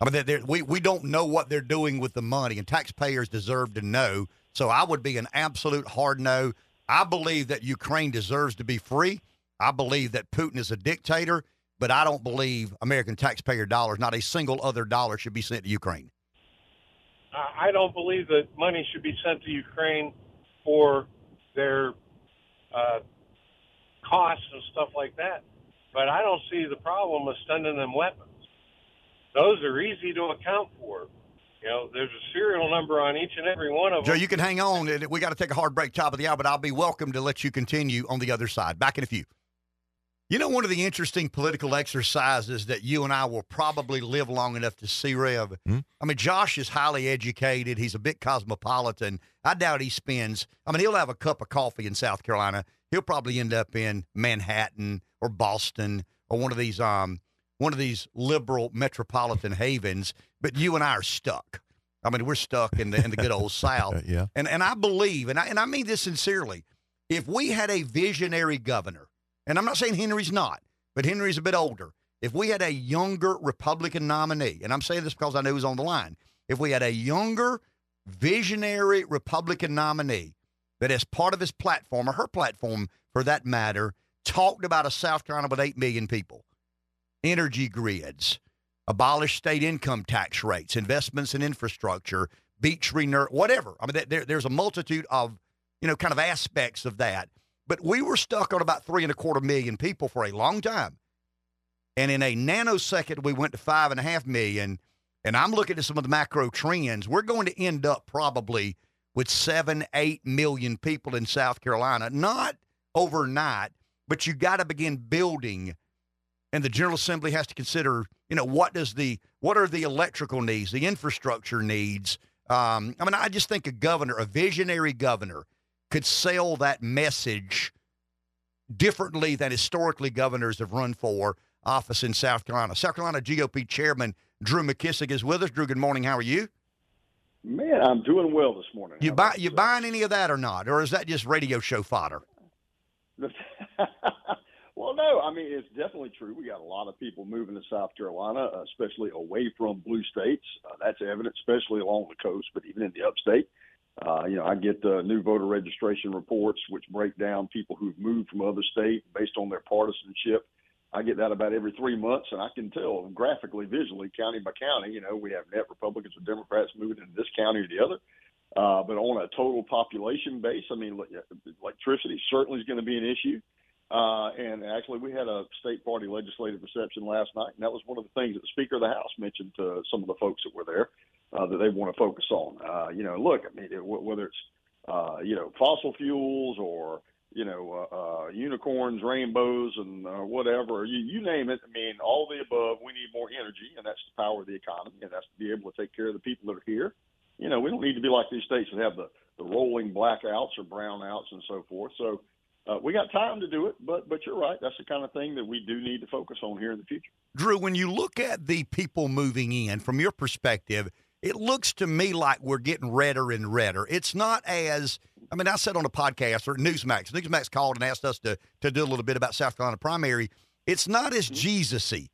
[0.00, 3.28] I mean, they're, we we don't know what they're doing with the money, and taxpayers
[3.28, 4.26] deserve to know.
[4.52, 6.52] So I would be an absolute hard no.
[6.88, 9.20] I believe that Ukraine deserves to be free.
[9.58, 11.44] I believe that Putin is a dictator,
[11.78, 15.64] but I don't believe American taxpayer dollars, not a single other dollar, should be sent
[15.64, 16.10] to Ukraine.
[17.36, 20.14] I don't believe that money should be sent to Ukraine
[20.64, 21.06] for
[21.54, 21.92] their
[22.74, 23.00] uh,
[24.08, 25.42] costs and stuff like that.
[25.92, 28.30] But I don't see the problem with sending them weapons.
[29.34, 31.08] Those are easy to account for.
[31.62, 34.18] You know, there's a serial number on each and every one of Joe, them.
[34.18, 34.88] Joe, you can hang on.
[35.10, 37.12] We got to take a hard break top of the hour, but I'll be welcome
[37.12, 38.78] to let you continue on the other side.
[38.78, 39.24] Back in a few.
[40.28, 44.28] You know, one of the interesting political exercises that you and I will probably live
[44.28, 45.56] long enough to see, Rev.
[45.64, 45.78] Hmm?
[46.00, 47.78] I mean, Josh is highly educated.
[47.78, 49.20] He's a bit cosmopolitan.
[49.44, 52.64] I doubt he spends, I mean, he'll have a cup of coffee in South Carolina.
[52.90, 57.20] He'll probably end up in Manhattan or Boston or one of these, um,
[57.58, 60.12] one of these liberal metropolitan havens.
[60.40, 61.60] But you and I are stuck.
[62.02, 64.02] I mean, we're stuck in the in the good old South.
[64.06, 64.26] Yeah.
[64.34, 66.64] And and I believe, and I and I mean this sincerely,
[67.08, 69.08] if we had a visionary governor,
[69.46, 70.60] and I'm not saying Henry's not,
[70.94, 71.92] but Henry's a bit older.
[72.22, 75.64] If we had a younger Republican nominee, and I'm saying this because I know he's
[75.64, 76.16] on the line,
[76.48, 77.60] if we had a younger,
[78.06, 80.34] visionary Republican nominee
[80.80, 83.94] that, as part of his platform or her platform for that matter,
[84.24, 86.44] talked about a South Carolina with 8 million people,
[87.24, 88.38] energy grids,
[88.88, 92.28] abolish state income tax rates, investments in infrastructure,
[92.60, 93.74] beach rener, whatever.
[93.80, 95.38] I mean, there, there's a multitude of,
[95.80, 97.28] you know, kind of aspects of that.
[97.66, 100.60] But we were stuck on about three and a quarter million people for a long
[100.60, 100.98] time.
[101.96, 104.78] And in a nanosecond, we went to five and a half million.
[105.24, 107.08] And I'm looking at some of the macro trends.
[107.08, 108.76] We're going to end up probably
[109.14, 112.56] with seven, eight million people in South Carolina, not
[112.94, 113.70] overnight,
[114.06, 115.74] but you got to begin building.
[116.52, 119.82] And the General Assembly has to consider, you know, what does the what are the
[119.82, 122.18] electrical needs, the infrastructure needs.
[122.48, 125.44] Um, I mean, I just think a governor, a visionary governor,
[125.90, 127.72] could sell that message
[128.74, 132.74] differently than historically governors have run for office in South Carolina.
[132.74, 135.50] South Carolina GOP Chairman Drew McKissick is with us.
[135.50, 136.04] Drew, good morning.
[136.04, 136.48] How are you?
[137.44, 138.98] Man, I'm doing well this morning.
[139.00, 141.84] You buy you buying any of that or not, or is that just radio show
[141.84, 142.22] fodder?
[143.18, 146.34] well, no, I mean it's definitely true.
[146.36, 150.44] We got a lot of people moving to South Carolina, especially away from blue states.
[150.64, 153.48] Uh, that's evident, especially along the coast, but even in the upstate.
[154.04, 157.98] Uh, you know, I get uh, new voter registration reports which break down people who've
[157.98, 160.46] moved from other states based on their partisanship.
[160.92, 164.52] I get that about every three months, and I can tell graphically, visually, county by
[164.52, 164.92] county.
[164.92, 167.98] You know, we have net Republicans or Democrats moving into this county or the other.
[168.56, 170.98] Uh, but on a total population base, I mean,
[171.62, 173.40] electricity certainly is going to be an issue.
[173.90, 177.82] Uh, and actually, we had a state party legislative reception last night, and that was
[177.86, 180.18] one of the things that the Speaker of the House mentioned to some of the
[180.20, 180.90] folks that were there
[181.32, 182.56] uh, that they want to focus on.
[182.62, 184.36] Uh, you know, look, I mean, it, whether it's
[184.88, 187.00] uh, you know fossil fuels or
[187.32, 191.60] you know uh, uh, unicorns, rainbows, and uh, whatever you, you name it.
[191.64, 192.78] I mean, all the above.
[192.84, 195.52] We need more energy, and that's the power of the economy, and that's to be
[195.52, 196.94] able to take care of the people that are here.
[197.38, 199.08] You know, we don't need to be like these states that have the
[199.38, 201.92] the rolling blackouts or brownouts and so forth.
[201.98, 202.20] So.
[202.68, 204.58] Uh, we got time to do it, but but you're right.
[204.60, 206.84] That's the kind of thing that we do need to focus on here in the
[206.84, 207.12] future.
[207.36, 210.88] Drew, when you look at the people moving in, from your perspective,
[211.22, 213.86] it looks to me like we're getting redder and redder.
[213.90, 214.98] It's not as
[215.32, 217.10] I mean, I said on a podcast or Newsmax.
[217.10, 220.30] Newsmax called and asked us to to do a little bit about South Carolina primary.
[220.66, 222.08] It's not as Jesus-y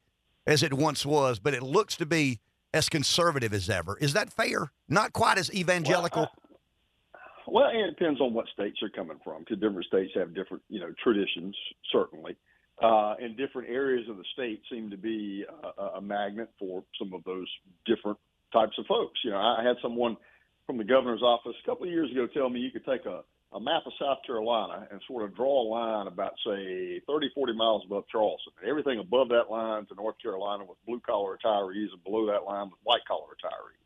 [0.47, 2.41] as it once was, but it looks to be
[2.75, 3.97] as conservative as ever.
[3.99, 4.73] Is that fair?
[4.89, 6.29] Not quite as evangelical.
[7.47, 10.35] Well, I, well, it depends on what states you're coming from, because different states have
[10.35, 11.55] different, you know, traditions
[11.93, 12.37] certainly,
[12.83, 15.45] uh, and different areas of the state seem to be
[15.79, 17.49] a, a magnet for some of those
[17.85, 18.19] different
[18.53, 19.21] types of folks.
[19.25, 20.17] You know, I had someone
[20.67, 23.23] from the governor's office a couple of years ago tell me you could take a,
[23.53, 27.53] a map of South Carolina and sort of draw a line about, say, 30, 40
[27.55, 28.53] miles above Charleston.
[28.61, 32.45] And Everything above that line to North Carolina with blue collar retirees, and below that
[32.45, 33.83] line with white collar retirees.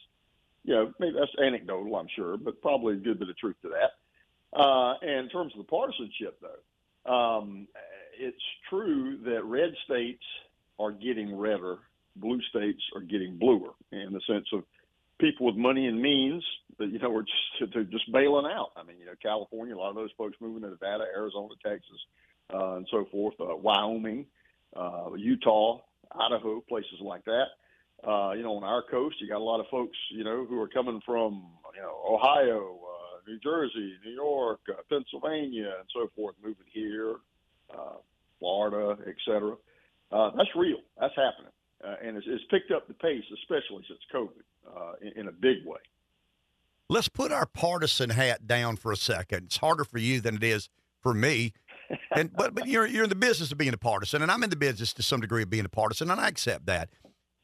[0.64, 3.70] You know, maybe that's anecdotal, I'm sure, but probably a good bit of truth to
[3.70, 4.58] that.
[4.58, 7.68] Uh, and in terms of the partisanship, though, um,
[8.18, 10.22] it's true that red states
[10.78, 11.78] are getting redder,
[12.16, 14.64] blue states are getting bluer in the sense of
[15.18, 16.44] people with money and means
[16.78, 18.70] that you know are just they're just bailing out.
[18.76, 21.98] I mean, you know, California, a lot of those folks moving to Nevada, Arizona, Texas,
[22.52, 24.26] uh, and so forth, uh, Wyoming,
[24.74, 25.80] uh, Utah,
[26.12, 27.46] Idaho, places like that.
[28.06, 30.60] Uh, you know, on our coast, you got a lot of folks, you know, who
[30.60, 36.10] are coming from, you know, Ohio, uh, New Jersey, New York, uh, Pennsylvania, and so
[36.14, 37.16] forth, moving here,
[37.72, 37.96] uh,
[38.38, 39.56] Florida, et cetera.
[40.12, 40.78] Uh, that's real.
[41.00, 41.52] That's happening.
[41.84, 45.64] Uh, and it's, picked up the pace, especially since COVID, uh, in, in a big
[45.64, 45.78] way.
[46.88, 49.44] Let's put our partisan hat down for a second.
[49.46, 50.68] It's harder for you than it is
[51.02, 51.52] for me.
[52.12, 54.50] And but but you're you're in the business of being a partisan, and I'm in
[54.50, 56.88] the business to some degree of being a partisan, and I accept that.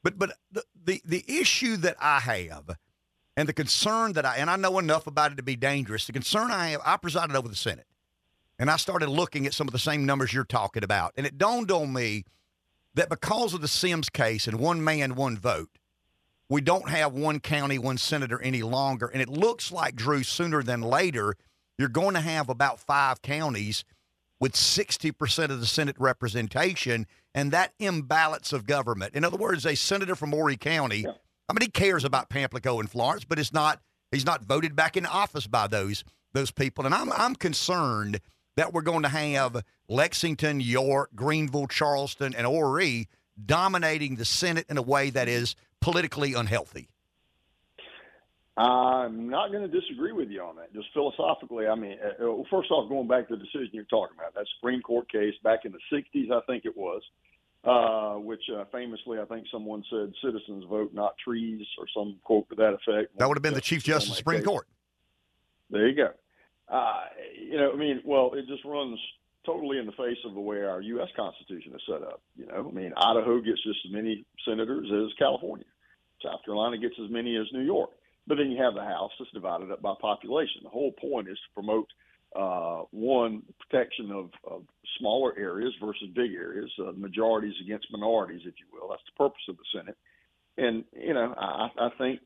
[0.01, 2.77] But but the the, the issue that I have,
[3.37, 6.07] and the concern that I and I know enough about it to be dangerous.
[6.07, 7.87] The concern I have, I presided over the Senate,
[8.59, 11.37] and I started looking at some of the same numbers you're talking about, and it
[11.37, 12.25] dawned on me
[12.95, 15.69] that because of the Sims case and one man, one vote,
[16.49, 19.07] we don't have one county, one senator any longer.
[19.07, 21.35] And it looks like, Drew, sooner than later,
[21.77, 23.83] you're going to have about five counties
[24.39, 29.15] with 60% of the Senate representation and that imbalance of government.
[29.15, 31.13] In other words, a senator from Horry County, yeah.
[31.49, 34.95] I mean, he cares about Pamplico and Florence, but it's not, he's not voted back
[34.95, 36.03] in office by those,
[36.33, 36.85] those people.
[36.85, 38.19] And I'm, I'm concerned
[38.55, 43.07] that we're going to have Lexington, York, Greenville, Charleston, and Horry
[43.43, 46.89] dominating the Senate in a way that is politically unhealthy?
[48.55, 50.71] I'm not going to disagree with you on that.
[50.73, 54.15] Just philosophically, I mean, uh, uh, first off, going back to the decision you're talking
[54.17, 57.01] about, that Supreme Court case back in the 60s, I think it was,
[57.63, 62.47] uh, which uh, famously, I think someone said citizens vote, not trees, or some quote
[62.49, 63.17] to that effect.
[63.17, 64.47] That would have been the Chief Justice of the Supreme case.
[64.47, 64.67] Court.
[65.71, 66.09] There you go.
[66.69, 67.03] Uh,
[67.39, 68.99] you know, I mean, well, it just runs
[69.45, 71.09] totally in the face of the way our U.S.
[71.15, 72.21] Constitution is set up.
[72.35, 75.65] You know, I mean, Idaho gets just as many senators as California.
[76.23, 77.89] South Carolina gets as many as New York.
[78.25, 80.61] But then you have the House that's divided up by population.
[80.63, 81.87] The whole point is to promote
[82.35, 84.63] uh, one protection of, of
[84.97, 88.89] smaller areas versus big areas, uh, majorities against minorities, if you will.
[88.89, 89.97] That's the purpose of the Senate.
[90.57, 92.21] And you know, I, I think,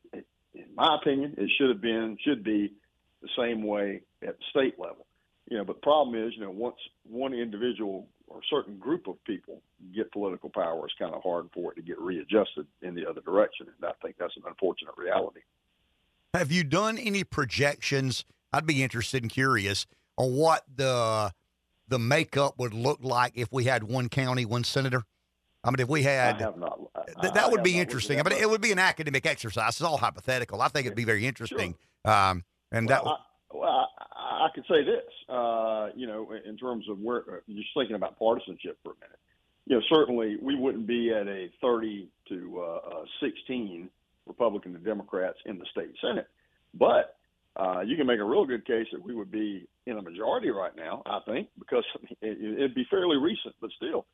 [0.54, 2.72] in my opinion, it should have been should be
[3.22, 5.06] the same way at the state level.
[5.50, 6.76] You know, but the problem is, you know, once
[7.08, 9.62] one individual or certain group of people
[9.94, 13.22] get political power, it's kind of hard for it to get readjusted in the other
[13.22, 13.66] direction.
[13.66, 15.40] And I think that's an unfortunate reality.
[16.34, 18.24] Have you done any projections?
[18.52, 19.86] I'd be interested and curious
[20.16, 21.32] on what the
[21.88, 25.04] the makeup would look like if we had one county, one senator.
[25.64, 26.78] I mean, if we had, not,
[27.20, 28.20] th- that would be interesting.
[28.20, 29.70] I mean, it would be an academic exercise.
[29.70, 30.60] It's all hypothetical.
[30.60, 31.74] I think it'd be very interesting.
[32.06, 32.14] Sure.
[32.14, 36.56] Um, and well, that, I, well, I, I could say this, uh, you know, in
[36.56, 39.18] terms of where just thinking about partisanship for a minute.
[39.66, 43.90] You know, certainly we wouldn't be at a 30 to uh, uh, 16
[44.26, 46.28] Republican and Democrats in the state Senate,
[46.74, 47.16] but
[47.56, 50.50] uh, you can make a real good case that we would be in a majority
[50.50, 51.02] right now.
[51.06, 51.84] I think because
[52.22, 54.06] it, it'd be fairly recent, but still.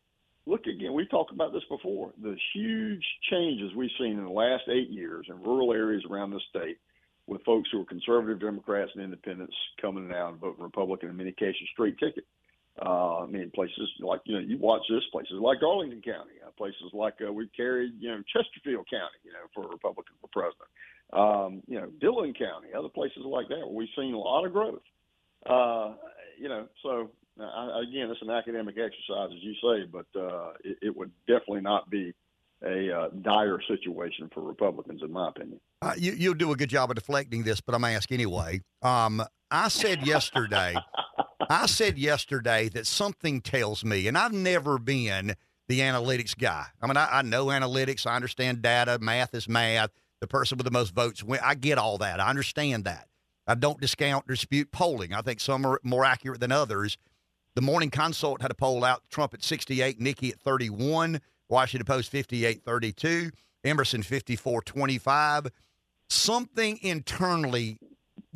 [0.47, 0.93] Look again.
[0.93, 2.12] we've talked about this before.
[2.22, 6.40] The huge changes we've seen in the last eight years in rural areas around the
[6.51, 6.76] state
[7.27, 11.33] with folks who are conservative Democrats and independents coming out and voting Republican in many
[11.33, 12.25] cases straight ticket.
[12.85, 16.51] Uh, I mean, places like you know you watch this places like Arlington County, uh,
[16.59, 20.29] places like uh, we've carried you know Chesterfield County, you know for a Republican for
[20.33, 20.69] president.
[21.13, 24.53] Um, you know Dillon County, other places like that where we've seen a lot of
[24.53, 24.83] growth.
[25.47, 25.95] Uh,
[26.37, 27.11] you know, so
[27.41, 31.61] I, again, it's an academic exercise as you say, but uh, it, it would definitely
[31.61, 32.13] not be
[32.65, 35.61] a uh, dire situation for Republicans, in my opinion.
[35.82, 38.61] Uh, you, you'll do a good job of deflecting this, but I'm ask anyway.
[38.82, 40.74] Um, I said yesterday,
[41.49, 45.35] I said yesterday that something tells me, and I've never been
[45.69, 46.66] the analytics guy.
[46.81, 49.91] I mean, I, I know analytics, I understand data, math is math.
[50.20, 52.19] The person with the most votes, I get all that.
[52.19, 53.09] I understand that.
[53.47, 55.12] I don't discount dispute polling.
[55.12, 56.97] I think some are more accurate than others.
[57.55, 61.20] The Morning Consult had a poll out: Trump at 68, Nikki at 31.
[61.49, 63.31] Washington Post 58 32,
[63.65, 65.47] Emerson 54 25.
[66.09, 67.79] Something internally,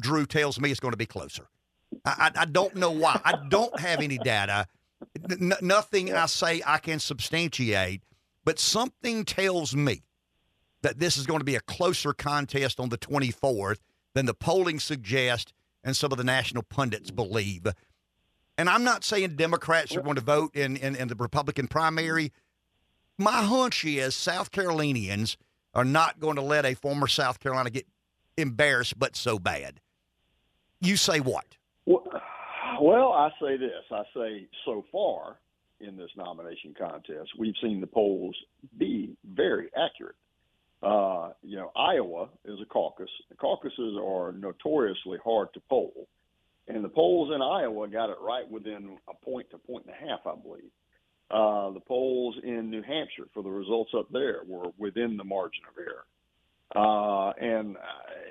[0.00, 1.48] Drew tells me it's going to be closer.
[2.04, 3.20] I, I, I don't know why.
[3.24, 4.66] I don't have any data.
[5.30, 8.02] N- nothing I say I can substantiate,
[8.44, 10.02] but something tells me
[10.82, 13.78] that this is going to be a closer contest on the 24th
[14.14, 15.52] than the polling suggests
[15.84, 17.66] and some of the national pundits believe.
[18.56, 22.32] And I'm not saying Democrats are going to vote in, in, in the Republican primary.
[23.18, 25.36] My hunch is South Carolinians
[25.74, 27.86] are not going to let a former South Carolina get
[28.36, 29.80] embarrassed, but so bad.
[30.80, 31.44] You say what?
[32.80, 33.82] Well, I say this.
[33.90, 35.38] I say so far
[35.80, 38.36] in this nomination contest, we've seen the polls
[38.78, 40.14] be very accurate.
[40.80, 43.10] Uh, you know, Iowa is a caucus.
[43.30, 46.06] The caucuses are notoriously hard to poll.
[46.68, 50.08] And the polls in Iowa got it right within a point to point and a
[50.08, 50.70] half, I believe.
[51.30, 55.62] Uh, the polls in New Hampshire for the results up there were within the margin
[55.68, 56.06] of error.
[56.74, 57.80] Uh, and, uh,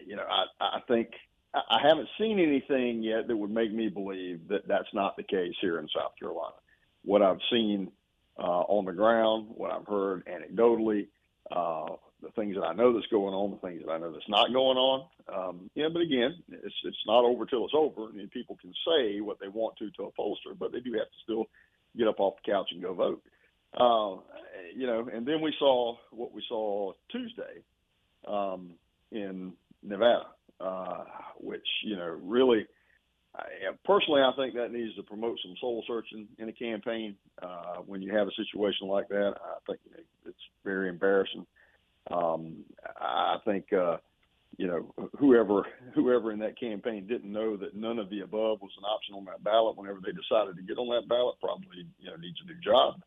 [0.05, 1.09] you know, I, I think
[1.53, 5.53] I haven't seen anything yet that would make me believe that that's not the case
[5.61, 6.55] here in South Carolina.
[7.03, 7.91] What I've seen
[8.37, 11.07] uh, on the ground, what I've heard anecdotally,
[11.51, 14.27] uh, the things that I know that's going on, the things that I know that's
[14.27, 15.05] not going on.
[15.33, 18.09] Um, yeah, but again, it's it's not over till it's over.
[18.09, 20.93] I mean, people can say what they want to to a pollster, but they do
[20.93, 21.45] have to still
[21.97, 23.21] get up off the couch and go vote.
[23.73, 24.21] Uh,
[24.75, 27.61] you know, and then we saw what we saw Tuesday
[28.27, 28.71] um,
[29.11, 29.53] in
[29.83, 30.27] Nevada,
[30.59, 31.03] uh,
[31.37, 32.65] which you know really.
[33.35, 33.43] I,
[33.85, 37.15] personally, I think that needs to promote some soul searching in a campaign.
[37.39, 41.45] Uh, when you have a situation like that, I think you know, it's very embarrassing.
[42.09, 42.63] Um,
[42.99, 43.97] I think uh,
[44.57, 45.63] you know whoever
[45.93, 49.25] whoever in that campaign didn't know that none of the above was an option on
[49.25, 49.77] that ballot.
[49.77, 52.99] Whenever they decided to get on that ballot, probably you know needs a new job.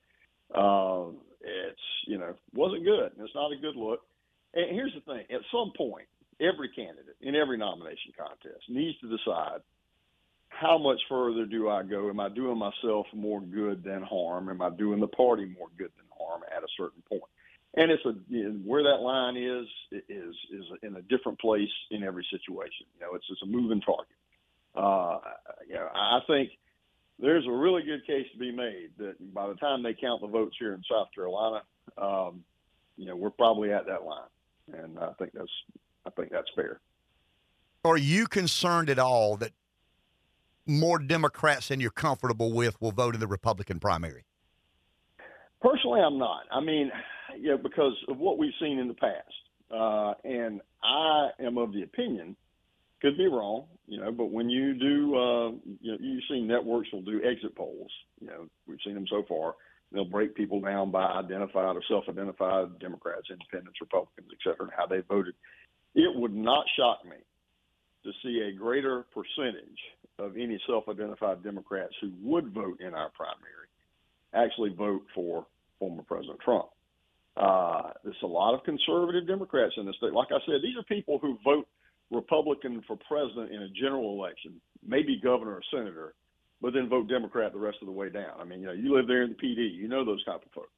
[0.55, 1.11] Uh,
[1.41, 3.13] it's you know wasn't good.
[3.19, 4.01] It's not a good look.
[4.55, 6.07] And here's the thing: at some point,
[6.41, 9.61] every candidate in every nomination contest needs to decide
[10.51, 12.11] how much further do I go?
[12.11, 14.51] Am I doing myself more good than harm?
[14.51, 17.23] Am I doing the party more good than harm at a certain point?
[17.75, 18.13] And it's a
[18.65, 19.67] where that line is
[20.09, 22.87] is is in a different place in every situation.
[22.99, 24.07] You know, it's it's a moving target.
[24.75, 25.19] Uh,
[25.69, 26.51] you know, I think
[27.19, 30.27] there's a really good case to be made that by the time they count the
[30.27, 31.63] votes here in South Carolina,
[31.99, 32.45] um,
[32.97, 34.29] you know, we're probably at that line,
[34.73, 35.51] and I think that's
[36.07, 36.81] I think that's fair.
[37.85, 39.53] Are you concerned at all that
[40.67, 44.25] more Democrats than you're comfortable with will vote in the Republican primary?
[45.61, 46.45] Personally, I'm not.
[46.51, 46.91] I mean,
[47.39, 49.35] you know, because of what we've seen in the past.
[49.71, 52.35] Uh, and I am of the opinion,
[53.01, 55.51] could be wrong, you know, but when you do, uh,
[55.81, 57.91] you know, you've seen networks will do exit polls.
[58.21, 59.55] You know, we've seen them so far.
[59.93, 64.87] They'll break people down by identified or self-identified Democrats, Independents, Republicans, et cetera, and how
[64.87, 65.35] they voted.
[65.95, 67.17] It would not shock me
[68.05, 69.81] to see a greater percentage
[70.19, 73.69] of any self-identified Democrats who would vote in our primary
[74.35, 75.47] actually vote for
[75.81, 76.67] former President Trump.
[77.37, 80.13] Uh, there's a lot of conservative Democrats in the state.
[80.13, 81.67] Like I said, these are people who vote
[82.11, 86.15] Republican for president in a general election, maybe governor or senator,
[86.61, 88.33] but then vote Democrat the rest of the way down.
[88.39, 90.53] I mean, you know, you live there in the PD, you know those type of
[90.53, 90.69] folks.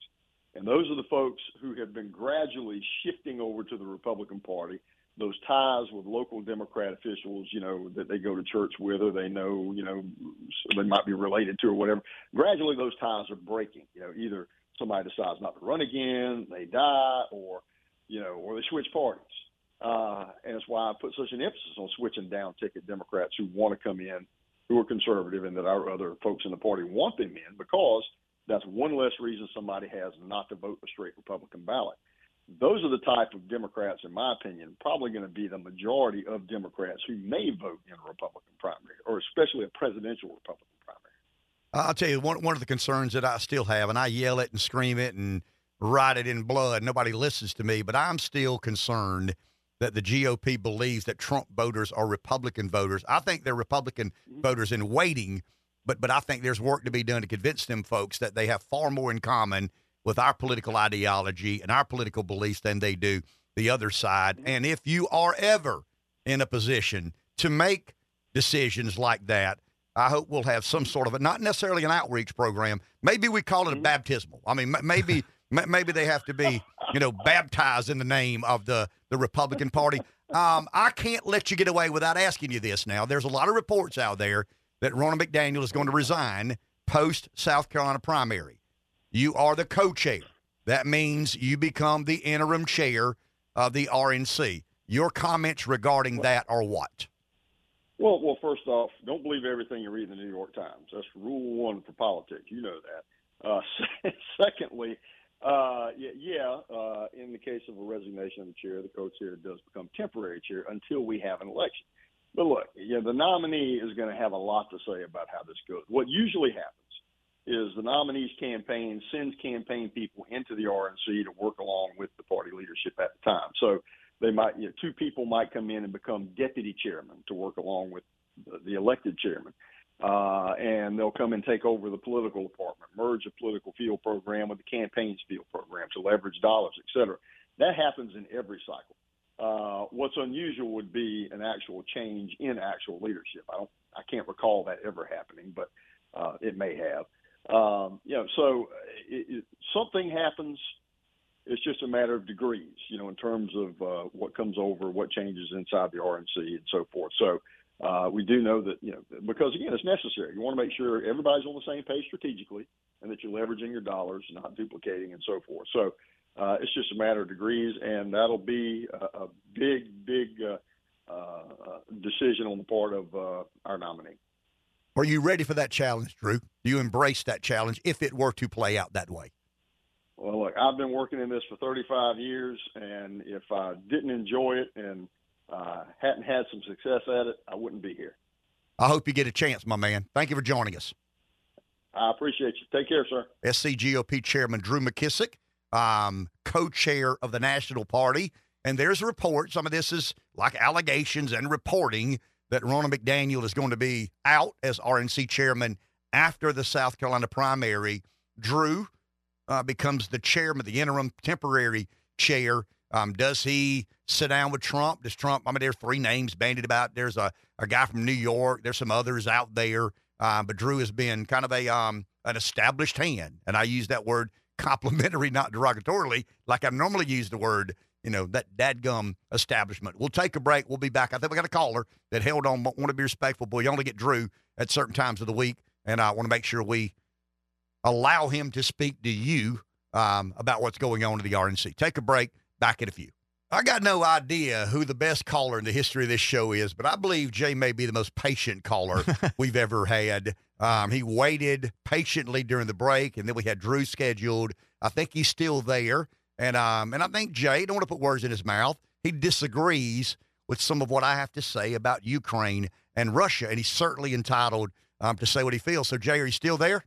[0.54, 4.78] And those are the folks who have been gradually shifting over to the Republican Party.
[5.18, 9.10] Those ties with local Democrat officials, you know, that they go to church with or
[9.10, 10.04] they know, you know,
[10.76, 12.02] they might be related to or whatever.
[12.34, 13.86] Gradually, those ties are breaking.
[13.94, 14.48] You know, either
[14.78, 17.60] somebody decides not to run again, they die, or
[18.08, 19.22] you know, or they switch parties.
[19.80, 23.48] Uh, and it's why I put such an emphasis on switching down ticket Democrats who
[23.52, 24.26] want to come in,
[24.68, 28.04] who are conservative, and that our other folks in the party want them in because
[28.48, 31.96] that's one less reason somebody has not to vote a straight Republican ballot.
[32.60, 36.24] Those are the type of Democrats, in my opinion, probably going to be the majority
[36.26, 40.71] of Democrats who may vote in a Republican primary, or especially a presidential Republican
[41.74, 44.40] I'll tell you one one of the concerns that I still have, and I yell
[44.40, 45.42] it and scream it and
[45.80, 46.82] write it in blood.
[46.82, 49.34] Nobody listens to me, but I'm still concerned
[49.80, 53.04] that the GOP believes that Trump voters are Republican voters.
[53.08, 54.40] I think they're Republican mm-hmm.
[54.42, 55.42] voters in waiting,
[55.84, 58.46] but but I think there's work to be done to convince them folks that they
[58.46, 59.70] have far more in common
[60.04, 63.22] with our political ideology and our political beliefs than they do
[63.56, 64.36] the other side.
[64.36, 64.48] Mm-hmm.
[64.48, 65.84] And if you are ever
[66.26, 67.94] in a position to make
[68.34, 69.58] decisions like that,
[69.94, 72.80] I hope we'll have some sort of a, not necessarily an outreach program.
[73.02, 73.82] Maybe we call it a mm-hmm.
[73.82, 74.40] baptismal.
[74.46, 76.62] I mean, maybe maybe they have to be,
[76.94, 80.00] you know, baptized in the name of the the Republican Party.
[80.32, 82.86] Um, I can't let you get away without asking you this.
[82.86, 84.46] Now, there's a lot of reports out there
[84.80, 86.56] that Ronna McDaniel is going to resign
[86.86, 88.60] post South Carolina primary.
[89.10, 90.20] You are the co-chair.
[90.64, 93.14] That means you become the interim chair
[93.54, 94.62] of the RNC.
[94.86, 97.08] Your comments regarding that are what?
[98.02, 100.88] Well, well, first off, don't believe everything you read in the New York Times.
[100.92, 102.44] That's rule one for politics.
[102.48, 103.48] You know that.
[103.48, 103.60] Uh,
[104.42, 104.98] secondly,
[105.42, 106.76] Uh, yeah, yeah.
[106.76, 110.40] Uh, in the case of a resignation of the chair, the co-chair does become temporary
[110.48, 111.86] chair until we have an election.
[112.34, 115.42] But look, know, the nominee is going to have a lot to say about how
[115.46, 115.82] this goes.
[115.88, 116.94] What usually happens
[117.46, 122.22] is the nominee's campaign sends campaign people into the RNC to work along with the
[122.24, 123.50] party leadership at the time.
[123.60, 123.82] So
[124.22, 127.58] they might, you know, two people might come in and become deputy chairman to work
[127.58, 128.04] along with
[128.46, 129.52] the, the elected chairman.
[130.02, 134.48] Uh, and they'll come and take over the political department, merge the political field program
[134.48, 137.16] with the campaign's field program to leverage dollars, et cetera.
[137.58, 138.96] That happens in every cycle.
[139.38, 143.44] Uh, what's unusual would be an actual change in actual leadership.
[143.48, 145.70] I don't, I can't recall that ever happening, but
[146.14, 147.04] uh, it may have.
[147.54, 148.68] Um, you know, so
[149.08, 149.44] it, it,
[149.74, 150.58] something happens.
[151.46, 154.90] It's just a matter of degrees, you know, in terms of uh, what comes over,
[154.90, 157.12] what changes inside the RNC, and so forth.
[157.18, 157.40] So
[157.84, 160.34] uh, we do know that, you know, because again, it's necessary.
[160.34, 162.66] You want to make sure everybody's on the same page strategically,
[163.02, 165.66] and that you're leveraging your dollars, not duplicating, and so forth.
[165.72, 165.94] So
[166.40, 170.56] uh, it's just a matter of degrees, and that'll be a, a big, big uh,
[171.12, 174.16] uh, decision on the part of uh, our nominee.
[174.94, 176.38] Are you ready for that challenge, Drew?
[176.64, 179.32] Do you embrace that challenge if it were to play out that way?
[180.16, 184.56] Well, look, I've been working in this for 35 years, and if I didn't enjoy
[184.56, 185.08] it and
[185.48, 188.16] uh, hadn't had some success at it, I wouldn't be here.
[188.78, 190.06] I hope you get a chance, my man.
[190.14, 190.94] Thank you for joining us.
[191.94, 192.78] I appreciate you.
[192.78, 193.26] Take care, sir.
[193.44, 195.34] SCGOP Chairman Drew McKissick,
[195.72, 198.32] um, co-chair of the National Party,
[198.64, 199.52] and there's a report.
[199.52, 202.18] Some of this is like allegations and reporting
[202.50, 205.78] that Ronna McDaniel is going to be out as RNC chairman
[206.12, 208.02] after the South Carolina primary.
[208.38, 208.88] Drew
[209.52, 211.88] uh, becomes the chairman, the interim temporary
[212.18, 212.64] chair.
[212.90, 215.02] Um, does he sit down with Trump?
[215.02, 215.44] Does Trump?
[215.46, 216.94] I mean, there's three names bandied about.
[216.94, 218.62] There's a, a guy from New York.
[218.62, 219.90] There's some others out there.
[220.20, 223.88] Uh, but Drew has been kind of a um, an established hand, and I use
[223.88, 227.74] that word complimentary, not derogatorily, like I normally use the word
[228.04, 229.96] you know, that dadgum establishment.
[229.98, 230.68] We'll take a break.
[230.68, 231.14] We'll be back.
[231.14, 233.46] I think we got a caller that held on, want to be respectful.
[233.46, 236.28] Boy, you only get Drew at certain times of the week, and I want to
[236.28, 236.94] make sure we
[237.84, 239.60] allow him to speak to you
[239.92, 241.76] um, about what's going on in the RNC.
[241.76, 242.30] Take a break.
[242.58, 243.08] Back in a few.
[243.50, 246.72] I got no idea who the best caller in the history of this show is,
[246.72, 249.04] but I believe Jay may be the most patient caller
[249.36, 250.36] we've ever had.
[250.60, 254.52] Um, he waited patiently during the break, and then we had Drew scheduled.
[254.80, 256.08] I think he's still there.
[256.38, 258.78] And um, and I think Jay, don't want to put words in his mouth.
[259.02, 260.16] He disagrees
[260.48, 264.14] with some of what I have to say about Ukraine and Russia, and he's certainly
[264.14, 265.88] entitled um, to say what he feels.
[265.88, 266.84] So, Jay, are you still there?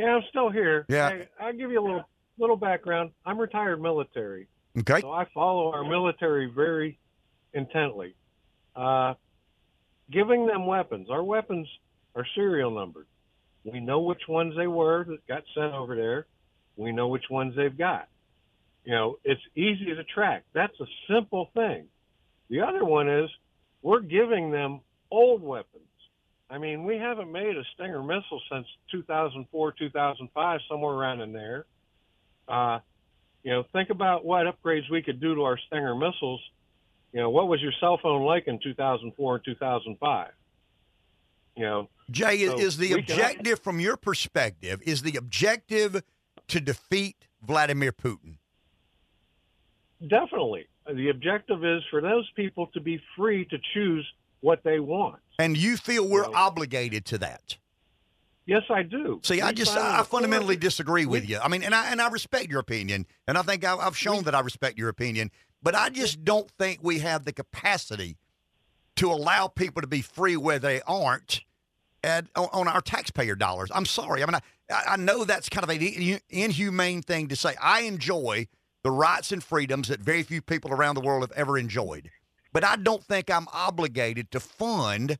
[0.00, 0.86] Yeah, I'm still here.
[0.88, 2.08] Yeah, hey, I'll give you a little
[2.38, 3.10] little background.
[3.26, 4.48] I'm retired military.
[4.78, 5.00] Okay.
[5.00, 6.98] So I follow our military very
[7.52, 8.14] intently.
[8.74, 9.14] Uh,
[10.10, 11.08] giving them weapons.
[11.10, 11.68] Our weapons
[12.14, 13.06] are serial numbered.
[13.64, 16.26] We know which ones they were that got sent over there.
[16.76, 18.08] We know which ones they've got.
[18.84, 20.44] You know, it's easy to track.
[20.54, 21.88] That's a simple thing.
[22.48, 23.28] The other one is
[23.82, 25.84] we're giving them old weapons.
[26.50, 31.64] I mean, we haven't made a Stinger missile since 2004, 2005, somewhere around in there.
[32.48, 32.80] Uh,
[33.44, 36.40] you know, think about what upgrades we could do to our Stinger missiles.
[37.12, 40.30] You know, what was your cell phone like in 2004 and 2005?
[41.56, 43.64] You know, Jay, so is the objective can...
[43.64, 44.80] from your perspective?
[44.84, 46.02] Is the objective
[46.48, 48.36] to defeat Vladimir Putin?
[50.06, 50.66] Definitely.
[50.92, 54.10] The objective is for those people to be free to choose
[54.40, 55.20] what they want.
[55.38, 57.56] And you feel we're so, obligated to that?
[58.46, 59.20] Yes, I do.
[59.22, 61.38] See, we I just I fundamentally disagree with we, you.
[61.38, 64.18] I mean, and I and I respect your opinion, and I think I, have shown
[64.18, 65.30] we, that I respect your opinion.
[65.62, 68.16] But I just don't think we have the capacity
[68.96, 71.42] to allow people to be free where they aren't
[72.02, 73.70] at, on, on our taxpayer dollars.
[73.74, 74.22] I'm sorry.
[74.22, 74.34] I mean,
[74.70, 77.54] I, I know that's kind of an inhumane thing to say.
[77.60, 78.48] I enjoy
[78.82, 82.10] the rights and freedoms that very few people around the world have ever enjoyed.
[82.52, 85.18] But I don't think I'm obligated to fund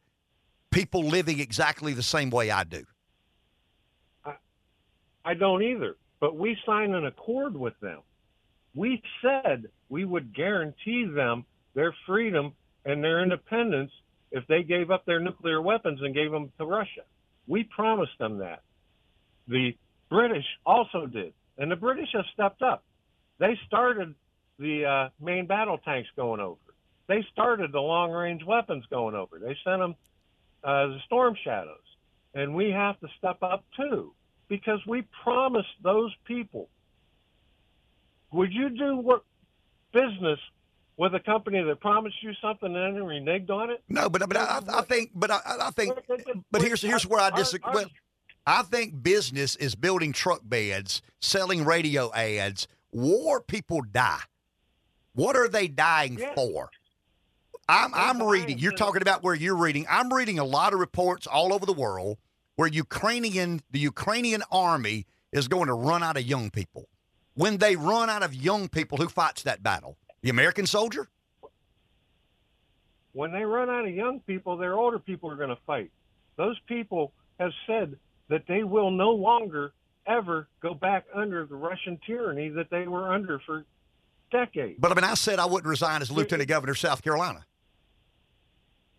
[0.70, 2.85] people living exactly the same way I do.
[4.24, 4.35] I,
[5.24, 5.97] I don't either.
[6.20, 8.01] But we signed an accord with them.
[8.74, 11.44] We said we would guarantee them
[11.74, 12.52] their freedom
[12.85, 13.90] and their independence
[14.31, 17.02] if they gave up their nuclear weapons and gave them to Russia.
[17.47, 18.62] We promised them that.
[19.48, 19.77] The
[20.09, 21.32] British also did.
[21.59, 22.85] And the British have stepped up.
[23.39, 24.15] They started
[24.59, 26.59] the uh, main battle tanks going over.
[27.11, 29.41] They started the long range weapons going over.
[29.41, 29.97] They sent them
[30.62, 31.82] uh, the storm shadows.
[32.35, 34.12] And we have to step up too
[34.47, 36.69] because we promised those people.
[38.31, 39.24] Would you do what
[39.93, 40.39] business
[40.97, 43.82] with a company that promised you something and then reneged on it?
[43.89, 45.95] No, but but I, I think but I, I think
[46.53, 47.87] but here's here's where I disagree.
[48.47, 52.69] I think business is building truck beds, selling radio ads.
[52.93, 54.20] War people die.
[55.15, 56.70] What are they dying for?
[57.71, 58.59] I'm, I'm reading.
[58.59, 59.87] You're talking about where you're reading.
[59.89, 62.19] I'm reading a lot of reports all over the world
[62.57, 66.89] where Ukrainian, the Ukrainian army is going to run out of young people.
[67.35, 69.97] When they run out of young people, who fights that battle?
[70.23, 71.09] The American soldier?
[73.13, 75.91] when they run out of young people, their older people are going to fight.
[76.37, 77.97] Those people have said
[78.29, 79.73] that they will no longer
[80.07, 83.65] ever go back under the Russian tyranny that they were under for
[84.31, 84.79] decades.
[84.79, 87.45] But I mean, I said I wouldn't resign as lieutenant governor of South Carolina.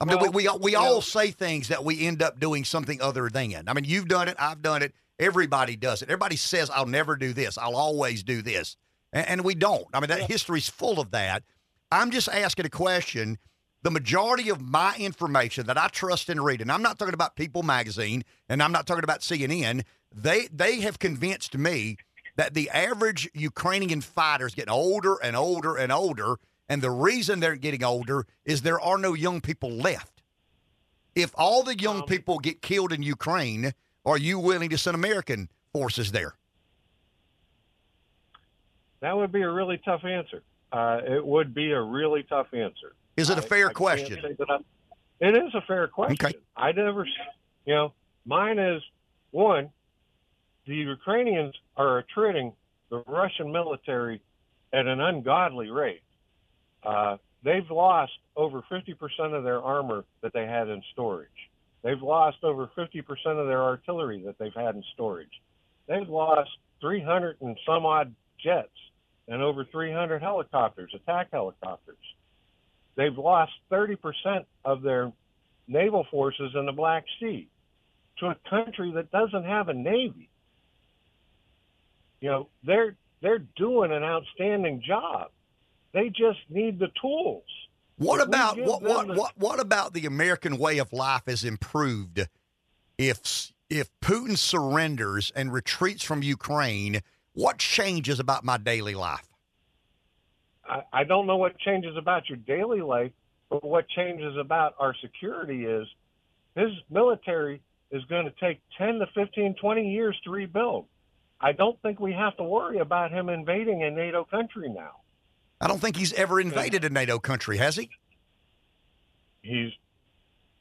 [0.02, 2.66] I mean, Well, we we, we all know- say things that we end up doing
[2.66, 3.68] something other than.
[3.68, 4.94] I mean, you've done it, I've done it.
[5.20, 6.10] Everybody does it.
[6.10, 7.58] Everybody says, "I'll never do this.
[7.58, 8.76] I'll always do this,"
[9.14, 9.86] and, and we don't.
[9.94, 11.44] I mean, that history's full of that.
[11.92, 13.38] I'm just asking a question.
[13.84, 17.36] The majority of my information that I trust and read, and I'm not talking about
[17.36, 19.84] People Magazine, and I'm not talking about CNN.
[20.12, 21.98] They they have convinced me
[22.36, 26.38] that the average Ukrainian fighter is getting older and older and older,
[26.70, 30.24] and the reason they're getting older is there are no young people left.
[31.16, 33.74] If all the young Um, people get killed in Ukraine,
[34.06, 36.36] are you willing to send American forces there?
[39.02, 40.44] That would be a really tough answer.
[40.72, 42.94] Uh, it would be a really tough answer.
[43.18, 44.38] Is it a fair I can't question?
[45.20, 46.26] It is a fair question.
[46.26, 46.38] Okay.
[46.56, 47.06] I never,
[47.66, 47.94] you know,
[48.26, 48.82] mine is
[49.32, 49.70] one.
[50.66, 52.54] The Ukrainians are attriting
[52.90, 54.22] the Russian military
[54.72, 56.02] at an ungodly rate.
[56.84, 61.30] Uh, they've lost over 50% of their armor that they had in storage.
[61.84, 65.42] They've lost over 50% of their artillery that they've had in storage.
[65.88, 66.50] They've lost
[66.80, 68.14] 300 and some odd
[68.44, 68.70] jets
[69.28, 71.98] and over 300 helicopters, attack helicopters.
[72.96, 75.12] They've lost 30% of their
[75.68, 77.48] naval forces in the Black Sea
[78.20, 80.30] to a country that doesn't have a navy.
[82.20, 85.32] You know, they're they're doing an outstanding job.
[85.94, 87.44] They just need the tools.
[87.98, 91.44] What If about what what, the- what what about the American way of life has
[91.44, 92.28] improved
[92.98, 97.02] if if Putin surrenders and retreats from Ukraine?
[97.34, 99.28] What changes about my daily life?
[100.66, 103.12] I, I don't know what changes about your daily life,
[103.50, 105.88] but what changes about our security is
[106.56, 107.62] his military
[107.92, 110.86] is going to take 10 to 15, 20 years to rebuild.
[111.40, 115.01] I don't think we have to worry about him invading a NATO country now.
[115.62, 117.90] I don't think he's ever invaded a NATO country, has he?
[119.44, 119.72] He's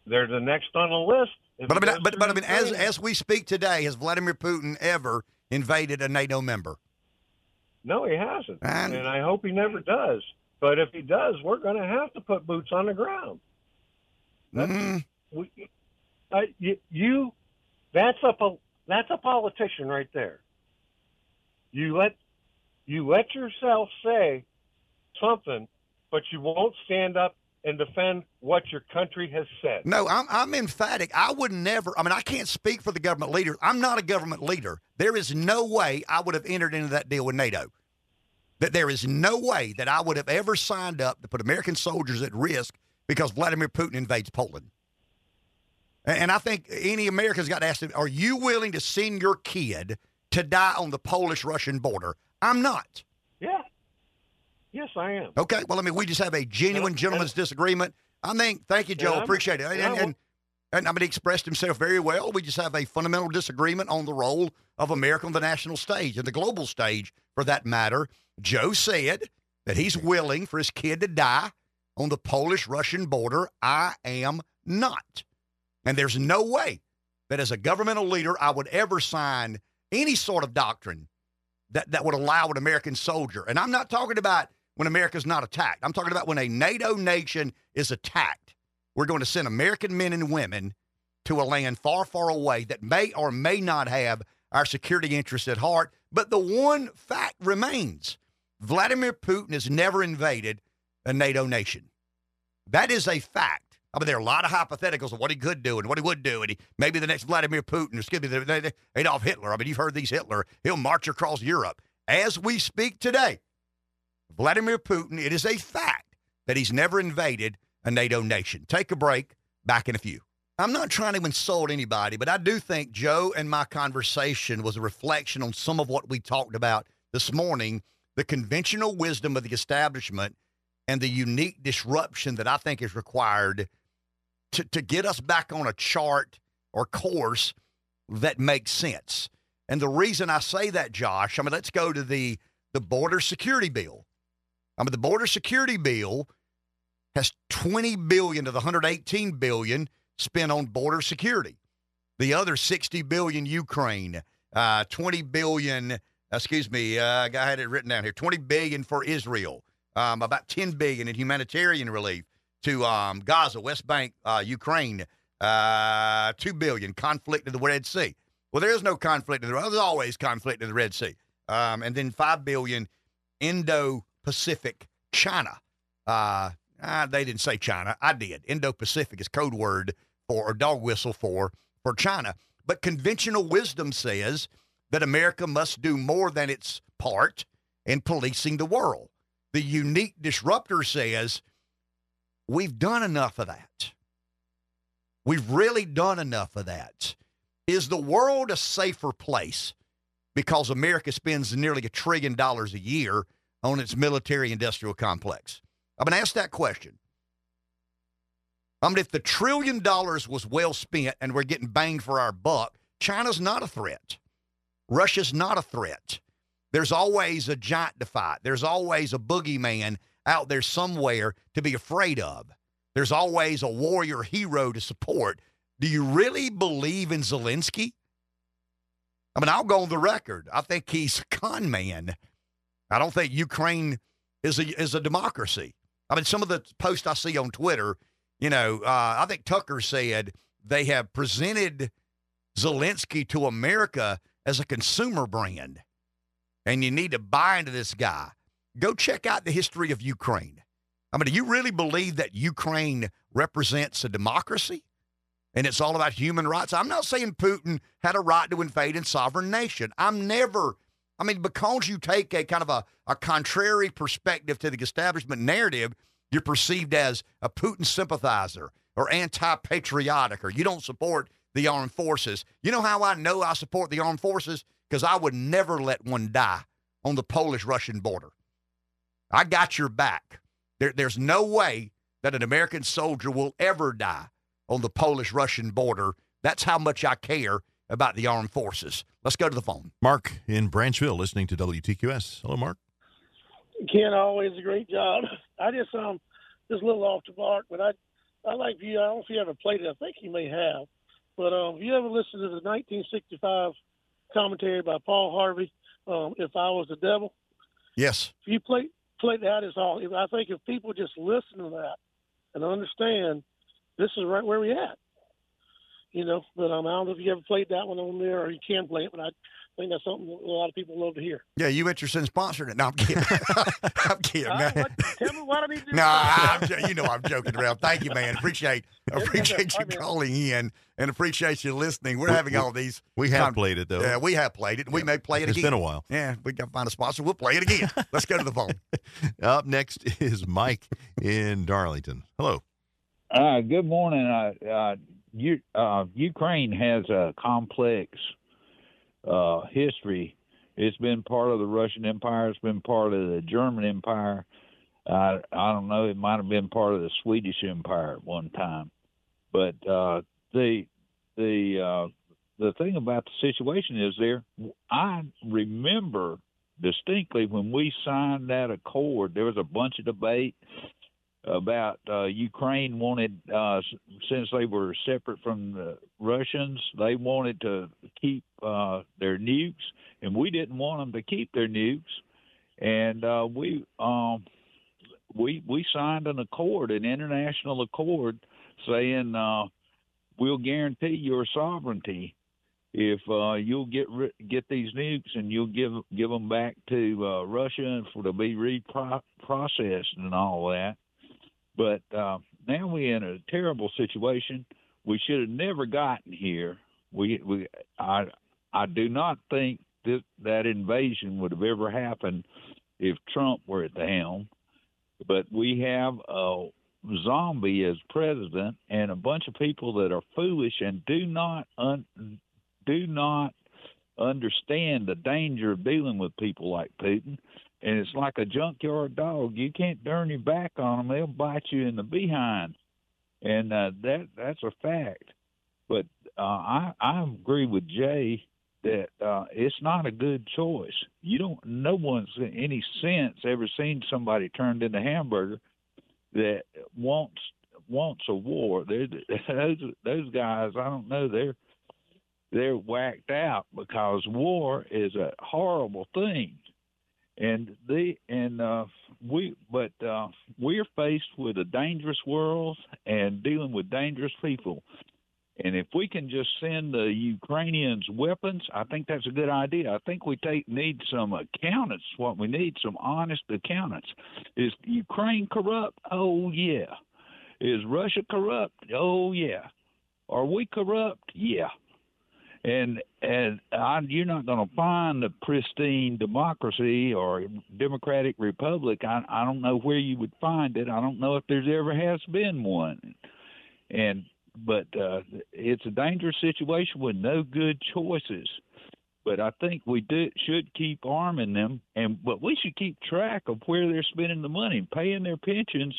[0.06, 1.32] they're the next on the list.
[1.58, 4.76] But I mean, but, but I mean, as as we speak today, has Vladimir Putin
[4.80, 6.76] ever invaded a NATO member?
[7.82, 10.22] no, he hasn't, And- and I hope he never does.
[10.60, 13.40] But if he does, we're going to have to put boots on the ground.
[14.54, 15.50] Mm, we,
[16.30, 17.32] uh, you, you
[17.94, 18.34] that's a
[18.86, 20.40] that's a politician right there.
[21.72, 22.14] You let
[22.84, 24.44] you let yourself say
[25.20, 25.66] something,
[26.10, 27.34] but you won't stand up
[27.64, 29.84] and defend what your country has said.
[29.84, 31.10] no, I'm I'm emphatic.
[31.14, 31.92] I would never.
[31.98, 33.56] I mean, I can't speak for the government leaders.
[33.60, 34.80] I'm not a government leader.
[34.96, 37.66] There is no way I would have entered into that deal with NATO.
[38.60, 41.74] That there is no way that I would have ever signed up to put American
[41.74, 42.76] soldiers at risk
[43.06, 44.70] because Vladimir Putin invades Poland.
[46.04, 49.20] And and I think any American's got to ask them, are you willing to send
[49.20, 49.98] your kid
[50.30, 52.16] to die on the Polish Russian border?
[52.40, 53.04] I'm not.
[54.72, 54.82] Yeah.
[54.82, 55.30] Yes, I am.
[55.36, 55.62] Okay.
[55.68, 57.94] Well, I mean, we just have a genuine gentleman's disagreement.
[58.22, 59.14] I think, thank you, Joe.
[59.14, 59.64] I'm- Appreciate it.
[59.64, 60.14] And, and and, and,
[60.72, 62.30] and I mean, he expressed himself very well.
[62.32, 66.16] We just have a fundamental disagreement on the role of America on the national stage
[66.16, 68.08] and the global stage, for that matter.
[68.40, 69.24] Joe said
[69.66, 71.50] that he's willing for his kid to die
[71.96, 73.48] on the Polish Russian border.
[73.60, 75.24] I am not.
[75.84, 76.80] And there's no way
[77.28, 79.58] that as a governmental leader, I would ever sign
[79.92, 81.08] any sort of doctrine
[81.72, 83.42] that, that would allow an American soldier.
[83.48, 84.48] And I'm not talking about
[84.80, 85.80] when America's not attacked.
[85.82, 88.54] I'm talking about when a NATO nation is attacked.
[88.96, 90.72] We're going to send American men and women
[91.26, 95.48] to a land far, far away that may or may not have our security interests
[95.48, 95.92] at heart.
[96.10, 98.16] But the one fact remains
[98.58, 100.62] Vladimir Putin has never invaded
[101.04, 101.90] a NATO nation.
[102.66, 103.76] That is a fact.
[103.92, 105.98] I mean, there are a lot of hypotheticals of what he could do and what
[105.98, 109.24] he would do, and he, maybe the next Vladimir Putin, excuse me, the, the Adolf
[109.24, 109.52] Hitler.
[109.52, 110.46] I mean, you've heard these Hitler.
[110.64, 111.82] He'll march across Europe.
[112.08, 113.40] As we speak today,
[114.36, 116.16] Vladimir Putin, it is a fact
[116.46, 118.64] that he's never invaded a NATO nation.
[118.68, 119.34] Take a break.
[119.64, 120.20] Back in a few.
[120.58, 124.76] I'm not trying to insult anybody, but I do think Joe and my conversation was
[124.76, 127.82] a reflection on some of what we talked about this morning
[128.16, 130.36] the conventional wisdom of the establishment
[130.88, 133.68] and the unique disruption that I think is required
[134.52, 136.38] to, to get us back on a chart
[136.72, 137.54] or course
[138.08, 139.28] that makes sense.
[139.68, 142.38] And the reason I say that, Josh, I mean, let's go to the
[142.72, 144.04] the border security bill.
[144.80, 146.26] I mean, the border security bill
[147.14, 151.58] has 20 billion of the 118 billion spent on border security.
[152.18, 154.22] The other 60 billion Ukraine,
[154.56, 155.98] uh, 20 billion,
[156.32, 159.62] excuse me, uh, I had it written down here, 20 billion for Israel,
[159.96, 162.24] um, about 10 billion in humanitarian relief
[162.62, 165.04] to um, Gaza, West Bank, uh, Ukraine,
[165.42, 168.14] uh, 2 billion conflict in the Red Sea.
[168.50, 171.16] Well, there is no conflict in the there's always conflict in the Red Sea.
[171.48, 172.88] Um, and then 5 billion
[174.20, 175.58] Indo-Pacific China.
[176.06, 176.50] Uh,
[176.82, 177.96] uh, they didn't say China.
[178.00, 178.44] I did.
[178.46, 179.94] Indo-Pacific is code word
[180.28, 181.52] for or dog whistle for
[181.82, 182.34] for China.
[182.66, 184.48] But conventional wisdom says
[184.90, 187.44] that America must do more than its part
[187.86, 189.08] in policing the world.
[189.52, 191.42] The unique disruptor says
[192.46, 193.92] we've done enough of that.
[195.24, 197.16] We've really done enough of that.
[197.66, 199.74] Is the world a safer place
[200.34, 203.24] because America spends nearly a trillion dollars a year
[203.62, 205.60] on its military industrial complex?
[205.98, 206.98] I've been asked that question.
[208.82, 212.32] I mean, if the trillion dollars was well spent and we're getting banged for our
[212.32, 214.16] buck, China's not a threat.
[214.88, 216.20] Russia's not a threat.
[216.72, 218.38] There's always a giant to fight.
[218.42, 222.46] There's always a boogeyman out there somewhere to be afraid of.
[222.94, 225.40] There's always a warrior hero to support.
[225.78, 227.92] Do you really believe in Zelensky?
[229.34, 230.48] I mean, I'll go on the record.
[230.52, 232.14] I think he's a con man.
[232.90, 233.98] I don't think Ukraine
[234.42, 235.74] is a is a democracy.
[236.08, 237.96] I mean, some of the posts I see on Twitter,
[238.40, 240.32] you know, uh, I think Tucker said
[240.64, 241.90] they have presented
[242.58, 245.80] Zelensky to America as a consumer brand,
[246.66, 248.30] and you need to buy into this guy.
[248.78, 250.62] Go check out the history of Ukraine.
[251.12, 254.84] I mean, do you really believe that Ukraine represents a democracy
[255.54, 256.72] and it's all about human rights?
[256.72, 259.92] I'm not saying Putin had a right to invade a sovereign nation.
[259.98, 260.76] I'm never
[261.20, 265.42] I mean, because you take a kind of a, a contrary perspective to the establishment
[265.42, 265.92] narrative,
[266.32, 271.92] you're perceived as a Putin sympathizer or anti patriotic, or you don't support the armed
[271.92, 272.46] forces.
[272.62, 274.64] You know how I know I support the armed forces?
[274.88, 276.62] Because I would never let one die
[277.04, 278.30] on the Polish Russian border.
[279.30, 280.40] I got your back.
[280.78, 281.90] There, there's no way
[282.22, 284.28] that an American soldier will ever die
[284.68, 286.14] on the Polish Russian border.
[286.42, 287.60] That's how much I care
[287.90, 289.04] about the armed forces.
[289.24, 289.90] Let's go to the phone.
[290.00, 292.42] Mark in Branchville, listening to WTQS.
[292.42, 292.78] Hello, Mark.
[293.92, 295.24] Ken, always a great job.
[295.60, 296.20] I just um
[296.70, 297.90] just a little off the mark, but I
[298.46, 298.98] I like you.
[298.98, 299.88] I don't know if you ever played it.
[299.88, 300.86] I think you may have,
[301.36, 303.72] but um, have you ever listened to the 1965
[304.32, 305.72] commentary by Paul Harvey?
[306.06, 307.34] Um, if I was the devil.
[307.96, 308.32] Yes.
[308.46, 308.88] If you play
[309.20, 310.00] play that is all.
[310.16, 311.96] I think if people just listen to that
[312.54, 313.42] and understand,
[313.98, 314.96] this is right where we at
[316.12, 316.42] you know.
[316.56, 318.58] But um, I don't know if you ever played that one on there, or you
[318.66, 319.10] can play it.
[319.12, 319.28] But I
[319.76, 321.42] think that's something a lot of people love to hear.
[321.56, 322.76] Yeah, you interested in sponsoring it?
[322.76, 323.22] No, I'm kidding.
[324.04, 324.72] I'm kidding, man.
[324.76, 325.92] Uh, what, tell me what I need to do.
[325.92, 327.78] No, I'm, you know I'm joking around.
[327.78, 328.36] Thank you, man.
[328.36, 332.18] Appreciate appreciate you calling in and appreciate you listening.
[332.18, 333.00] We're We- having we- all these.
[333.16, 334.00] We have con- played it, though.
[334.00, 334.90] Yeah, we have played it.
[334.90, 335.64] We may play it It's again.
[335.64, 336.04] It's been a while.
[336.10, 337.22] Yeah, we got to find a sponsor.
[337.22, 337.90] We'll play it again.
[338.12, 338.72] Let's go to the phone.
[339.42, 340.86] Up next is Mike
[341.22, 342.24] in Darlington.
[342.38, 342.62] Hello.
[343.30, 344.26] Uh, good morning.
[344.26, 344.96] Uh, uh,
[345.74, 348.10] uh, Ukraine has a complex
[349.28, 350.36] uh, history.
[350.76, 352.48] It's been part of the Russian Empire.
[352.48, 354.44] It's been part of the German Empire.
[355.06, 356.06] I I don't know.
[356.06, 358.90] It might have been part of the Swedish Empire at one time.
[359.52, 360.86] But uh, the
[361.36, 362.08] the uh,
[362.58, 364.44] the thing about the situation is there.
[364.90, 366.38] I remember
[366.80, 369.34] distinctly when we signed that accord.
[369.34, 370.54] There was a bunch of debate
[371.44, 373.80] about uh, Ukraine wanted, uh,
[374.28, 377.88] since they were separate from the Russians, they wanted to
[378.20, 379.74] keep uh, their nukes,
[380.22, 382.02] and we didn't want them to keep their nukes,
[382.78, 384.44] and uh, we um,
[385.34, 388.38] we we signed an accord, an international accord,
[388.86, 389.64] saying uh,
[390.38, 392.34] we'll guarantee your sovereignty
[392.92, 394.08] if uh, you'll get
[394.48, 400.18] get these nukes and you'll give give them back to Russia for to be reprocessed
[400.18, 400.96] and all that.
[401.80, 402.38] But uh,
[402.68, 404.66] now we're in a terrible situation.
[405.06, 406.76] We should have never gotten here.
[407.10, 408.24] We we I
[408.70, 412.44] I do not think that that invasion would have ever happened
[412.98, 414.46] if Trump were at the helm.
[415.26, 416.66] But we have a
[417.24, 422.04] zombie as president and a bunch of people that are foolish and do not un,
[422.84, 423.54] do not
[424.18, 427.38] understand the danger of dealing with people like Putin.
[427.82, 429.56] And it's like a junkyard dog.
[429.56, 432.76] You can't turn your back on them; they'll bite you in the behind,
[433.42, 435.24] and uh, that that's a fact.
[435.88, 438.44] But uh, I I agree with Jay
[438.82, 440.92] that uh, it's not a good choice.
[441.22, 441.58] You don't.
[441.64, 445.58] No one's in any sense ever seen somebody turned into hamburger
[446.34, 446.62] that
[446.96, 447.40] wants
[447.88, 448.84] wants a war.
[448.86, 449.06] They're,
[449.48, 451.28] those those guys, I don't know.
[451.28, 451.56] They're
[452.52, 456.54] they're whacked out because war is a horrible thing,
[457.40, 458.84] and the and uh,
[459.26, 464.82] we but uh, we're faced with a dangerous world and dealing with dangerous people.
[465.62, 469.92] And if we can just send the Ukrainians weapons, I think that's a good idea.
[469.92, 472.04] I think we take need some accountants.
[472.16, 474.08] What we need some honest accountants.
[474.56, 475.98] Is Ukraine corrupt?
[476.10, 476.94] Oh yeah.
[477.60, 478.74] Is Russia corrupt?
[478.94, 479.64] Oh yeah.
[480.28, 481.32] Are we corrupt?
[481.34, 481.68] Yeah.
[482.62, 487.44] And and I, you're not going to find a pristine democracy or
[487.78, 489.00] democratic republic.
[489.02, 490.88] I, I don't know where you would find it.
[490.88, 493.14] I don't know if there's ever has been one.
[493.90, 494.24] And
[494.66, 495.20] but uh,
[495.52, 498.48] it's a dangerous situation with no good choices.
[499.24, 503.42] But I think we do, should keep arming them, and but we should keep track
[503.48, 505.94] of where they're spending the money, paying their pensions.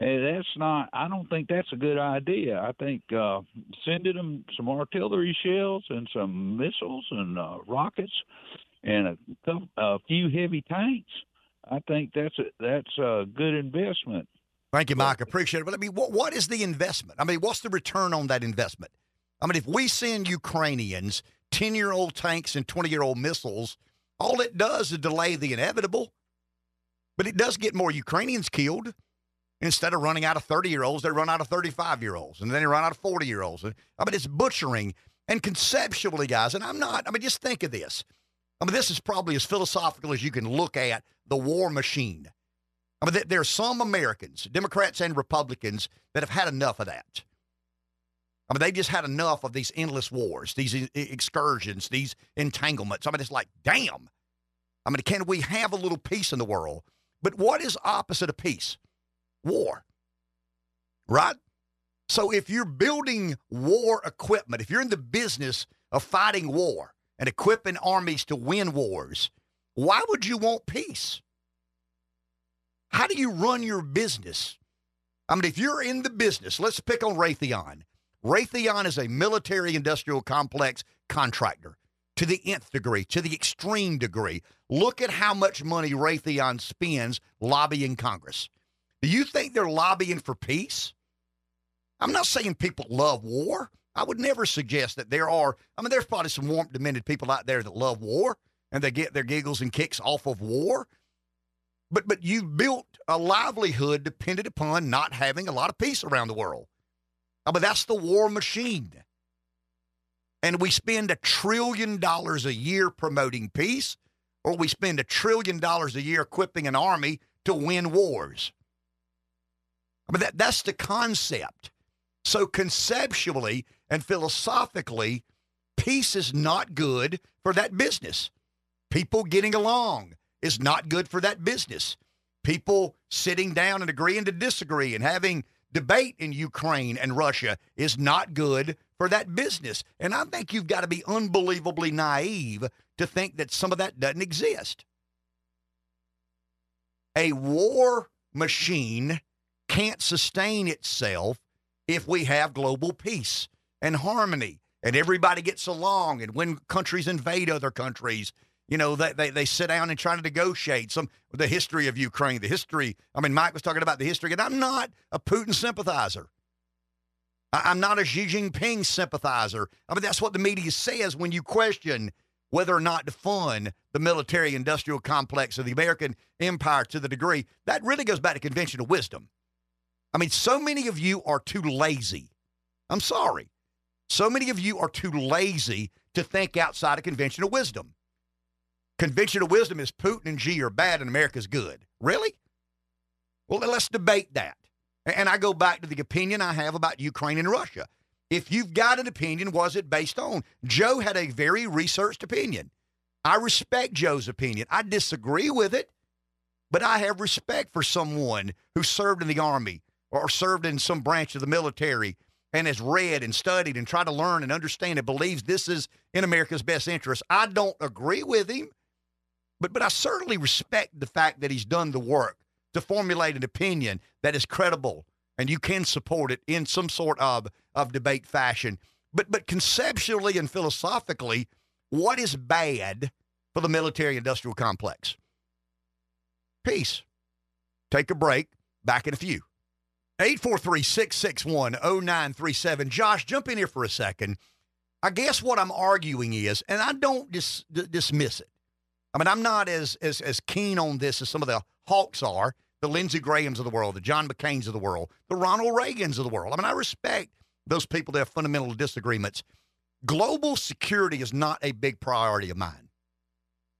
[0.00, 0.88] And that's not.
[0.94, 2.58] I don't think that's a good idea.
[2.58, 3.40] I think uh,
[3.84, 8.12] sending them some artillery shells and some missiles and uh, rockets
[8.82, 11.10] and a, a few heavy tanks.
[11.70, 14.26] I think that's a that's a good investment.
[14.72, 15.20] Thank you, Mike.
[15.20, 15.64] Appreciate it.
[15.64, 17.20] But I mean, what, what is the investment?
[17.20, 18.92] I mean, what's the return on that investment?
[19.42, 23.76] I mean, if we send Ukrainians 10 year old tanks and 20 year old missiles,
[24.18, 26.12] all it does is delay the inevitable.
[27.18, 28.94] But it does get more Ukrainians killed.
[29.62, 32.40] Instead of running out of 30 year olds, they run out of 35 year olds,
[32.40, 33.64] and then they run out of 40 year olds.
[33.64, 34.94] I mean, it's butchering.
[35.28, 38.04] And conceptually, guys, and I'm not, I mean, just think of this.
[38.60, 42.28] I mean, this is probably as philosophical as you can look at the war machine.
[43.00, 47.22] I mean, there are some Americans, Democrats and Republicans, that have had enough of that.
[48.48, 53.06] I mean, they've just had enough of these endless wars, these excursions, these entanglements.
[53.06, 54.10] I mean, it's like, damn.
[54.84, 56.82] I mean, can we have a little peace in the world?
[57.22, 58.76] But what is opposite of peace?
[59.44, 59.84] War.
[61.08, 61.36] Right?
[62.08, 67.28] So if you're building war equipment, if you're in the business of fighting war and
[67.28, 69.30] equipping armies to win wars,
[69.74, 71.22] why would you want peace?
[72.88, 74.58] How do you run your business?
[75.28, 77.82] I mean, if you're in the business, let's pick on Raytheon.
[78.24, 81.78] Raytheon is a military industrial complex contractor
[82.16, 84.42] to the nth degree, to the extreme degree.
[84.68, 88.48] Look at how much money Raytheon spends lobbying Congress.
[89.02, 90.92] Do you think they're lobbying for peace?
[92.00, 93.70] I'm not saying people love war.
[93.94, 95.56] I would never suggest that there are.
[95.76, 98.36] I mean, there's probably some warm, demented people out there that love war
[98.72, 100.86] and they get their giggles and kicks off of war.
[101.90, 106.28] But but you built a livelihood dependent upon not having a lot of peace around
[106.28, 106.66] the world.
[107.44, 108.92] I mean, that's the war machine.
[110.42, 113.96] And we spend a trillion dollars a year promoting peace,
[114.44, 118.52] or we spend a trillion dollars a year equipping an army to win wars.
[120.10, 121.70] I mean, that, that's the concept.
[122.24, 125.22] So, conceptually and philosophically,
[125.76, 128.30] peace is not good for that business.
[128.90, 131.96] People getting along, is not good for that business.
[132.42, 137.98] People sitting down and agreeing to disagree and having debate in Ukraine and Russia is
[137.98, 139.84] not good for that business.
[140.00, 142.64] And I think you've got to be unbelievably naive
[142.98, 144.84] to think that some of that doesn't exist.
[147.16, 149.20] A war machine
[149.70, 151.38] can't sustain itself
[151.86, 153.48] if we have global peace
[153.80, 158.32] and harmony and everybody gets along and when countries invade other countries
[158.70, 161.98] you know, they, they, they sit down and try to negotiate some the history of
[161.98, 162.96] Ukraine, the history.
[163.16, 166.28] I mean, Mike was talking about the history, and I'm not a Putin sympathizer.
[167.52, 169.68] I, am not a Xi Jinping sympathizer.
[169.88, 172.12] I mean, that's what the media says when you question
[172.50, 177.08] whether or not to fund the military industrial complex of the American empire to the
[177.08, 179.28] degree that really goes back to conventional wisdom.
[180.12, 182.30] I mean, so many of you are too lazy.
[182.88, 183.50] I'm sorry.
[184.08, 187.94] So many of you are too lazy to think outside of conventional wisdom.
[188.98, 191.86] Conventional wisdom is Putin and Xi are bad and America's good.
[192.00, 192.34] Really?
[193.48, 194.56] Well, let's debate that.
[195.06, 197.86] And I go back to the opinion I have about Ukraine and Russia.
[198.28, 200.44] If you've got an opinion, was it based on?
[200.64, 202.70] Joe had a very researched opinion.
[203.24, 204.66] I respect Joe's opinion.
[204.70, 205.90] I disagree with it,
[206.70, 211.00] but I have respect for someone who served in the Army or served in some
[211.00, 212.16] branch of the military
[212.52, 215.88] and has read and studied and tried to learn and understand and believes this is
[216.12, 217.22] in America's best interest.
[217.30, 218.70] I don't agree with him,
[219.60, 222.36] but but I certainly respect the fact that he's done the work
[222.74, 225.06] to formulate an opinion that is credible
[225.38, 228.78] and you can support it in some sort of of debate fashion.
[229.12, 231.48] But but conceptually and philosophically,
[231.90, 233.10] what is bad
[233.54, 235.16] for the military industrial complex?
[236.64, 237.02] Peace.
[237.90, 238.48] Take a break.
[238.84, 239.40] Back in a few.
[240.20, 242.88] 843 661 0937.
[242.90, 244.36] Josh, jump in here for a second.
[245.02, 248.48] I guess what I'm arguing is, and I don't dis- d- dismiss it.
[249.14, 252.22] I mean, I'm not as, as as keen on this as some of the hawks
[252.22, 255.72] are, the Lindsey Grahams of the world, the John McCain's of the world, the Ronald
[255.74, 256.52] Reagans of the world.
[256.52, 257.30] I mean, I respect
[257.66, 259.42] those people that have fundamental disagreements.
[260.04, 262.88] Global security is not a big priority of mine.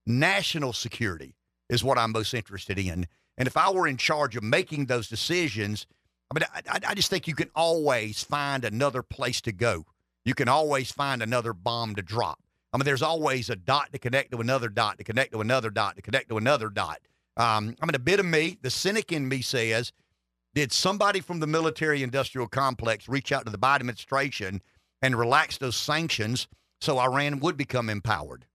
[0.07, 1.35] National security
[1.69, 3.07] is what I'm most interested in.
[3.39, 5.87] And if I were in charge of making those decisions,
[6.31, 9.85] I mean, I, I just think you can always find another place to go.
[10.25, 12.39] You can always find another bomb to drop.
[12.73, 15.71] I mean, there's always a dot to connect to another dot to connect to another
[15.71, 17.01] dot to connect to another dot.
[17.37, 19.93] Um, I mean, a bit of me, the cynic in me says,
[20.55, 24.63] did somebody from the military industrial complex reach out to the Biden administration
[25.03, 26.49] and relax those sanctions
[26.81, 28.47] so Iran would become empowered?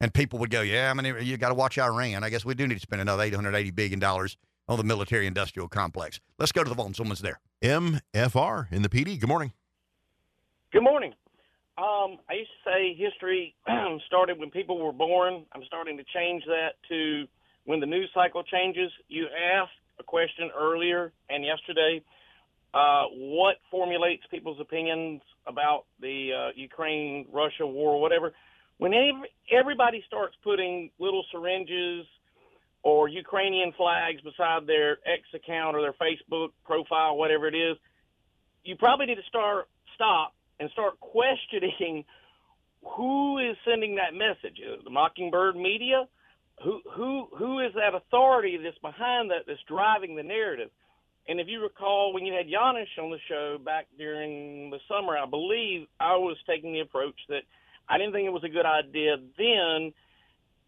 [0.00, 2.22] And people would go, yeah, I mean, you got to watch Iran.
[2.22, 4.00] I guess we do need to spend another $880 billion
[4.68, 6.20] on the military industrial complex.
[6.38, 6.94] Let's go to the phone.
[6.94, 7.40] Someone's there.
[7.62, 9.18] MFR in the PD.
[9.18, 9.52] Good morning.
[10.72, 11.14] Good morning.
[11.78, 13.54] Um, I used to say history
[14.06, 15.46] started when people were born.
[15.52, 17.26] I'm starting to change that to
[17.64, 18.90] when the news cycle changes.
[19.08, 19.70] You asked
[20.00, 22.02] a question earlier and yesterday.
[22.74, 28.34] Uh, what formulates people's opinions about the uh, Ukraine Russia war, whatever?
[28.78, 32.06] When every, everybody starts putting little syringes
[32.82, 37.76] or Ukrainian flags beside their X account or their Facebook profile, whatever it is,
[38.64, 42.04] you probably need to start stop and start questioning
[42.84, 44.58] who is sending that message.
[44.58, 46.06] Is the Mockingbird media?
[46.62, 50.70] Who who who is that authority that's behind that that's driving the narrative?
[51.28, 55.16] And if you recall, when you had Janusz on the show back during the summer,
[55.16, 57.42] I believe I was taking the approach that
[57.86, 59.92] I didn't think it was a good idea then.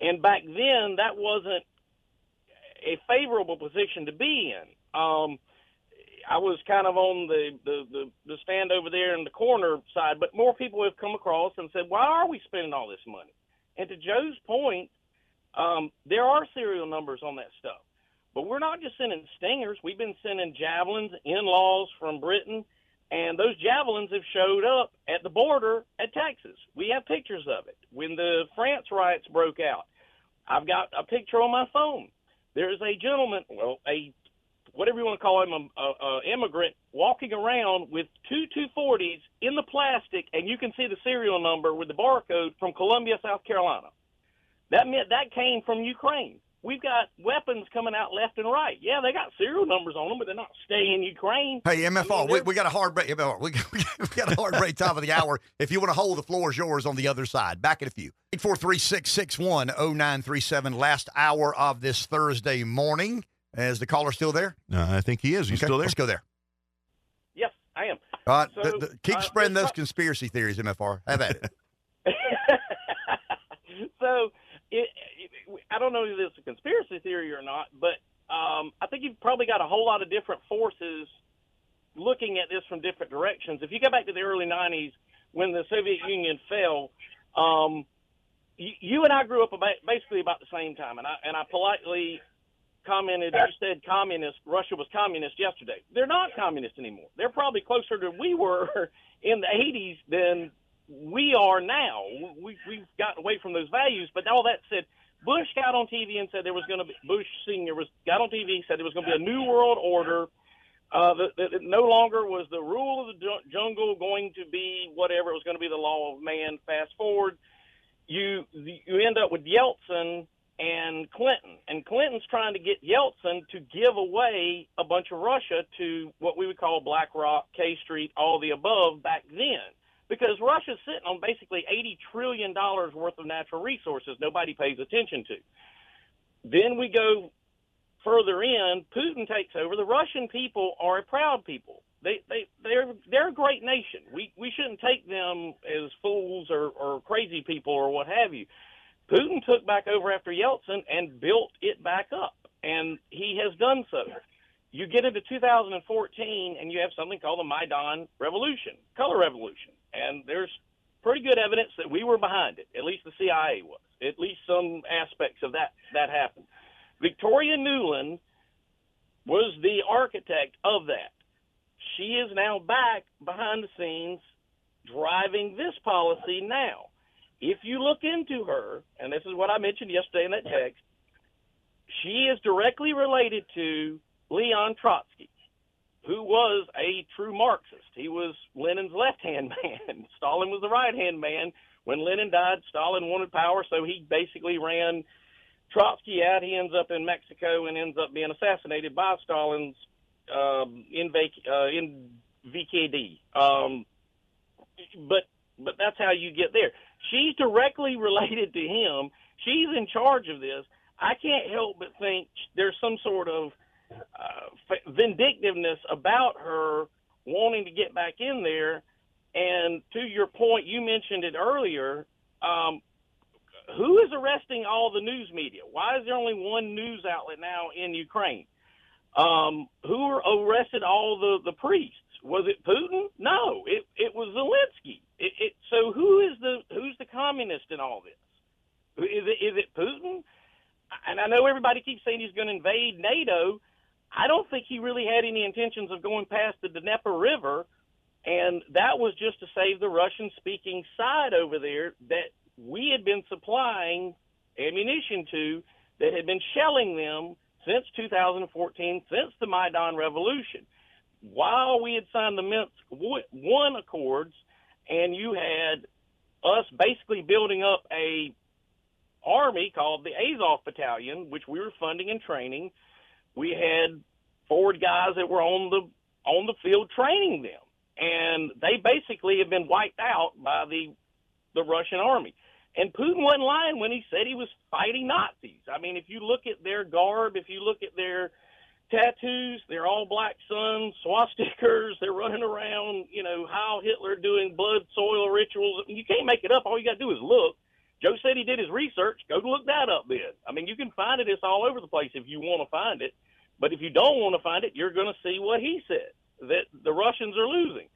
[0.02, 1.64] And back then, that wasn't
[2.84, 4.68] a favorable position to be in.
[4.98, 5.38] Um,
[6.28, 9.78] I was kind of on the, the, the, the stand over there in the corner
[9.94, 13.04] side, but more people have come across and said, why are we spending all this
[13.06, 13.32] money?
[13.78, 14.90] And to Joe's point,
[15.56, 17.80] um, there are serial numbers on that stuff.
[18.34, 19.78] But we're not just sending stingers.
[19.82, 22.64] We've been sending javelins, NLAWs from Britain,
[23.10, 26.56] and those javelins have showed up at the border at Texas.
[26.76, 27.76] We have pictures of it.
[27.92, 29.86] When the France riots broke out,
[30.46, 32.08] I've got a picture on my phone.
[32.60, 34.12] There's a gentleman, well, a
[34.74, 39.22] whatever you want to call him, a, a, a immigrant walking around with two 240s
[39.40, 43.18] in the plastic, and you can see the serial number with the barcode from Columbia,
[43.22, 43.86] South Carolina.
[44.70, 46.36] That meant that came from Ukraine.
[46.62, 48.76] We've got weapons coming out left and right.
[48.82, 51.62] Yeah, they got serial numbers on them, but they're not staying in Ukraine.
[51.64, 53.08] Hey, MFR, we, we got a hard break.
[53.08, 53.80] MFR, we, got, we
[54.14, 55.40] got a hard break top of the hour.
[55.58, 57.62] If you want to hold, the floor is yours on the other side.
[57.62, 58.10] Back in a few.
[58.36, 63.24] 843-661-0937, last hour of this Thursday morning.
[63.56, 64.54] Is the caller still there?
[64.72, 65.48] Uh, I think he is.
[65.48, 65.86] He's Okay, still there.
[65.86, 66.22] Let's go there.
[67.34, 67.96] Yes, I am.
[68.26, 71.00] Uh, So, the- the- keep uh, spreading there's those conspiracy theories, MFR.
[71.06, 71.50] Have at it.
[74.00, 74.30] so
[74.70, 74.88] it,
[75.18, 75.19] it,
[75.70, 78.00] I don't know if it's a conspiracy theory or not, but
[78.32, 81.08] um, I think you've probably got a whole lot of different forces
[81.94, 83.60] looking at this from different directions.
[83.62, 84.92] If you go back to the early '90s
[85.32, 86.90] when the Soviet Union fell,
[87.36, 87.84] um,
[88.56, 91.36] you, you and I grew up about, basically about the same time, and I and
[91.36, 92.20] I politely
[92.86, 93.34] commented.
[93.34, 94.38] You said communist.
[94.46, 95.82] Russia was communist yesterday.
[95.94, 97.08] They're not communist anymore.
[97.16, 98.90] They're probably closer to we were
[99.22, 100.50] in the '80s than
[100.88, 102.02] we are now.
[102.42, 104.10] We, we've gotten away from those values.
[104.12, 104.86] But all that said,
[105.24, 108.20] Bush got on TV and said there was going to be Bush Senior was got
[108.20, 110.26] on TV said there was going to be a new world order.
[110.92, 115.30] Uh, that, that no longer was the rule of the jungle going to be whatever
[115.30, 116.58] it was going to be the law of man.
[116.66, 117.38] Fast forward,
[118.08, 120.26] you you end up with Yeltsin
[120.58, 125.62] and Clinton, and Clinton's trying to get Yeltsin to give away a bunch of Russia
[125.78, 129.62] to what we would call BlackRock, K Street, all the above back then
[130.10, 135.36] because Russia's sitting on basically $80 trillion worth of natural resources nobody pays attention to.
[136.44, 137.30] Then we go
[138.04, 139.76] further in, Putin takes over.
[139.76, 141.82] The Russian people are a proud people.
[142.02, 144.00] They they they're they're a great nation.
[144.10, 148.46] We we shouldn't take them as fools or, or crazy people or what have you.
[149.12, 153.84] Putin took back over after Yeltsin and built it back up, and he has done
[153.90, 154.04] so.
[154.72, 160.22] You get into 2014 and you have something called the Maidan Revolution, color revolution, and
[160.26, 160.50] there's
[161.02, 162.68] pretty good evidence that we were behind it.
[162.76, 163.80] At least the CIA was.
[164.02, 166.46] At least some aspects of that that happened.
[167.00, 168.18] Victoria Nuland
[169.26, 171.12] was the architect of that.
[171.96, 174.20] She is now back behind the scenes
[174.86, 176.86] driving this policy now.
[177.40, 180.82] If you look into her, and this is what I mentioned yesterday in that text,
[182.02, 183.98] she is directly related to
[184.30, 185.29] Leon Trotsky,
[186.06, 187.92] who was a true Marxist.
[187.94, 190.06] He was Lenin's left hand man.
[190.16, 191.52] Stalin was the right hand man.
[191.84, 195.04] When Lenin died, Stalin wanted power, so he basically ran
[195.72, 196.42] Trotsky out.
[196.42, 199.76] He ends up in Mexico and ends up being assassinated by Stalin's
[200.34, 201.12] um, in,
[201.50, 202.10] uh, in
[202.46, 203.20] VKD.
[203.34, 203.86] Um,
[205.08, 205.24] but
[205.58, 206.70] but that's how you get there.
[207.10, 209.10] She's directly related to him.
[209.44, 210.64] She's in charge of this.
[210.98, 213.52] I can't help but think there's some sort of
[213.92, 216.84] uh, vindictiveness about her
[217.26, 218.82] wanting to get back in there.
[219.34, 222.06] And to your point, you mentioned it earlier.
[222.42, 222.80] Um,
[223.76, 225.62] who is arresting all the news media?
[225.70, 228.46] Why is there only one news outlet now in Ukraine?
[229.16, 231.96] Um, who arrested all the, the priests?
[232.22, 233.08] Was it Putin?
[233.18, 235.00] No, it, it was Zelensky.
[235.18, 239.04] It, it, so who is the who's the communist in all this?
[239.04, 240.22] Is it is it Putin?
[241.08, 243.60] And I know everybody keeps saying he's going to invade NATO.
[244.16, 247.66] I don't think he really had any intentions of going past the Dnieper River,
[248.26, 253.22] and that was just to save the Russian-speaking side over there that we had been
[253.28, 254.14] supplying
[254.58, 255.62] ammunition to
[256.00, 260.66] that had been shelling them since 2014, since the Maidan Revolution.
[261.22, 264.34] While we had signed the Minsk One Accords,
[264.88, 265.86] and you had
[266.42, 268.32] us basically building up a
[269.24, 272.70] army called the Azov Battalion, which we were funding and training.
[273.40, 274.02] We had
[274.48, 275.88] forward guys that were on the
[276.28, 277.64] on the field training them,
[277.96, 280.92] and they basically have been wiped out by the
[281.54, 282.34] the Russian army.
[282.76, 285.64] And Putin wasn't lying when he said he was fighting Nazis.
[285.72, 288.30] I mean, if you look at their garb, if you look at their
[288.90, 291.96] tattoos, they're all black suns, swastikas.
[292.00, 295.84] They're running around, you know, Heil Hitler doing blood soil rituals.
[295.88, 296.64] You can't make it up.
[296.66, 297.56] All you got to do is look.
[298.02, 299.20] Joe said he did his research.
[299.28, 300.32] Go look that up then.
[300.46, 301.28] I mean, you can find it.
[301.28, 303.12] It's all over the place if you want to find it.
[303.60, 306.16] But if you don't want to find it, you're going to see what he said
[306.48, 307.88] that the Russians are losing.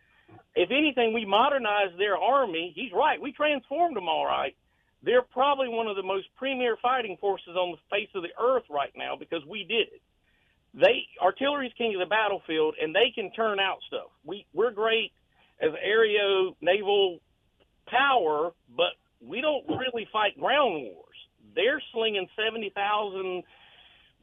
[0.54, 2.72] If anything, we modernized their army.
[2.76, 3.20] He's right.
[3.20, 4.54] We transformed them all right.
[5.02, 8.64] They're probably one of the most premier fighting forces on the face of the earth
[8.70, 10.02] right now because we did it.
[10.74, 14.10] They artillery's king of the battlefield, and they can turn out stuff.
[14.24, 15.12] We we're great
[15.60, 17.20] as aero naval
[17.86, 21.16] power, but we don't really fight ground wars.
[21.54, 23.44] They're slinging 70,000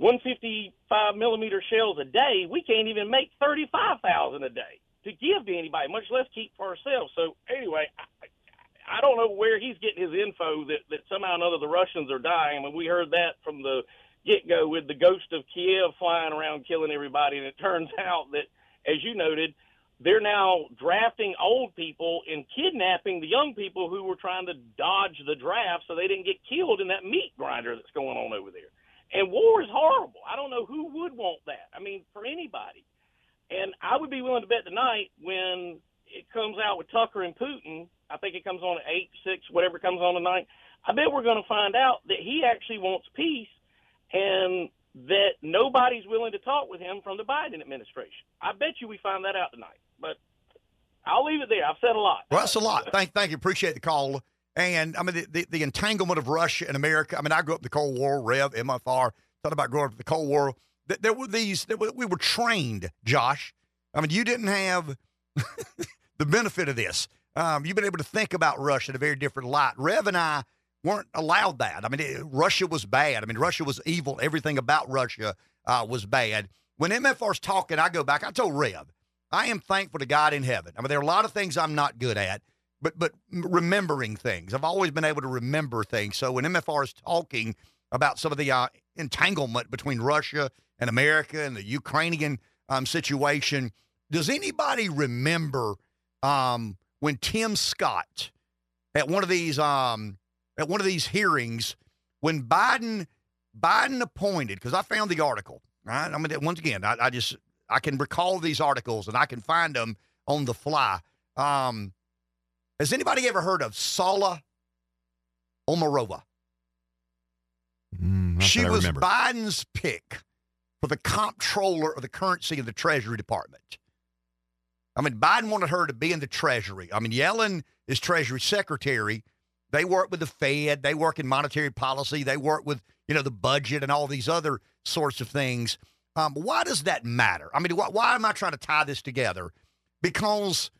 [0.02, 2.48] 155 millimeter shells a day.
[2.50, 6.68] We can't even make 35,000 a day to give to anybody, much less keep for
[6.68, 7.14] ourselves.
[7.16, 11.36] So anyway, I, I don't know where he's getting his info that, that somehow or
[11.36, 12.60] another the Russians are dying.
[12.60, 13.82] I mean, we heard that from the
[14.26, 17.38] get go with the ghost of Kiev flying around killing everybody.
[17.38, 18.50] And it turns out that,
[18.90, 19.54] as you noted,
[20.00, 25.22] they're now drafting old people and kidnapping the young people who were trying to dodge
[25.28, 28.50] the draft so they didn't get killed in that meat grinder that's going on over
[28.50, 28.74] there.
[29.14, 30.22] And war is horrible.
[30.28, 31.68] I don't know who would want that.
[31.76, 32.84] I mean, for anybody.
[33.52, 37.34] And I would be willing to bet tonight when it comes out with Tucker and
[37.36, 40.48] Putin, I think it comes on at 8, 6, whatever comes on tonight,
[40.86, 43.48] I bet we're going to find out that he actually wants peace
[44.12, 44.68] and
[45.08, 48.28] that nobody's willing to talk with him from the Biden administration.
[48.42, 49.80] I bet you we find that out tonight.
[50.02, 50.18] But
[51.06, 51.66] I'll leave it there.
[51.66, 52.26] I've said a lot.
[52.30, 52.90] Well, that's a lot.
[52.92, 53.38] Thank, thank you.
[53.38, 54.22] Appreciate the call.
[54.58, 57.18] And I mean, the, the, the, entanglement of Russia and America.
[57.18, 59.12] I mean, I grew up the Cold War, Rev, MFR,
[59.44, 60.54] thought about growing up the Cold War.
[61.00, 63.54] There were these, there were, we were trained, Josh.
[63.94, 64.98] I mean, you didn't have
[66.18, 67.08] the benefit of this.
[67.36, 69.74] Um, you've been able to think about Russia in a very different light.
[69.78, 70.44] Rev and I
[70.84, 71.86] weren't allowed that.
[71.86, 73.24] I mean, it, Russia was bad.
[73.24, 74.20] I mean, Russia was evil.
[74.22, 75.36] Everything about Russia
[75.66, 76.50] uh, was bad.
[76.78, 78.24] When MFR's talking, I go back.
[78.24, 78.92] I told Rev,
[79.32, 80.74] I am thankful to God in heaven.
[80.78, 82.42] I mean, there are a lot of things I'm not good at,
[82.82, 84.54] but but remembering things.
[84.54, 86.18] I've always been able to remember things.
[86.18, 87.56] So when MFR is talking
[87.92, 90.50] about some of the uh, entanglement between Russia
[90.80, 92.40] and America and the Ukrainian
[92.72, 93.72] um, situation,
[94.10, 95.76] does anybody remember
[96.24, 98.32] um, when Tim Scott
[98.96, 100.18] at one of these um,
[100.58, 101.76] at one of these hearings
[102.22, 103.08] when Biden
[103.60, 105.62] Biden appointed because I found the article.
[105.84, 107.36] Right, I mean once again I, I just
[107.70, 111.00] I can recall these articles and I can find them on the fly.
[111.36, 111.94] Um,
[112.80, 114.40] has anybody ever heard of Saule
[115.70, 116.22] Omarova?
[118.02, 120.20] Mm, she was Biden's pick
[120.82, 123.78] for the comptroller of the currency of the Treasury Department.
[124.96, 126.90] I mean, Biden wanted her to be in the Treasury.
[126.92, 129.24] I mean, Yellen is Treasury Secretary.
[129.72, 130.84] They work with the Fed.
[130.84, 132.24] They work in monetary policy.
[132.24, 135.78] They work with you know the budget and all these other sorts of things.
[136.16, 137.50] Um, why does that matter?
[137.54, 139.52] I mean, why, why am I trying to tie this together?
[140.02, 140.72] Because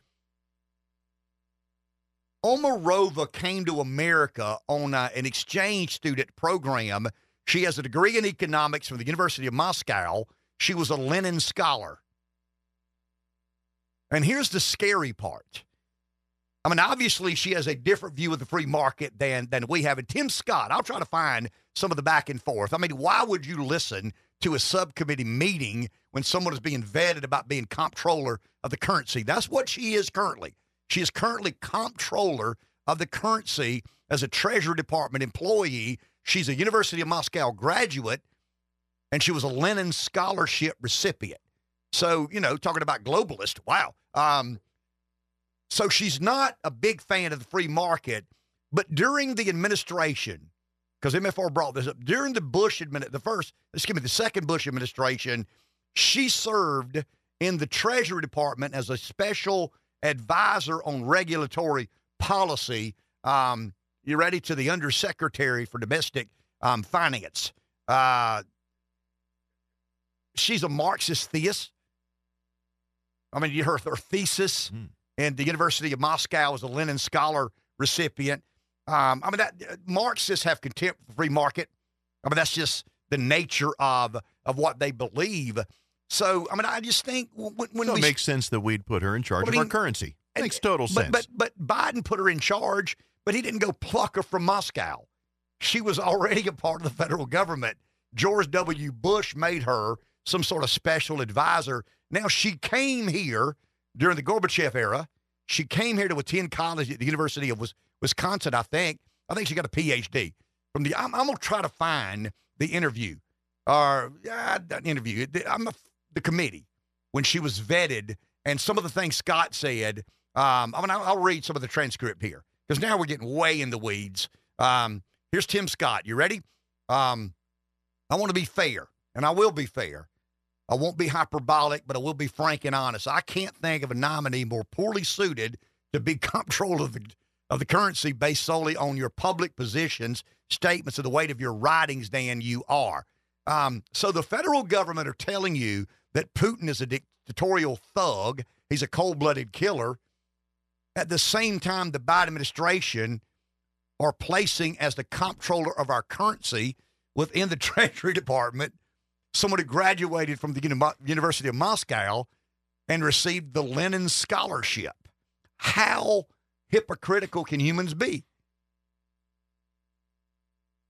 [2.44, 7.06] Omarova came to America on uh, an exchange student program.
[7.46, 10.24] She has a degree in economics from the University of Moscow.
[10.58, 11.98] She was a Lenin scholar.
[14.10, 15.64] And here's the scary part.
[16.64, 19.82] I mean, obviously, she has a different view of the free market than than we
[19.82, 19.98] have.
[19.98, 22.72] And Tim Scott, I'll try to find some of the back and forth.
[22.72, 24.12] I mean, why would you listen
[24.42, 29.24] to a subcommittee meeting when someone is being vetted about being comptroller of the currency?
[29.24, 30.54] That's what she is currently.
[30.88, 32.56] She is currently comptroller
[32.86, 35.98] of the currency as a Treasury Department employee.
[36.22, 38.20] She's a University of Moscow graduate,
[39.10, 41.40] and she was a Lenin Scholarship recipient.
[41.92, 43.94] So, you know, talking about globalist, wow.
[44.14, 44.60] Um,
[45.70, 48.24] so she's not a big fan of the free market,
[48.72, 50.50] but during the administration,
[51.00, 54.46] because MFR brought this up, during the Bush administration, the first, excuse me, the second
[54.46, 55.46] Bush administration,
[55.94, 57.04] she served
[57.40, 59.72] in the Treasury Department as a special
[60.02, 61.88] advisor on regulatory
[62.18, 62.94] policy.
[63.24, 63.74] Um,
[64.04, 66.28] you ready to the Undersecretary for Domestic
[66.60, 67.52] um, Finance?
[67.88, 68.42] Uh,
[70.34, 71.72] she's a Marxist theist.
[73.32, 74.88] I mean, you heard her thesis, mm.
[75.16, 78.42] and the University of Moscow is a Lenin Scholar recipient.
[78.86, 81.68] Um, I mean, that uh, Marxists have contempt for free market.
[82.24, 85.58] I mean, that's just the nature of of what they believe.
[86.10, 89.02] So, I mean, I just think when, when so it makes sense that we'd put
[89.02, 90.16] her in charge well, of I mean, our currency.
[90.36, 91.10] It Makes total but, sense.
[91.10, 95.06] But but Biden put her in charge, but he didn't go pluck her from Moscow.
[95.60, 97.76] She was already a part of the federal government.
[98.14, 98.92] George W.
[98.92, 99.96] Bush made her
[100.26, 101.84] some sort of special advisor.
[102.10, 103.56] Now she came here
[103.96, 105.08] during the Gorbachev era.
[105.46, 107.62] She came here to attend college at the University of
[108.00, 109.00] Wisconsin, I think.
[109.28, 110.34] I think she got a PhD
[110.72, 110.94] from the.
[110.94, 113.16] I'm, I'm gonna try to find the interview
[113.66, 115.26] or uh, interview.
[115.48, 115.72] I'm a
[116.14, 116.66] the committee
[117.12, 120.04] when she was vetted and some of the things Scott said.
[120.34, 122.42] Um, I mean, I'll, I'll, read some of the transcript here
[122.72, 124.30] because now we're getting way in the weeds.
[124.58, 126.06] Um, here's Tim Scott.
[126.06, 126.40] You ready?
[126.88, 127.34] Um,
[128.08, 130.08] I want to be fair, and I will be fair.
[130.70, 133.06] I won't be hyperbolic, but I will be frank and honest.
[133.06, 135.58] I can't think of a nominee more poorly suited
[135.92, 137.02] to be comptroller of the
[137.50, 141.52] of the currency based solely on your public positions, statements, of the weight of your
[141.52, 143.04] writings than you are.
[143.46, 145.84] Um, so the federal government are telling you
[146.14, 149.98] that Putin is a dictatorial thug, he's a cold blooded killer.
[150.94, 153.22] At the same time, the Biden administration
[153.98, 156.76] are placing as the comptroller of our currency
[157.14, 158.74] within the Treasury Department
[159.34, 162.26] someone who graduated from the University of Moscow
[162.88, 165.08] and received the Lenin Scholarship.
[165.56, 166.24] How
[166.68, 168.24] hypocritical can humans be?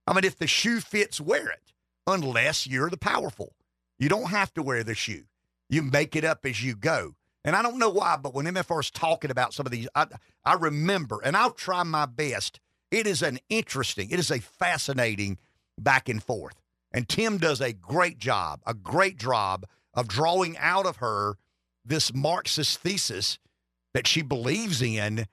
[0.07, 1.73] I mean, if the shoe fits, wear it,
[2.07, 3.55] unless you're the powerful.
[3.99, 5.25] You don't have to wear the shoe.
[5.69, 7.15] You make it up as you go.
[7.45, 10.07] And I don't know why, but when MFR is talking about some of these, I,
[10.45, 12.61] I remember, and I'll try my best.
[12.91, 15.39] It is an interesting, it is a fascinating
[15.79, 16.61] back and forth.
[16.93, 21.37] And Tim does a great job, a great job of drawing out of her
[21.85, 23.39] this Marxist thesis
[23.95, 25.27] that she believes in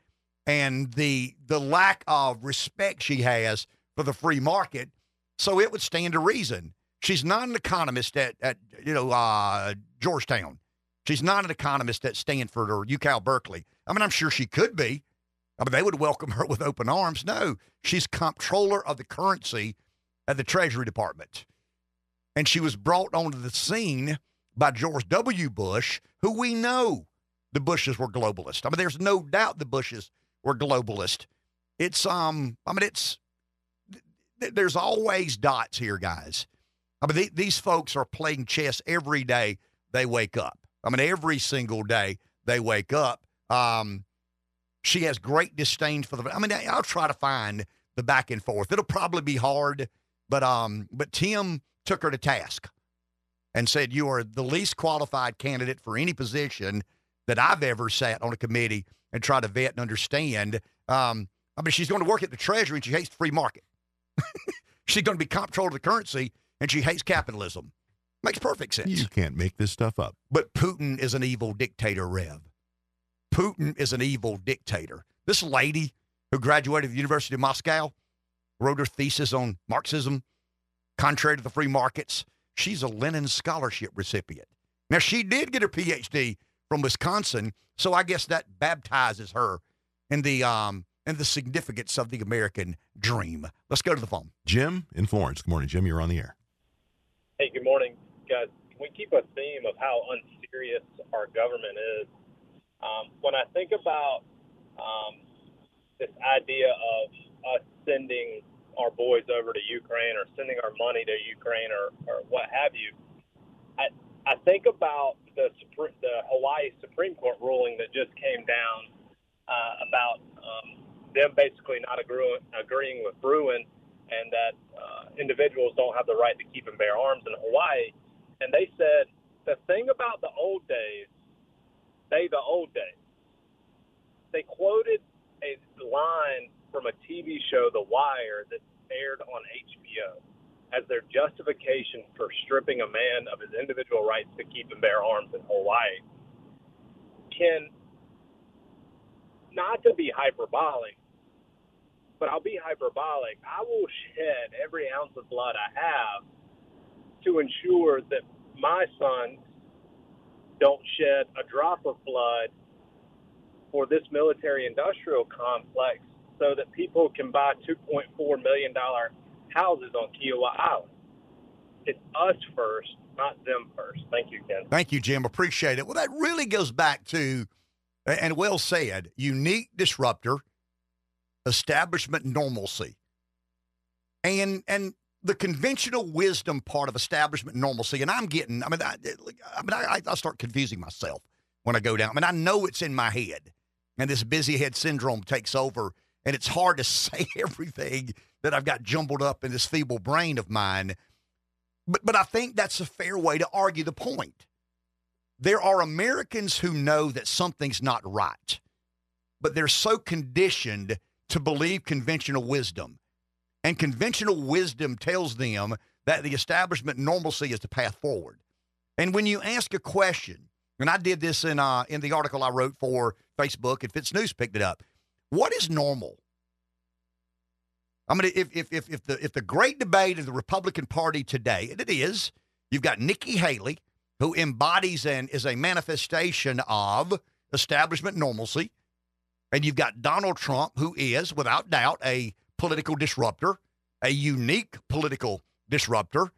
[0.48, 4.90] and the the lack of respect she has for the free market.
[5.38, 9.74] So it would stand to reason She's not an economist at, at you know uh,
[10.00, 10.60] Georgetown.
[11.10, 13.66] She's not an economist at Stanford or UCal Berkeley.
[13.88, 15.02] I mean, I'm sure she could be.
[15.58, 17.26] I mean, they would welcome her with open arms.
[17.26, 19.76] No, she's comptroller of the currency
[20.28, 21.48] at the Treasury Department.
[22.36, 24.20] And she was brought onto the scene
[24.56, 25.50] by George W.
[25.50, 27.08] Bush, who we know
[27.54, 28.68] the Bushes were globalist.
[28.68, 30.12] I mean, there's no doubt the Bushes
[30.44, 31.26] were globalist.
[31.80, 33.18] It's um, I mean, it's
[34.38, 36.46] there's always dots here, guys.
[37.02, 39.58] I mean, they, these folks are playing chess every day
[39.92, 40.60] they wake up.
[40.84, 43.26] I mean, every single day they wake up.
[43.50, 44.06] Um,
[44.84, 46.34] she has great disdain for the.
[46.34, 47.66] I mean, I'll try to find
[47.96, 48.72] the back and forth.
[48.72, 49.90] It'll probably be hard,
[50.30, 52.70] but um, but Tim took her to task
[53.54, 56.84] and said, "You are the least qualified candidate for any position
[57.28, 61.28] that I've ever sat on a committee and tried to vet and understand." Um,
[61.58, 63.64] I mean, she's going to work at the Treasury and she hates the free market.
[64.88, 66.32] she's going to be comptroller of the currency
[66.62, 67.74] and she hates capitalism.
[68.24, 68.90] Makes perfect sense.
[68.90, 70.16] You can't make this stuff up.
[70.30, 72.42] But Putin is an evil dictator, Rev.
[73.34, 75.06] Putin is an evil dictator.
[75.26, 75.94] This lady
[76.32, 77.94] who graduated the University of Moscow
[78.60, 80.24] wrote her thesis on Marxism,
[80.98, 82.26] contrary to the free markets.
[82.56, 84.48] She's a Lenin Scholarship recipient.
[84.90, 86.38] Now, she did get her PhD
[86.68, 89.60] from Wisconsin, so I guess that baptizes her
[90.10, 93.48] in the um, in the significance of the American dream.
[93.70, 94.32] Let's go to the phone.
[94.46, 95.42] Jim in Florence.
[95.42, 95.86] Good morning, Jim.
[95.88, 96.36] You're on the air.
[97.38, 97.96] Hey, good morning,
[98.30, 100.84] Can we keep a theme of how unserious
[101.14, 102.08] our government is?
[102.82, 104.24] Um, when I think about
[104.80, 105.20] um,
[106.00, 107.12] this idea of
[107.56, 108.42] us sending
[108.78, 112.72] our boys over to Ukraine or sending our money to Ukraine or, or what have
[112.74, 112.96] you,
[113.78, 113.92] I
[114.26, 118.94] I think about the the Hawaii Supreme Court ruling that just came down
[119.48, 120.84] uh, about um,
[121.16, 123.66] them basically not agree, agreeing with Bruen
[124.10, 127.92] and that uh, individuals don't have the right to keep and bear arms in Hawaii.
[128.42, 129.12] And they said
[129.46, 131.08] the thing about the old days,
[132.10, 133.00] they the old days,
[134.32, 135.02] they quoted
[135.44, 138.60] a line from a TV show, The Wire, that
[138.92, 140.22] aired on HBO
[140.72, 145.04] as their justification for stripping a man of his individual rights to keep and bear
[145.04, 146.06] arms in Hawaii.
[147.36, 147.70] Can
[149.52, 150.98] not to be hyperbolic,
[152.20, 153.40] but I'll be hyperbolic.
[153.42, 156.24] I will shed every ounce of blood I have
[157.26, 158.22] to ensure that
[158.58, 159.40] my sons
[160.60, 162.50] don't shed a drop of blood
[163.72, 166.00] for this military industrial complex
[166.40, 168.74] so that people can buy $2.4 million
[169.54, 170.92] houses on Kiawah Island.
[171.86, 174.02] It's us first, not them first.
[174.12, 174.66] Thank you, Ken.
[174.70, 175.26] Thank you, Jim.
[175.26, 175.86] Appreciate it.
[175.86, 177.46] Well, that really goes back to,
[178.06, 180.38] and well said, unique disruptor,
[181.46, 182.96] establishment normalcy.
[184.24, 184.94] And, and
[185.24, 189.74] the conventional wisdom part of establishment normalcy, and I'm getting, I mean, I, I mean,
[189.74, 191.22] I, I start confusing myself
[191.64, 192.12] when I go down.
[192.12, 193.52] I mean, I know it's in my head,
[193.98, 195.94] and this busy head syndrome takes over,
[196.26, 198.14] and it's hard to say everything
[198.44, 200.96] that I've got jumbled up in this feeble brain of mine.
[201.88, 204.46] But, but I think that's a fair way to argue the point.
[205.38, 208.60] There are Americans who know that something's not right,
[209.42, 210.98] but they're so conditioned
[211.30, 212.99] to believe conventional wisdom.
[213.64, 215.76] And conventional wisdom tells them
[216.06, 218.40] that the establishment normalcy is the path forward.
[218.98, 220.50] And when you ask a question,
[220.80, 224.36] and I did this in uh, in the article I wrote for Facebook, and FITSNews
[224.36, 224.84] picked it up.
[225.30, 226.18] What is normal?
[228.08, 231.24] I mean, if, if, if, if, the, if the great debate of the Republican Party
[231.24, 232.32] today, and it is,
[232.72, 233.78] you've got Nikki Haley,
[234.20, 237.20] who embodies and is a manifestation of
[237.54, 238.72] establishment normalcy,
[239.52, 243.58] and you've got Donald Trump, who is, without doubt, a political disruptor,
[244.04, 246.32] a unique political disruptor.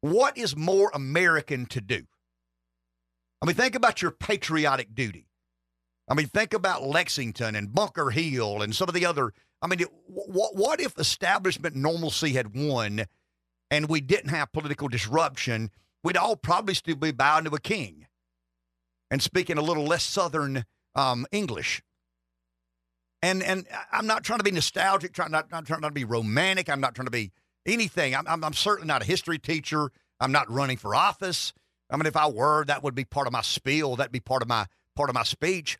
[0.00, 2.06] What is more American to do?
[3.40, 5.28] I mean, think about your patriotic duty.
[6.08, 9.32] I mean, think about Lexington and Bunker Hill and some of the other
[9.62, 13.04] I mean, what, what if establishment normalcy had won
[13.70, 15.70] and we didn't have political disruption?
[16.02, 18.06] We'd all probably still be bowing to a king
[19.10, 20.64] and speaking a little less Southern
[20.94, 21.82] um, English.
[23.22, 26.04] And and I'm not trying to be nostalgic, trying not, not trying not to be
[26.04, 26.68] romantic.
[26.70, 27.32] I'm not trying to be
[27.66, 28.14] anything.
[28.14, 29.90] I'm, I'm, I'm certainly not a history teacher.
[30.20, 31.52] I'm not running for office.
[31.90, 33.96] I mean, if I were, that would be part of my spiel.
[33.96, 34.66] That'd be part of my
[34.96, 35.78] part of my speech.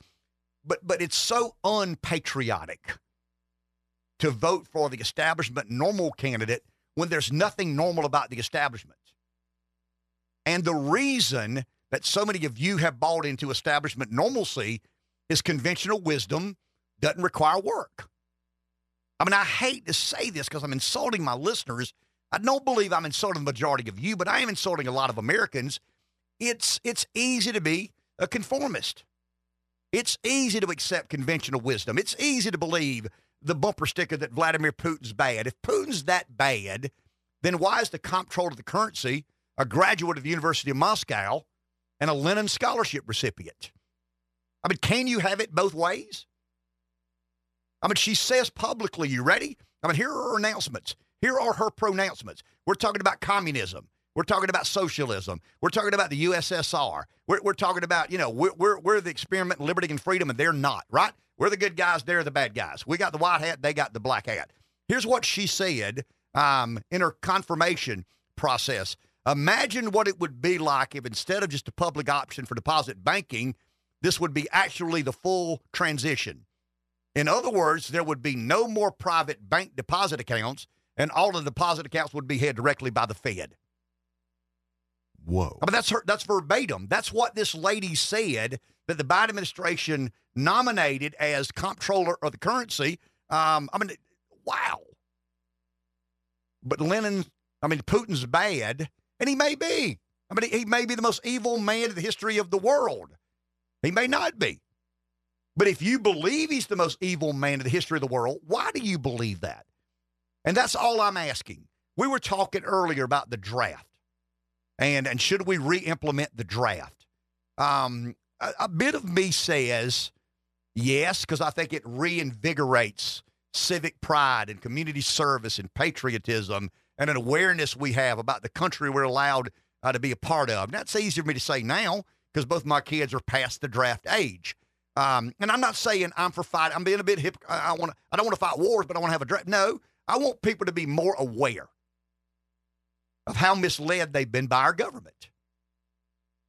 [0.65, 2.99] But but it's so unpatriotic
[4.19, 6.63] to vote for the establishment normal candidate
[6.95, 8.99] when there's nothing normal about the establishment.
[10.45, 14.83] And the reason that so many of you have bought into establishment normalcy
[15.29, 16.57] is conventional wisdom
[17.01, 18.09] doesn't require work.
[19.19, 21.93] I mean, I hate to say this because I'm insulting my listeners.
[22.33, 25.11] I don't believe I'm insulting the majority of you, but I am insulting a lot
[25.11, 25.81] of Americans.
[26.39, 29.05] It's it's easy to be a conformist.
[29.93, 31.99] It's easy to accept conventional wisdom.
[31.99, 33.09] It's easy to believe
[33.43, 35.47] the bumper sticker that Vladimir Putin's bad.
[35.47, 36.91] If Putin's that bad,
[37.43, 39.25] then why is the comptroller of the currency
[39.59, 41.43] a graduate of the University of Moscow
[41.99, 43.73] and a Lenin Scholarship recipient?
[44.63, 46.27] I mean, can you have it both ways?
[47.83, 49.57] I mean, she says publicly, you ready?
[49.83, 50.95] I mean, here are her announcements.
[51.21, 52.43] Here are her pronouncements.
[52.67, 53.89] We're talking about communism.
[54.15, 55.41] We're talking about socialism.
[55.61, 57.05] We're talking about the USSR.
[57.27, 60.31] We're, we're talking about, you know, we're, we're, we're the experiment in liberty and freedom,
[60.31, 61.13] and they're not, right?
[61.39, 62.03] We're the good guys.
[62.03, 62.87] They're the bad guys.
[62.87, 63.63] We got the white hat.
[63.63, 64.53] They got the black hat.
[64.89, 66.05] Here's what she said
[66.35, 68.05] um, in her confirmation
[68.37, 68.97] process.
[69.27, 73.05] Imagine what it would be like if instead of just a public option for deposit
[73.05, 73.55] banking,
[74.03, 76.47] this would be actually the full transition.
[77.15, 80.67] In other words, there would be no more private bank deposit accounts,
[80.97, 83.57] and all the deposit accounts would be held directly by the Fed.
[85.25, 85.59] Whoa.
[85.61, 86.87] I mean, that's her, that's verbatim.
[86.89, 92.99] That's what this lady said that the Biden administration nominated as comptroller of the currency.
[93.29, 93.91] Um, I mean,
[94.45, 94.81] wow.
[96.63, 97.25] But Lenin,
[97.63, 98.89] I mean, Putin's bad,
[99.19, 99.99] and he may be.
[100.31, 103.11] I mean, he may be the most evil man in the history of the world.
[103.83, 104.61] He may not be.
[105.61, 108.39] But if you believe he's the most evil man in the history of the world,
[108.47, 109.67] why do you believe that?
[110.43, 111.69] And that's all I'm asking.
[111.99, 113.87] We were talking earlier about the draft
[114.79, 117.05] and and should we re-implement the draft?
[117.59, 120.13] Um, a, a bit of me says
[120.75, 123.21] Yes, because I think it reinvigorates
[123.53, 128.89] civic pride and community service and patriotism and an awareness we have about the country
[128.89, 129.51] we're allowed
[129.83, 130.73] uh, to be a part of.
[130.73, 134.07] That's easier for me to say now because both my kids are past the draft
[134.11, 134.57] age.
[134.97, 136.73] Um, and I'm not saying I'm for fight.
[136.75, 137.37] I'm being a bit hip.
[137.49, 137.93] I, want.
[138.11, 139.47] I don't want to fight wars, but I want to have a draft.
[139.47, 141.69] No, I want people to be more aware
[143.27, 145.31] of how misled they've been by our government.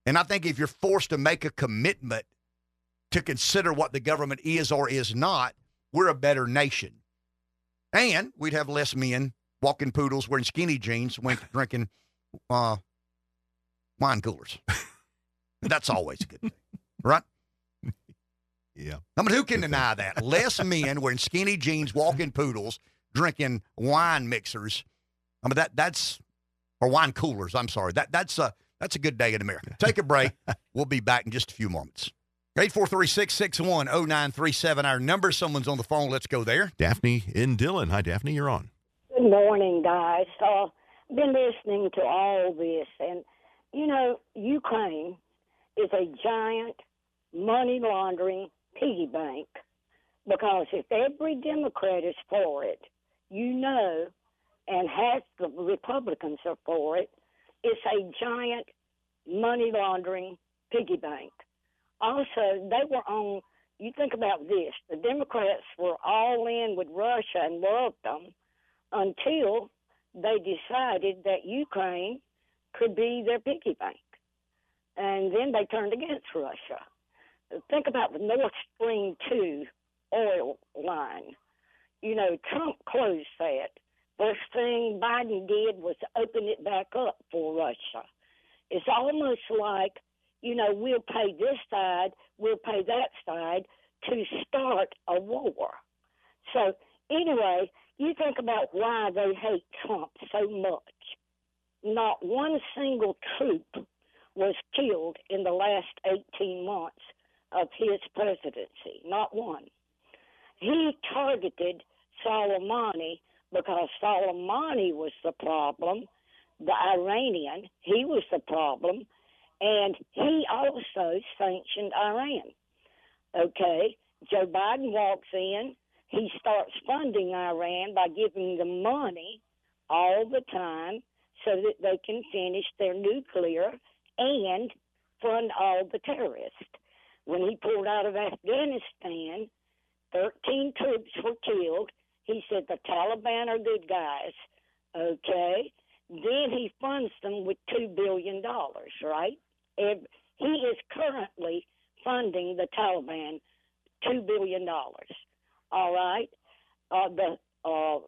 [0.06, 2.26] And I think if you're forced to make a commitment
[3.12, 5.54] to consider what the government is or is not,
[5.94, 6.96] we're a better nation.
[7.94, 11.90] And we'd have less men walking poodles wearing skinny jeans, went drinking
[12.50, 12.78] uh,
[14.00, 14.58] wine coolers.
[15.62, 16.52] That's always a good thing,
[17.04, 17.24] right?
[18.76, 18.98] Yeah.
[19.18, 20.23] I mean, who can deny that?
[20.23, 22.80] Less men wearing skinny jeans, walking poodles,
[23.14, 24.85] drinking wine mixers.
[25.43, 26.19] I mean, that that's
[26.80, 27.56] or wine coolers.
[27.56, 27.93] I'm sorry.
[27.93, 29.76] That that's a that's a good day in America.
[29.80, 30.31] Take a break.
[30.73, 32.11] we'll be back in just a few moments.
[32.57, 34.84] 843-661-0937.
[34.84, 35.31] Our number.
[35.31, 36.10] Someone's on the phone.
[36.10, 36.73] Let's go there.
[36.77, 37.88] Daphne in Dillon.
[37.89, 38.34] Hi, Daphne.
[38.34, 38.72] You're on.
[39.15, 40.26] Good morning, guys.
[40.43, 40.65] Uh,
[41.15, 43.23] been listening to all this, and
[43.73, 45.15] you know, Ukraine
[45.77, 46.76] is a giant
[47.34, 48.49] money laundering
[48.80, 49.48] piggy bank
[50.27, 52.80] because if every Democrat is for it,
[53.30, 54.07] you know,
[54.68, 57.10] and half the Republicans are for it,
[57.64, 58.65] it's a giant
[59.27, 60.38] money laundering
[60.72, 61.31] piggy bank.
[61.99, 63.41] Also, they were on.
[63.80, 68.27] You think about this: the Democrats were all in with Russia and loved them
[68.91, 69.69] until
[70.14, 72.19] they decided that Ukraine
[72.73, 73.99] could be their piggy bank,
[74.98, 76.81] and then they turned against Russia.
[77.69, 79.65] Think about the North Stream two
[80.14, 81.36] oil line.
[82.02, 83.69] You know, Trump closed that.
[84.18, 88.06] First thing Biden did was open it back up for Russia.
[88.69, 89.94] It's almost like
[90.41, 93.65] you know, we'll pay this side, we'll pay that side
[94.10, 95.69] to start a war.
[96.53, 96.73] So,
[97.11, 100.82] anyway, you think about why they hate Trump so much.
[101.84, 103.88] Not one single troop
[104.36, 105.88] was killed in the last
[106.40, 107.02] 18 months
[107.52, 109.02] of his presidency.
[109.06, 109.65] Not one.
[110.57, 111.84] He targeted
[112.26, 113.19] Soleimani
[113.53, 116.06] because Soleimani was the problem,
[116.60, 119.06] the Iranian, he was the problem
[119.61, 122.52] and he also sanctioned Iran.
[123.36, 123.95] Okay,
[124.30, 125.76] Joe Biden walks in,
[126.07, 129.40] he starts funding Iran by giving them money
[129.90, 131.02] all the time
[131.45, 133.72] so that they can finish their nuclear
[134.18, 134.72] and
[135.22, 136.57] fund all the terrorists.
[137.26, 139.49] When he pulled out of Afghanistan,
[140.14, 141.89] 13 troops were killed.
[142.26, 144.34] He said the Taliban are good guys.
[144.95, 145.72] Okay.
[146.10, 148.41] Then he funds them with $2 billion,
[149.03, 149.38] right?
[150.38, 151.68] he is currently
[152.03, 153.39] funding the Taliban
[154.03, 155.11] two billion dollars.
[155.72, 156.30] All right,
[156.91, 157.99] uh, the uh,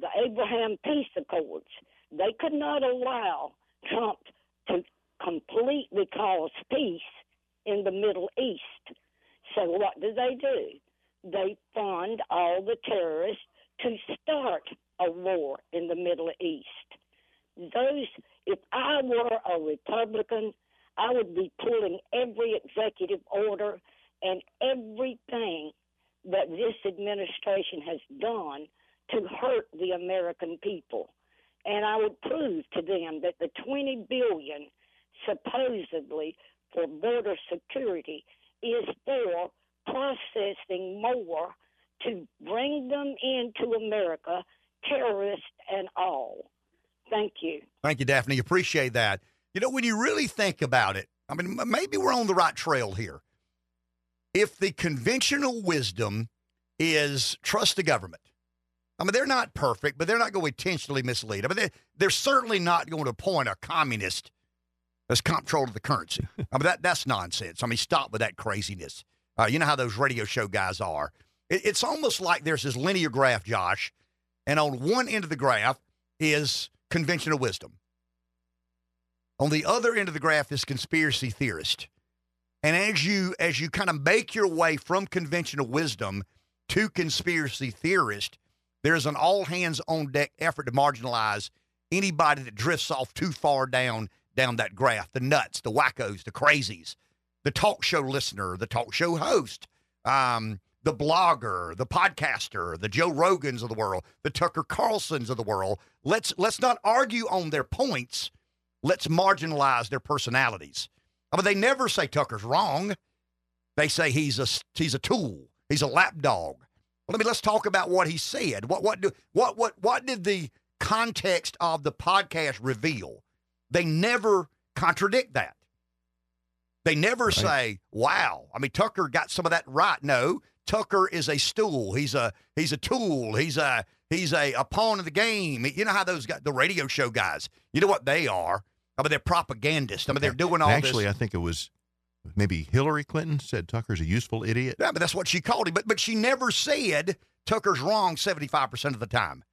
[0.00, 1.66] the Abraham peace accords
[2.12, 3.52] they could not allow
[3.90, 4.18] Trump
[4.68, 4.82] to
[5.22, 7.00] completely cause peace
[7.66, 8.96] in the Middle East.
[9.54, 11.30] So what do they do?
[11.30, 13.42] They fund all the terrorists
[13.80, 14.62] to start
[15.00, 16.66] a war in the Middle East.
[17.56, 18.06] Those,
[18.46, 20.52] if I were a Republican,
[20.96, 23.78] I would be pulling every executive order
[24.22, 25.72] and everything
[26.24, 28.66] that this administration has done
[29.10, 31.10] to hurt the American people.
[31.64, 34.68] And I would prove to them that the 20 billion
[35.26, 36.36] supposedly
[36.72, 38.24] for border security
[38.62, 39.50] is for
[39.86, 41.54] processing more
[42.02, 44.42] to bring them into America,
[44.88, 46.50] terrorists and all.
[47.10, 47.62] Thank you.
[47.82, 48.38] Thank you, Daphne.
[48.38, 49.22] Appreciate that.
[49.54, 52.54] You know, when you really think about it, I mean, maybe we're on the right
[52.54, 53.20] trail here.
[54.34, 56.28] If the conventional wisdom
[56.78, 58.22] is trust the government,
[58.98, 61.44] I mean, they're not perfect, but they're not going to intentionally mislead.
[61.44, 64.30] I mean, they, they're certainly not going to appoint a communist
[65.08, 66.26] as comptroller of the currency.
[66.38, 67.62] I mean, that, that's nonsense.
[67.62, 69.04] I mean, stop with that craziness.
[69.38, 71.12] Uh, you know how those radio show guys are.
[71.48, 73.92] It, it's almost like there's this linear graph, Josh,
[74.46, 75.80] and on one end of the graph
[76.18, 77.74] is conventional wisdom.
[79.38, 81.88] On the other end of the graph is conspiracy theorist.
[82.62, 86.24] And as you as you kind of make your way from conventional wisdom
[86.70, 88.38] to conspiracy theorist,
[88.82, 91.50] there's an all hands on deck effort to marginalize
[91.92, 95.10] anybody that drifts off too far down down that graph.
[95.12, 96.94] The nuts, the wackos, the crazies,
[97.44, 99.66] the talk show listener, the talk show host,
[100.04, 105.36] um, the blogger, the podcaster, the Joe Rogans of the world, the Tucker Carlsons of
[105.36, 105.80] the world.
[106.04, 108.30] Let's let's not argue on their points
[108.86, 110.88] let's marginalize their personalities.
[111.32, 112.94] I mean, they never say Tucker's wrong.
[113.76, 115.48] They say he's a he's a tool.
[115.68, 116.56] He's a lapdog.
[116.58, 118.66] Well, let me let's talk about what he said.
[118.66, 120.50] What what do what what what did the
[120.80, 123.22] context of the podcast reveal?
[123.70, 125.56] They never contradict that.
[126.84, 127.34] They never right.
[127.34, 130.02] say, "Wow." I mean, Tucker got some of that right.
[130.02, 131.94] No, Tucker is a stool.
[131.94, 133.34] He's a he's a tool.
[133.34, 135.66] He's a he's a, a pawn of the game.
[135.74, 137.48] You know how those guys, the radio show guys.
[137.72, 138.64] You know what they are.
[138.98, 140.08] I mean, they're propagandists.
[140.08, 140.78] I mean, they're doing all this.
[140.78, 141.14] Actually, this.
[141.14, 141.70] I think it was
[142.34, 144.76] maybe Hillary Clinton said Tucker's a useful idiot.
[144.78, 145.74] Yeah, but that's what she called him.
[145.74, 147.16] But but she never said
[147.46, 149.44] Tucker's wrong seventy five percent of the time.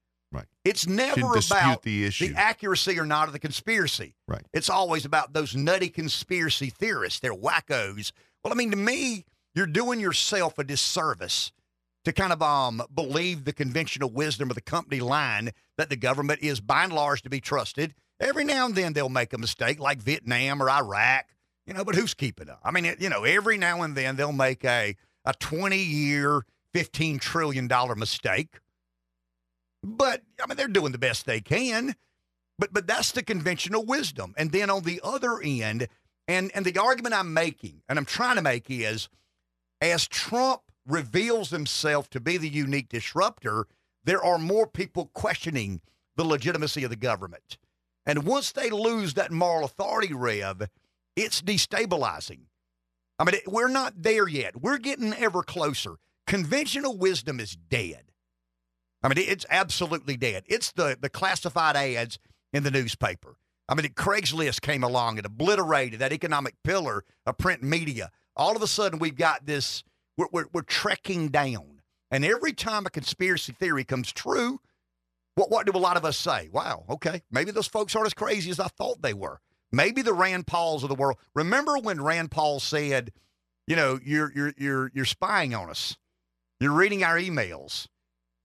[0.66, 4.16] It's never about the issue, the accuracy or not of the conspiracy.
[4.28, 4.46] Right.
[4.54, 7.20] It's always about those nutty conspiracy theorists.
[7.20, 8.12] They're wackos.
[8.44, 9.26] Well, I mean, to me,
[9.56, 11.52] you're doing yourself a disservice
[12.06, 16.42] to kind of um believe the conventional wisdom of the company line that the government
[16.42, 17.94] is by and large to be trusted.
[18.20, 21.26] Every now and then they'll make a mistake, like Vietnam or Iraq
[21.66, 22.60] you know, but who's keeping up?
[22.64, 24.96] I mean, it, you know, every now and then they'll make a
[25.26, 26.42] a 20 year,
[26.74, 28.60] 15 trillion dollar mistake.
[29.84, 31.96] But I mean, they're doing the best they can.
[32.58, 34.34] But but that's the conventional wisdom.
[34.38, 35.88] And then on the other end,
[36.28, 39.10] and and the argument I'm making, and I'm trying to make is,
[39.82, 43.68] as Trump reveals himself to be the unique disruptor,
[44.04, 45.82] there are more people questioning
[46.16, 47.58] the legitimacy of the government.
[48.06, 50.70] And once they lose that moral authority, Rev,
[51.16, 52.42] it's destabilizing.
[53.18, 54.62] I mean, we're not there yet.
[54.62, 55.96] We're getting ever closer.
[56.28, 58.13] Conventional wisdom is dead.
[59.04, 60.44] I mean, it's absolutely dead.
[60.48, 62.20] It's the, the classified ads
[62.54, 63.36] in the newspaper.
[63.68, 68.12] I mean, Craigslist came along and obliterated that economic pillar of print media.
[68.36, 69.84] All of a sudden, we've got this,
[70.18, 71.82] we're, we're, we're trekking down.
[72.12, 74.60] And every time a conspiracy theory comes true,
[75.36, 76.50] what, what do a lot of us say?
[76.52, 79.40] Wow, okay, maybe those folks aren't as crazy as I thought they were.
[79.72, 81.18] Maybe the Rand Pauls of the world.
[81.34, 83.12] Remember when Rand Paul said,
[83.66, 85.98] you know, you're you're you're you're spying on us.
[86.60, 87.88] You're reading our emails.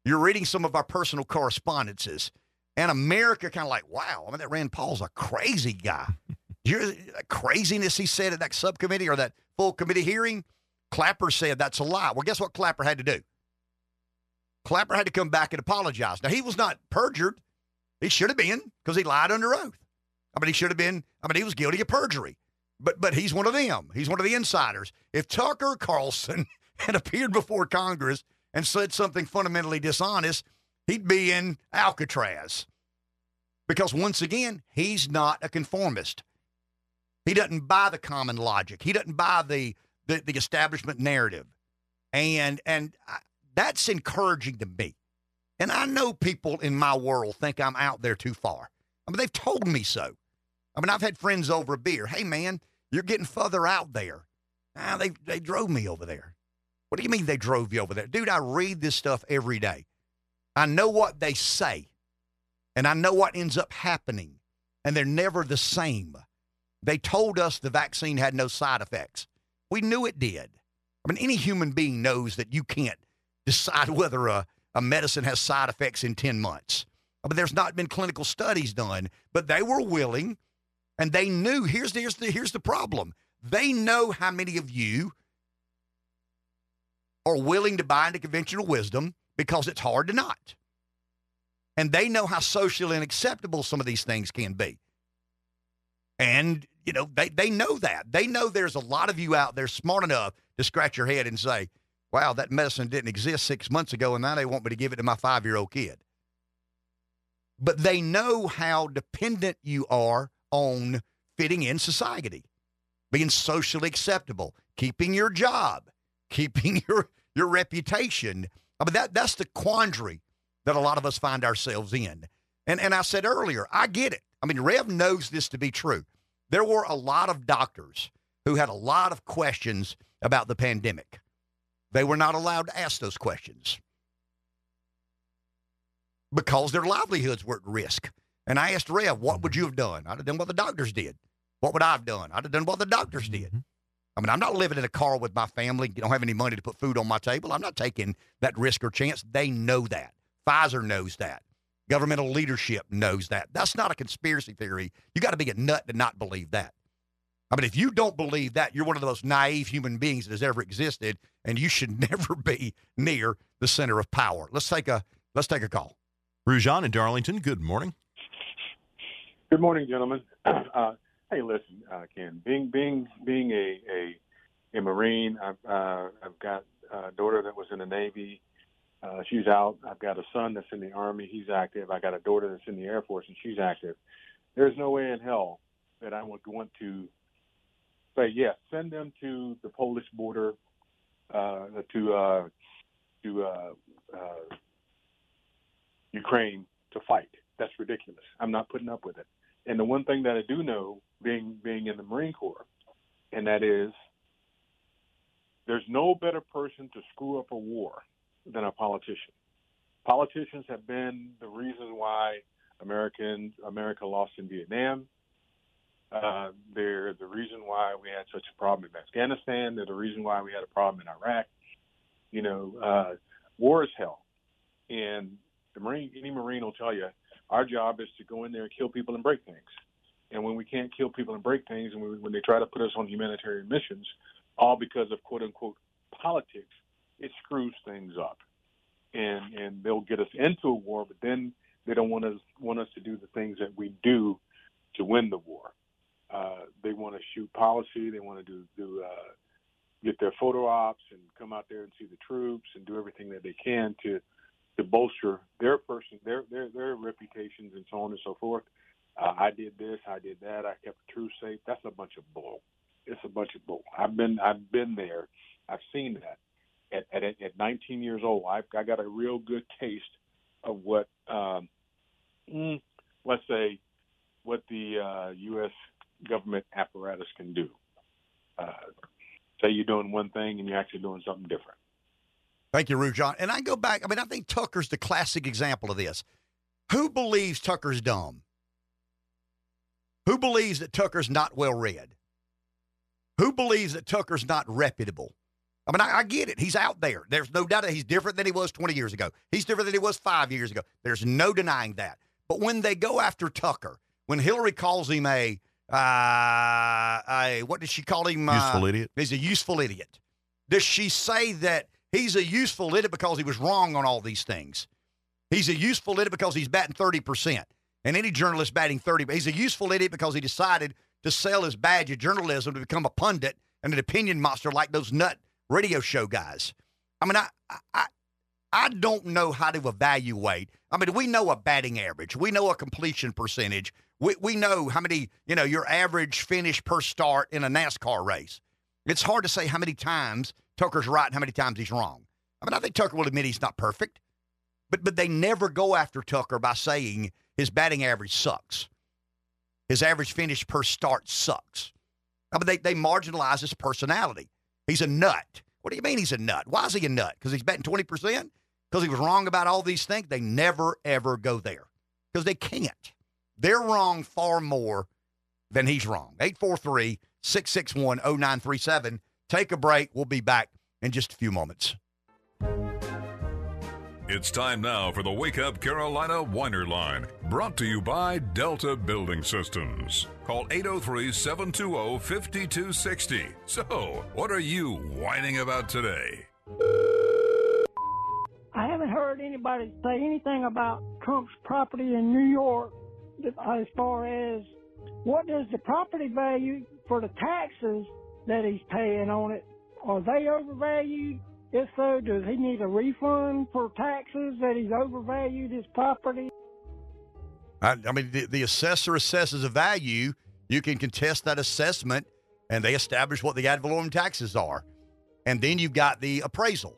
[0.08, 2.30] You're reading some of our personal correspondences.
[2.78, 6.06] And America kind of like, wow, I mean, that Rand Paul's a crazy guy.
[6.64, 6.94] You're uh,
[7.28, 10.44] craziness he said at that subcommittee or that full committee hearing.
[10.90, 12.12] Clapper said that's a lie.
[12.14, 13.20] Well, guess what Clapper had to do?
[14.64, 16.22] Clapper had to come back and apologize.
[16.22, 17.38] Now, he was not perjured.
[18.00, 19.78] He should have been because he lied under oath.
[20.34, 21.04] I mean, he should have been.
[21.22, 22.38] I mean, he was guilty of perjury.
[22.80, 23.90] But but he's one of them.
[23.92, 24.90] He's one of the insiders.
[25.12, 26.46] If Tucker Carlson
[26.78, 30.44] had appeared before Congress and said something fundamentally dishonest,
[30.86, 32.66] he'd be in Alcatraz.
[33.66, 36.22] Because once again, he's not a conformist.
[37.26, 38.82] He doesn't buy the common logic.
[38.82, 39.74] He doesn't buy the
[40.06, 41.46] the, the establishment narrative,
[42.14, 43.18] and and I,
[43.54, 44.94] that's encouraging to me.
[45.58, 48.70] And I know people in my world think I'm out there too far.
[49.06, 50.16] I mean, they've told me so.
[50.74, 52.06] I mean, I've had friends over a beer.
[52.06, 52.60] Hey, man,
[52.92, 54.22] you're getting further out there.
[54.76, 56.34] Ah, they, they drove me over there.
[56.88, 58.06] What do you mean they drove you over there?
[58.06, 59.86] Dude, I read this stuff every day.
[60.56, 61.88] I know what they say,
[62.74, 64.40] and I know what ends up happening,
[64.84, 66.16] and they're never the same.
[66.82, 69.26] They told us the vaccine had no side effects.
[69.70, 70.50] We knew it did.
[71.04, 72.98] I mean, any human being knows that you can't
[73.46, 76.86] decide whether a, a medicine has side effects in 10 months.
[77.22, 80.38] But I mean, there's not been clinical studies done, but they were willing
[80.98, 83.14] and they knew here's the, here's the here's the problem.
[83.42, 85.12] They know how many of you
[87.28, 90.54] are willing to buy into conventional wisdom because it's hard to not.
[91.76, 94.78] And they know how socially unacceptable some of these things can be.
[96.18, 98.10] And, you know, they, they know that.
[98.10, 101.28] They know there's a lot of you out there smart enough to scratch your head
[101.28, 101.68] and say,
[102.12, 104.92] wow, that medicine didn't exist six months ago, and now they want me to give
[104.92, 105.98] it to my five year old kid.
[107.60, 111.00] But they know how dependent you are on
[111.36, 112.44] fitting in society,
[113.12, 115.90] being socially acceptable, keeping your job,
[116.30, 118.46] keeping your your reputation.
[118.78, 120.20] I mean that that's the quandary
[120.66, 122.26] that a lot of us find ourselves in.
[122.66, 124.22] And and I said earlier, I get it.
[124.42, 126.04] I mean, Rev knows this to be true.
[126.50, 128.10] There were a lot of doctors
[128.44, 131.20] who had a lot of questions about the pandemic.
[131.92, 133.80] They were not allowed to ask those questions
[136.34, 138.10] because their livelihoods were at risk.
[138.46, 139.60] And I asked Rev, what would mm-hmm.
[139.60, 140.04] you have done?
[140.06, 141.16] I'd have done what the doctors did.
[141.60, 142.30] What would I have done?
[142.32, 143.48] I'd have done what the doctors did.
[143.48, 143.58] Mm-hmm.
[144.18, 145.92] I mean, I'm not living in a car with my family.
[145.94, 147.52] You don't have any money to put food on my table.
[147.52, 149.24] I'm not taking that risk or chance.
[149.30, 150.12] They know that.
[150.44, 151.44] Pfizer knows that.
[151.88, 153.46] Governmental leadership knows that.
[153.52, 154.90] That's not a conspiracy theory.
[155.14, 156.74] You got to be a nut to not believe that.
[157.52, 160.26] I mean, if you don't believe that, you're one of the most naive human beings
[160.26, 164.48] that has ever existed, and you should never be near the center of power.
[164.50, 165.04] Let's take a
[165.36, 165.96] let's take a call.
[166.46, 167.38] Rujan in Darlington.
[167.38, 167.94] Good morning.
[169.48, 170.22] Good morning, gentlemen.
[170.74, 170.92] Uh,
[171.30, 172.40] hey, listen, uh, Ken.
[172.44, 175.38] Being being being a, a a Marine.
[175.42, 178.40] I've uh, I've got a daughter that was in the Navy.
[179.02, 179.76] Uh, she's out.
[179.88, 181.28] I've got a son that's in the Army.
[181.30, 181.90] He's active.
[181.90, 183.94] I got a daughter that's in the Air Force, and she's active.
[184.56, 185.60] There's no way in hell
[186.02, 187.04] that I would want to
[188.16, 188.56] say yes.
[188.70, 190.54] Send them to the Polish border
[191.32, 192.48] uh, to uh,
[193.22, 193.70] to uh,
[194.14, 194.54] uh,
[196.12, 197.28] Ukraine to fight.
[197.58, 198.22] That's ridiculous.
[198.40, 199.26] I'm not putting up with it.
[199.68, 202.64] And the one thing that I do know, being being in the Marine Corps,
[203.32, 203.92] and that is,
[205.66, 208.02] there's no better person to screw up a war
[208.50, 209.34] than a politician.
[210.06, 212.38] Politicians have been the reason why
[212.80, 215.06] American America lost in Vietnam.
[216.10, 219.76] Uh, they're the reason why we had such a problem in Afghanistan.
[219.76, 221.44] They're the reason why we had a problem in Iraq.
[222.30, 223.14] You know, uh,
[223.58, 224.20] war is hell,
[224.88, 225.36] and
[225.74, 227.08] the Marine, any Marine will tell you,
[227.50, 229.58] our job is to go in there and kill people and break things.
[230.30, 232.66] And when we can't kill people and break things, and we, when they try to
[232.66, 234.06] put us on humanitarian missions,
[234.58, 235.76] all because of quote unquote
[236.20, 236.74] politics,
[237.18, 238.38] it screws things up,
[239.14, 241.52] and and they'll get us into a war, but then
[241.86, 244.38] they don't want us want us to do the things that we do
[244.96, 245.72] to win the war.
[246.30, 248.10] Uh, they want to shoot policy.
[248.10, 249.32] They want to do do uh,
[250.04, 253.30] get their photo ops and come out there and see the troops and do everything
[253.30, 254.20] that they can to
[254.78, 258.62] to bolster their person, their their their reputations and so on and so forth.
[259.20, 261.58] Uh, I did this, I did that, I kept the truth safe.
[261.66, 262.60] That's a bunch of bull.
[263.06, 263.82] It's a bunch of bull.
[263.96, 265.28] I've been I've been there.
[265.68, 266.38] I've seen that.
[266.96, 270.04] At at, at 19 years old, I've I got a real good taste
[270.64, 271.68] of what um,
[272.52, 272.80] mm,
[273.24, 273.80] let's say
[274.44, 275.72] what the uh, U.S.
[276.28, 277.68] government apparatus can do.
[278.58, 278.72] Uh,
[279.60, 281.78] say you're doing one thing and you're actually doing something different.
[282.72, 283.34] Thank you, Rujon.
[283.38, 284.02] And I go back.
[284.04, 286.22] I mean, I think Tucker's the classic example of this.
[286.92, 288.42] Who believes Tucker's dumb?
[290.26, 292.14] Who believes that Tucker's not well read?
[293.38, 295.34] Who believes that Tucker's not reputable?
[295.86, 296.60] I mean, I, I, get it.
[296.60, 297.24] He's out there.
[297.30, 299.30] There's no doubt that he's different than he was 20 years ago.
[299.50, 300.82] He's different than he was five years ago.
[301.02, 302.18] There's no denying that.
[302.46, 305.58] But when they go after Tucker, when Hillary calls him a,
[305.90, 308.46] uh, a what did she call him?
[308.46, 309.10] Useful uh, idiot.
[309.16, 310.20] He's a useful idiot.
[310.68, 314.44] Does she say that he's a useful idiot because he was wrong on all these
[314.44, 314.86] things?
[315.50, 317.64] He's a useful idiot because he's batting 30%.
[318.04, 321.76] And any journalist batting 30, he's a useful idiot because he decided to sell his
[321.76, 325.38] badge of journalism to become a pundit and an opinion monster like those nut
[325.68, 326.74] radio show guys.
[327.20, 327.48] I mean, I,
[327.92, 328.06] I,
[328.72, 330.70] I don't know how to evaluate.
[330.90, 334.88] I mean, we know a batting average, we know a completion percentage, we, we know
[334.88, 338.60] how many, you know, your average finish per start in a NASCAR race.
[339.06, 342.24] It's hard to say how many times Tucker's right and how many times he's wrong.
[342.62, 344.20] I mean, I think Tucker will admit he's not perfect,
[344.90, 348.88] but but they never go after Tucker by saying his batting average sucks.
[349.88, 351.92] His average finish per start sucks.
[352.52, 354.48] I mean, they, they marginalize his personality.
[354.86, 355.62] He's a nut.
[355.82, 356.64] What do you mean he's a nut?
[356.66, 357.34] Why is he a nut?
[357.38, 358.50] Because he's betting 20%?
[358.90, 360.26] Because he was wrong about all these things?
[360.28, 361.84] They never, ever go there
[362.32, 363.12] because they can't.
[363.58, 365.08] They're wrong far more
[365.70, 366.34] than he's wrong.
[366.40, 369.20] 843 661 0937.
[369.48, 370.10] Take a break.
[370.12, 370.68] We'll be back
[371.00, 371.96] in just a few moments.
[374.30, 378.94] It's time now for the Wake Up Carolina Whiner Line, brought to you by Delta
[378.94, 380.26] Building Systems.
[380.44, 383.46] Call 803 720 5260.
[383.64, 386.44] So, what are you whining about today?
[388.74, 392.92] I haven't heard anybody say anything about Trump's property in New York
[393.46, 394.62] as far as
[395.24, 398.04] what does the property value for the taxes
[398.48, 399.64] that he's paying on it,
[400.04, 401.40] are they overvalued
[401.72, 406.48] if so, does he need a refund for taxes that he's overvalued his property?
[407.82, 410.32] I, I mean, the, the assessor assesses a value.
[410.68, 412.26] You can contest that assessment,
[412.70, 414.84] and they establish what the ad valorem taxes are.
[415.44, 416.96] And then you've got the appraisal.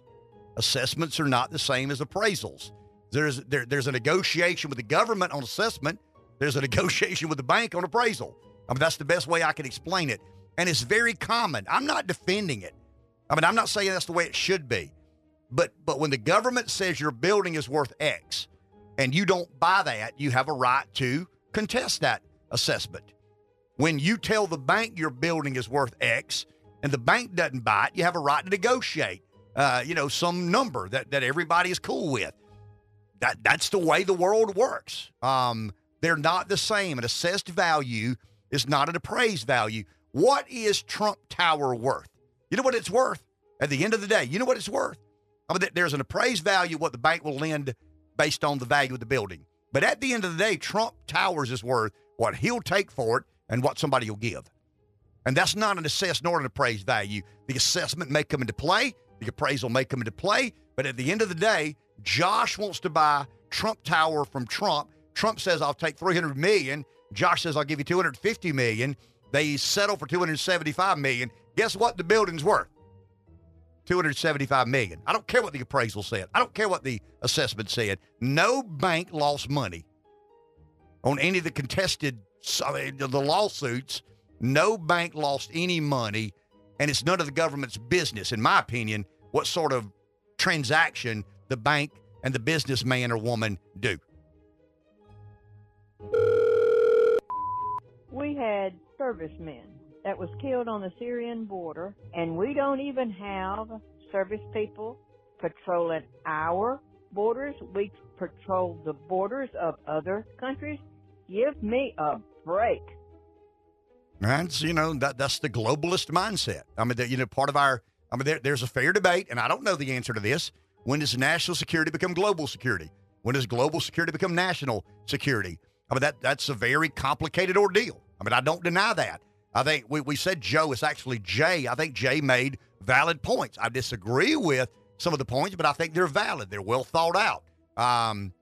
[0.56, 2.70] Assessments are not the same as appraisals.
[3.10, 5.98] There's there, there's a negotiation with the government on assessment.
[6.38, 8.36] There's a negotiation with the bank on appraisal.
[8.68, 10.20] I mean, that's the best way I can explain it.
[10.58, 11.66] And it's very common.
[11.70, 12.74] I'm not defending it.
[13.28, 14.92] I mean, I'm not saying that's the way it should be,
[15.50, 18.48] but but when the government says your building is worth X
[18.98, 23.04] and you don't buy that, you have a right to contest that assessment.
[23.76, 26.44] When you tell the bank your building is worth X
[26.82, 29.22] and the bank doesn't buy it, you have a right to negotiate,
[29.56, 32.32] uh, you know, some number that, that everybody is cool with.
[33.20, 35.10] That that's the way the world works.
[35.22, 36.98] Um, they're not the same.
[36.98, 38.16] An assessed value
[38.50, 39.84] is not an appraised value.
[40.12, 42.08] What is Trump Tower worth?
[42.50, 43.22] You know what it's worth?
[43.60, 44.98] At the end of the day, you know what it's worth?
[45.48, 47.74] I mean, there's an appraised value what the bank will lend
[48.16, 49.44] based on the value of the building.
[49.72, 53.18] But at the end of the day, Trump Towers is worth what he'll take for
[53.18, 54.50] it and what somebody will give.
[55.26, 57.22] And that's not an assessed nor an appraised value.
[57.46, 61.12] The assessment may come into play, the appraisal may come into play, but at the
[61.12, 64.90] end of the day, Josh wants to buy Trump Tower from Trump.
[65.14, 66.84] Trump says, I'll take 300 million.
[67.12, 68.96] Josh says, I'll give you 250 million.
[69.32, 71.30] They settle for 275 million.
[71.56, 72.68] Guess what the building's worth?
[73.86, 75.00] 275 million.
[75.06, 76.26] I don't care what the appraisal said.
[76.34, 77.98] I don't care what the assessment said.
[78.20, 79.84] No bank lost money
[81.02, 84.02] on any of the contested the lawsuits.
[84.40, 86.32] No bank lost any money,
[86.78, 89.90] and it's none of the government's business, in my opinion, what sort of
[90.38, 91.92] transaction the bank
[92.22, 93.98] and the businessman or woman do.
[98.10, 99.62] We had servicemen
[100.04, 103.68] that was killed on the Syrian border, and we don't even have
[104.12, 104.98] service people
[105.40, 106.80] patrolling our
[107.12, 107.54] borders.
[107.74, 110.78] We patrol the borders of other countries.
[111.28, 112.82] Give me a break.
[114.20, 116.62] That's you know that that's the globalist mindset.
[116.76, 117.82] I mean, that, you know, part of our.
[118.12, 120.52] I mean, there, there's a fair debate, and I don't know the answer to this.
[120.84, 122.90] When does national security become global security?
[123.22, 125.58] When does global security become national security?
[125.90, 128.02] I mean, that that's a very complicated ordeal.
[128.20, 129.20] I mean, I don't deny that.
[129.54, 131.66] I think we, we said Joe, it's actually Jay.
[131.66, 133.58] I think Jay made valid points.
[133.60, 134.68] I disagree with
[134.98, 136.50] some of the points, but I think they're valid.
[136.50, 137.42] They're well thought out.
[137.76, 138.32] Um,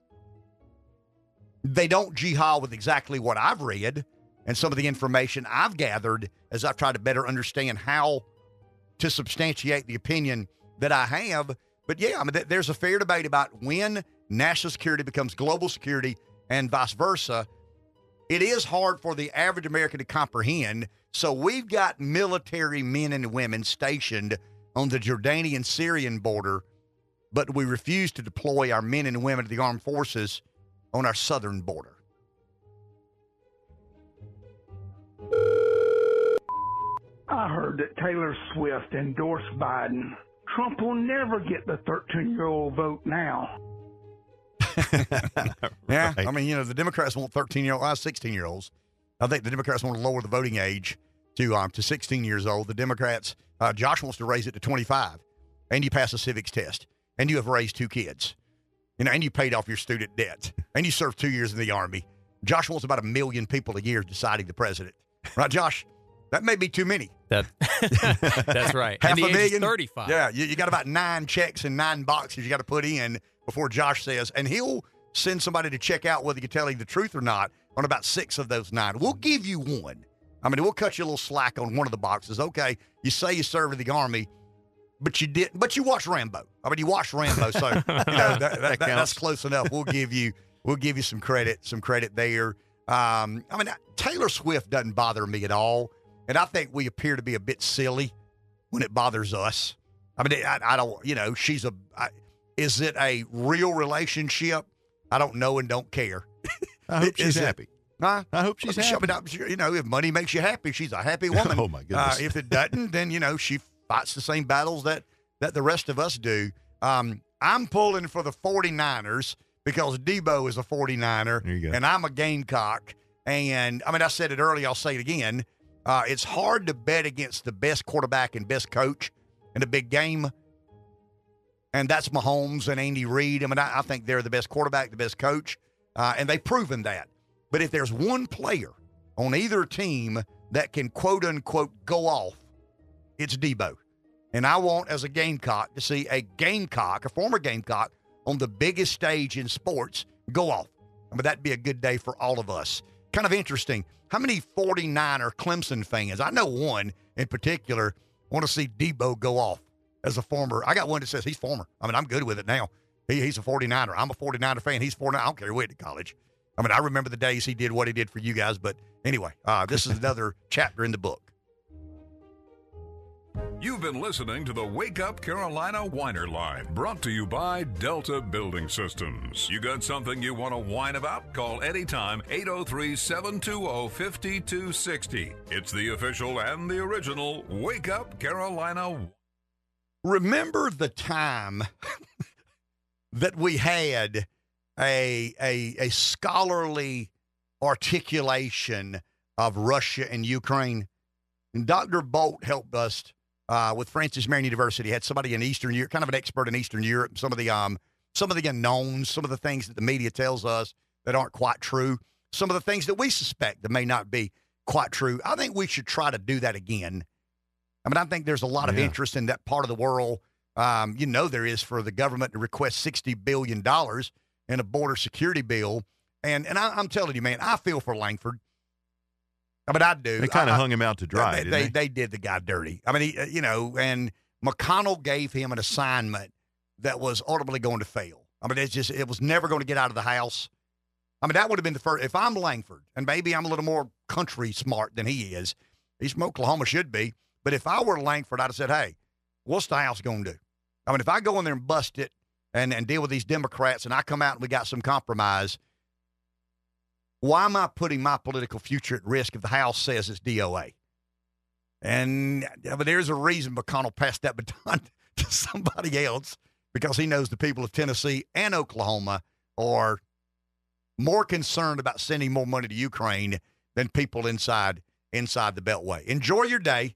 [1.63, 4.05] they don't jihad with exactly what I've read
[4.45, 8.21] and some of the information I've gathered as I've tried to better understand how
[8.99, 10.47] to substantiate the opinion
[10.79, 11.55] that I have.
[11.87, 16.17] But yeah, I mean, there's a fair debate about when national security becomes global security
[16.49, 17.47] and vice versa.
[18.29, 20.87] It is hard for the average American to comprehend.
[21.11, 24.37] So we've got military men and women stationed
[24.75, 26.63] on the Jordanian Syrian border,
[27.33, 30.43] but we refuse to deploy our men and women to the armed forces
[30.93, 31.95] on our southern border.
[37.27, 40.15] I heard that Taylor Swift endorsed Biden.
[40.55, 43.68] Trump will never get the 13 year old vote now.
[45.89, 48.71] yeah, I mean, you know, the Democrats want 13 year olds, 16 year olds.
[49.19, 50.97] I think the Democrats want to lower the voting age
[51.37, 52.67] to um, to 16 years old.
[52.67, 55.19] The Democrats, uh, Josh wants to raise it to 25,
[55.71, 58.35] and you pass a civics test, and you have raised two kids,
[58.97, 61.59] you know, and you paid off your student debt, and you served two years in
[61.59, 62.05] the army.
[62.45, 64.95] Josh wants about a million people a year deciding the president,
[65.35, 65.85] right, Josh?
[66.31, 67.09] That may be too many.
[67.29, 67.45] That
[68.45, 69.01] that's right.
[69.01, 69.61] Half and a million.
[69.61, 70.09] Thirty-five.
[70.09, 73.19] Yeah, you, you got about nine checks and nine boxes you got to put in
[73.49, 77.15] before Josh says, and he'll send somebody to check out whether you're telling the truth
[77.15, 78.99] or not on about six of those nine.
[78.99, 80.05] We'll give you one.
[80.43, 82.39] I mean, we'll cut you a little slack on one of the boxes.
[82.39, 84.27] Okay, you say you served in the army,
[85.01, 85.59] but you didn't.
[85.59, 86.43] but you watched Rambo.
[86.63, 89.71] I mean, you watched Rambo, so you know that, that, that, that's close enough.
[89.71, 90.31] We'll give you,
[90.63, 92.49] we'll give you some credit, some credit there.
[92.87, 95.91] Um, I mean, Taylor Swift doesn't bother me at all.
[96.27, 98.13] And I think we appear to be a bit silly
[98.69, 99.75] when it bothers us.
[100.19, 102.09] I mean, I, I don't, you know, she's a, I,
[102.59, 104.65] is it a real relationship?
[105.11, 106.25] I don't know and don't care.
[106.89, 107.67] I hope she's happy.
[108.01, 108.23] Huh?
[108.31, 109.07] I hope she's happy.
[109.49, 111.59] You know, if money makes you happy, she's a happy woman.
[111.59, 112.19] Oh, my goodness.
[112.19, 115.03] Uh, if it doesn't, then you know she fights the same battles that
[115.41, 116.51] that the rest of us do.
[116.81, 121.75] Um, I'm pulling for the 49ers because Deebo is a 49er, There you go.
[121.75, 122.93] and I'm a Gamecock.
[123.25, 124.67] And I mean, I said it earlier.
[124.67, 125.45] I'll say it again.
[125.85, 129.11] Uh, it's hard to bet against the best quarterback and best coach
[129.55, 130.29] in a big game,
[131.73, 133.43] and that's Mahomes and Andy Reid.
[133.43, 135.57] I mean, I, I think they're the best quarterback, the best coach,
[135.95, 137.07] uh, and they've proven that.
[137.51, 138.71] But if there's one player
[139.17, 142.35] on either team that can quote unquote go off,
[143.17, 143.75] it's Deebo.
[144.33, 147.91] And I want, as a Gamecock, to see a Gamecock, a former Gamecock,
[148.27, 150.67] on the biggest stage in sports go off.
[151.11, 152.83] I mean, that'd be a good day for all of us.
[153.11, 153.83] Kind of interesting.
[154.09, 157.95] How many 49er Clemson fans, I know one in particular,
[158.29, 159.61] want to see Deebo go off
[160.03, 160.63] as a former?
[160.65, 161.67] I got one that says he's former.
[161.81, 162.69] I mean, I'm good with it now.
[163.07, 163.93] He, he's a 49er.
[163.97, 164.81] I'm a 49er fan.
[164.81, 165.21] He's 49.
[165.21, 166.15] I don't care who went to college.
[166.57, 168.57] I mean, I remember the days he did what he did for you guys.
[168.57, 171.21] But anyway, uh, this is another chapter in the book.
[173.61, 178.21] You've been listening to the Wake Up Carolina Whiner Line, brought to you by Delta
[178.21, 179.49] Building Systems.
[179.49, 181.33] You got something you want to whine about?
[181.33, 185.33] Call anytime 803 720 5260.
[185.51, 189.09] It's the official and the original Wake Up Carolina.
[190.03, 191.63] Remember the time
[193.13, 194.27] that we had
[194.79, 197.09] a, a a scholarly
[197.61, 199.01] articulation
[199.37, 200.87] of Russia and Ukraine.
[201.53, 202.01] And Dr.
[202.01, 203.03] Bolt helped us
[203.49, 204.89] uh, with Francis Marion University.
[204.89, 207.17] Had somebody in Eastern Europe, kind of an expert in Eastern Europe.
[207.17, 207.77] Some of the um
[208.15, 210.73] some of the unknowns, some of the things that the media tells us
[211.05, 211.97] that aren't quite true.
[212.31, 214.31] Some of the things that we suspect that may not be
[214.67, 215.19] quite true.
[215.25, 217.03] I think we should try to do that again.
[217.85, 218.85] I mean, I think there's a lot of Yeah.
[218.85, 220.19] interest in that part of the world.
[220.55, 224.11] Um, you know, there is for the government to request sixty billion dollars
[224.47, 225.83] in a border security bill,
[226.23, 228.39] and and I, I'm telling you, man, I feel for Lankford.
[229.67, 230.19] I mean, I do.
[230.19, 231.69] They kind of hung him out to dry, they, didn't they, they?
[231.69, 232.81] they did the guy dirty.
[232.85, 234.11] I mean, he, uh, you know, and
[234.43, 236.31] McConnell gave him an assignment
[236.79, 238.25] that was ultimately going to fail.
[238.41, 240.49] I mean, it's just it was never going to get out of the house.
[241.21, 242.03] I mean, that would have been the first.
[242.03, 245.55] If I'm Lankford, and maybe I'm a little more country smart than he is,
[245.99, 247.13] he's from Oklahoma, should be.
[247.43, 248.95] But if I were Lankford, I'd have said, "Hey,
[249.43, 250.37] what's the house going to do?"
[250.85, 252.11] I mean, if I go in there and bust it
[252.53, 255.57] and and deal with these Democrats, and I come out and we got some compromise,
[257.21, 260.73] why am I putting my political future at risk if the House says it's DOA?
[261.81, 264.81] And but there's a reason McConnell passed that baton
[265.17, 266.37] to somebody else
[266.73, 269.21] because he knows the people of Tennessee and Oklahoma
[269.57, 269.99] are
[270.97, 273.39] more concerned about sending more money to Ukraine
[273.75, 276.03] than people inside inside the Beltway.
[276.05, 276.95] Enjoy your day.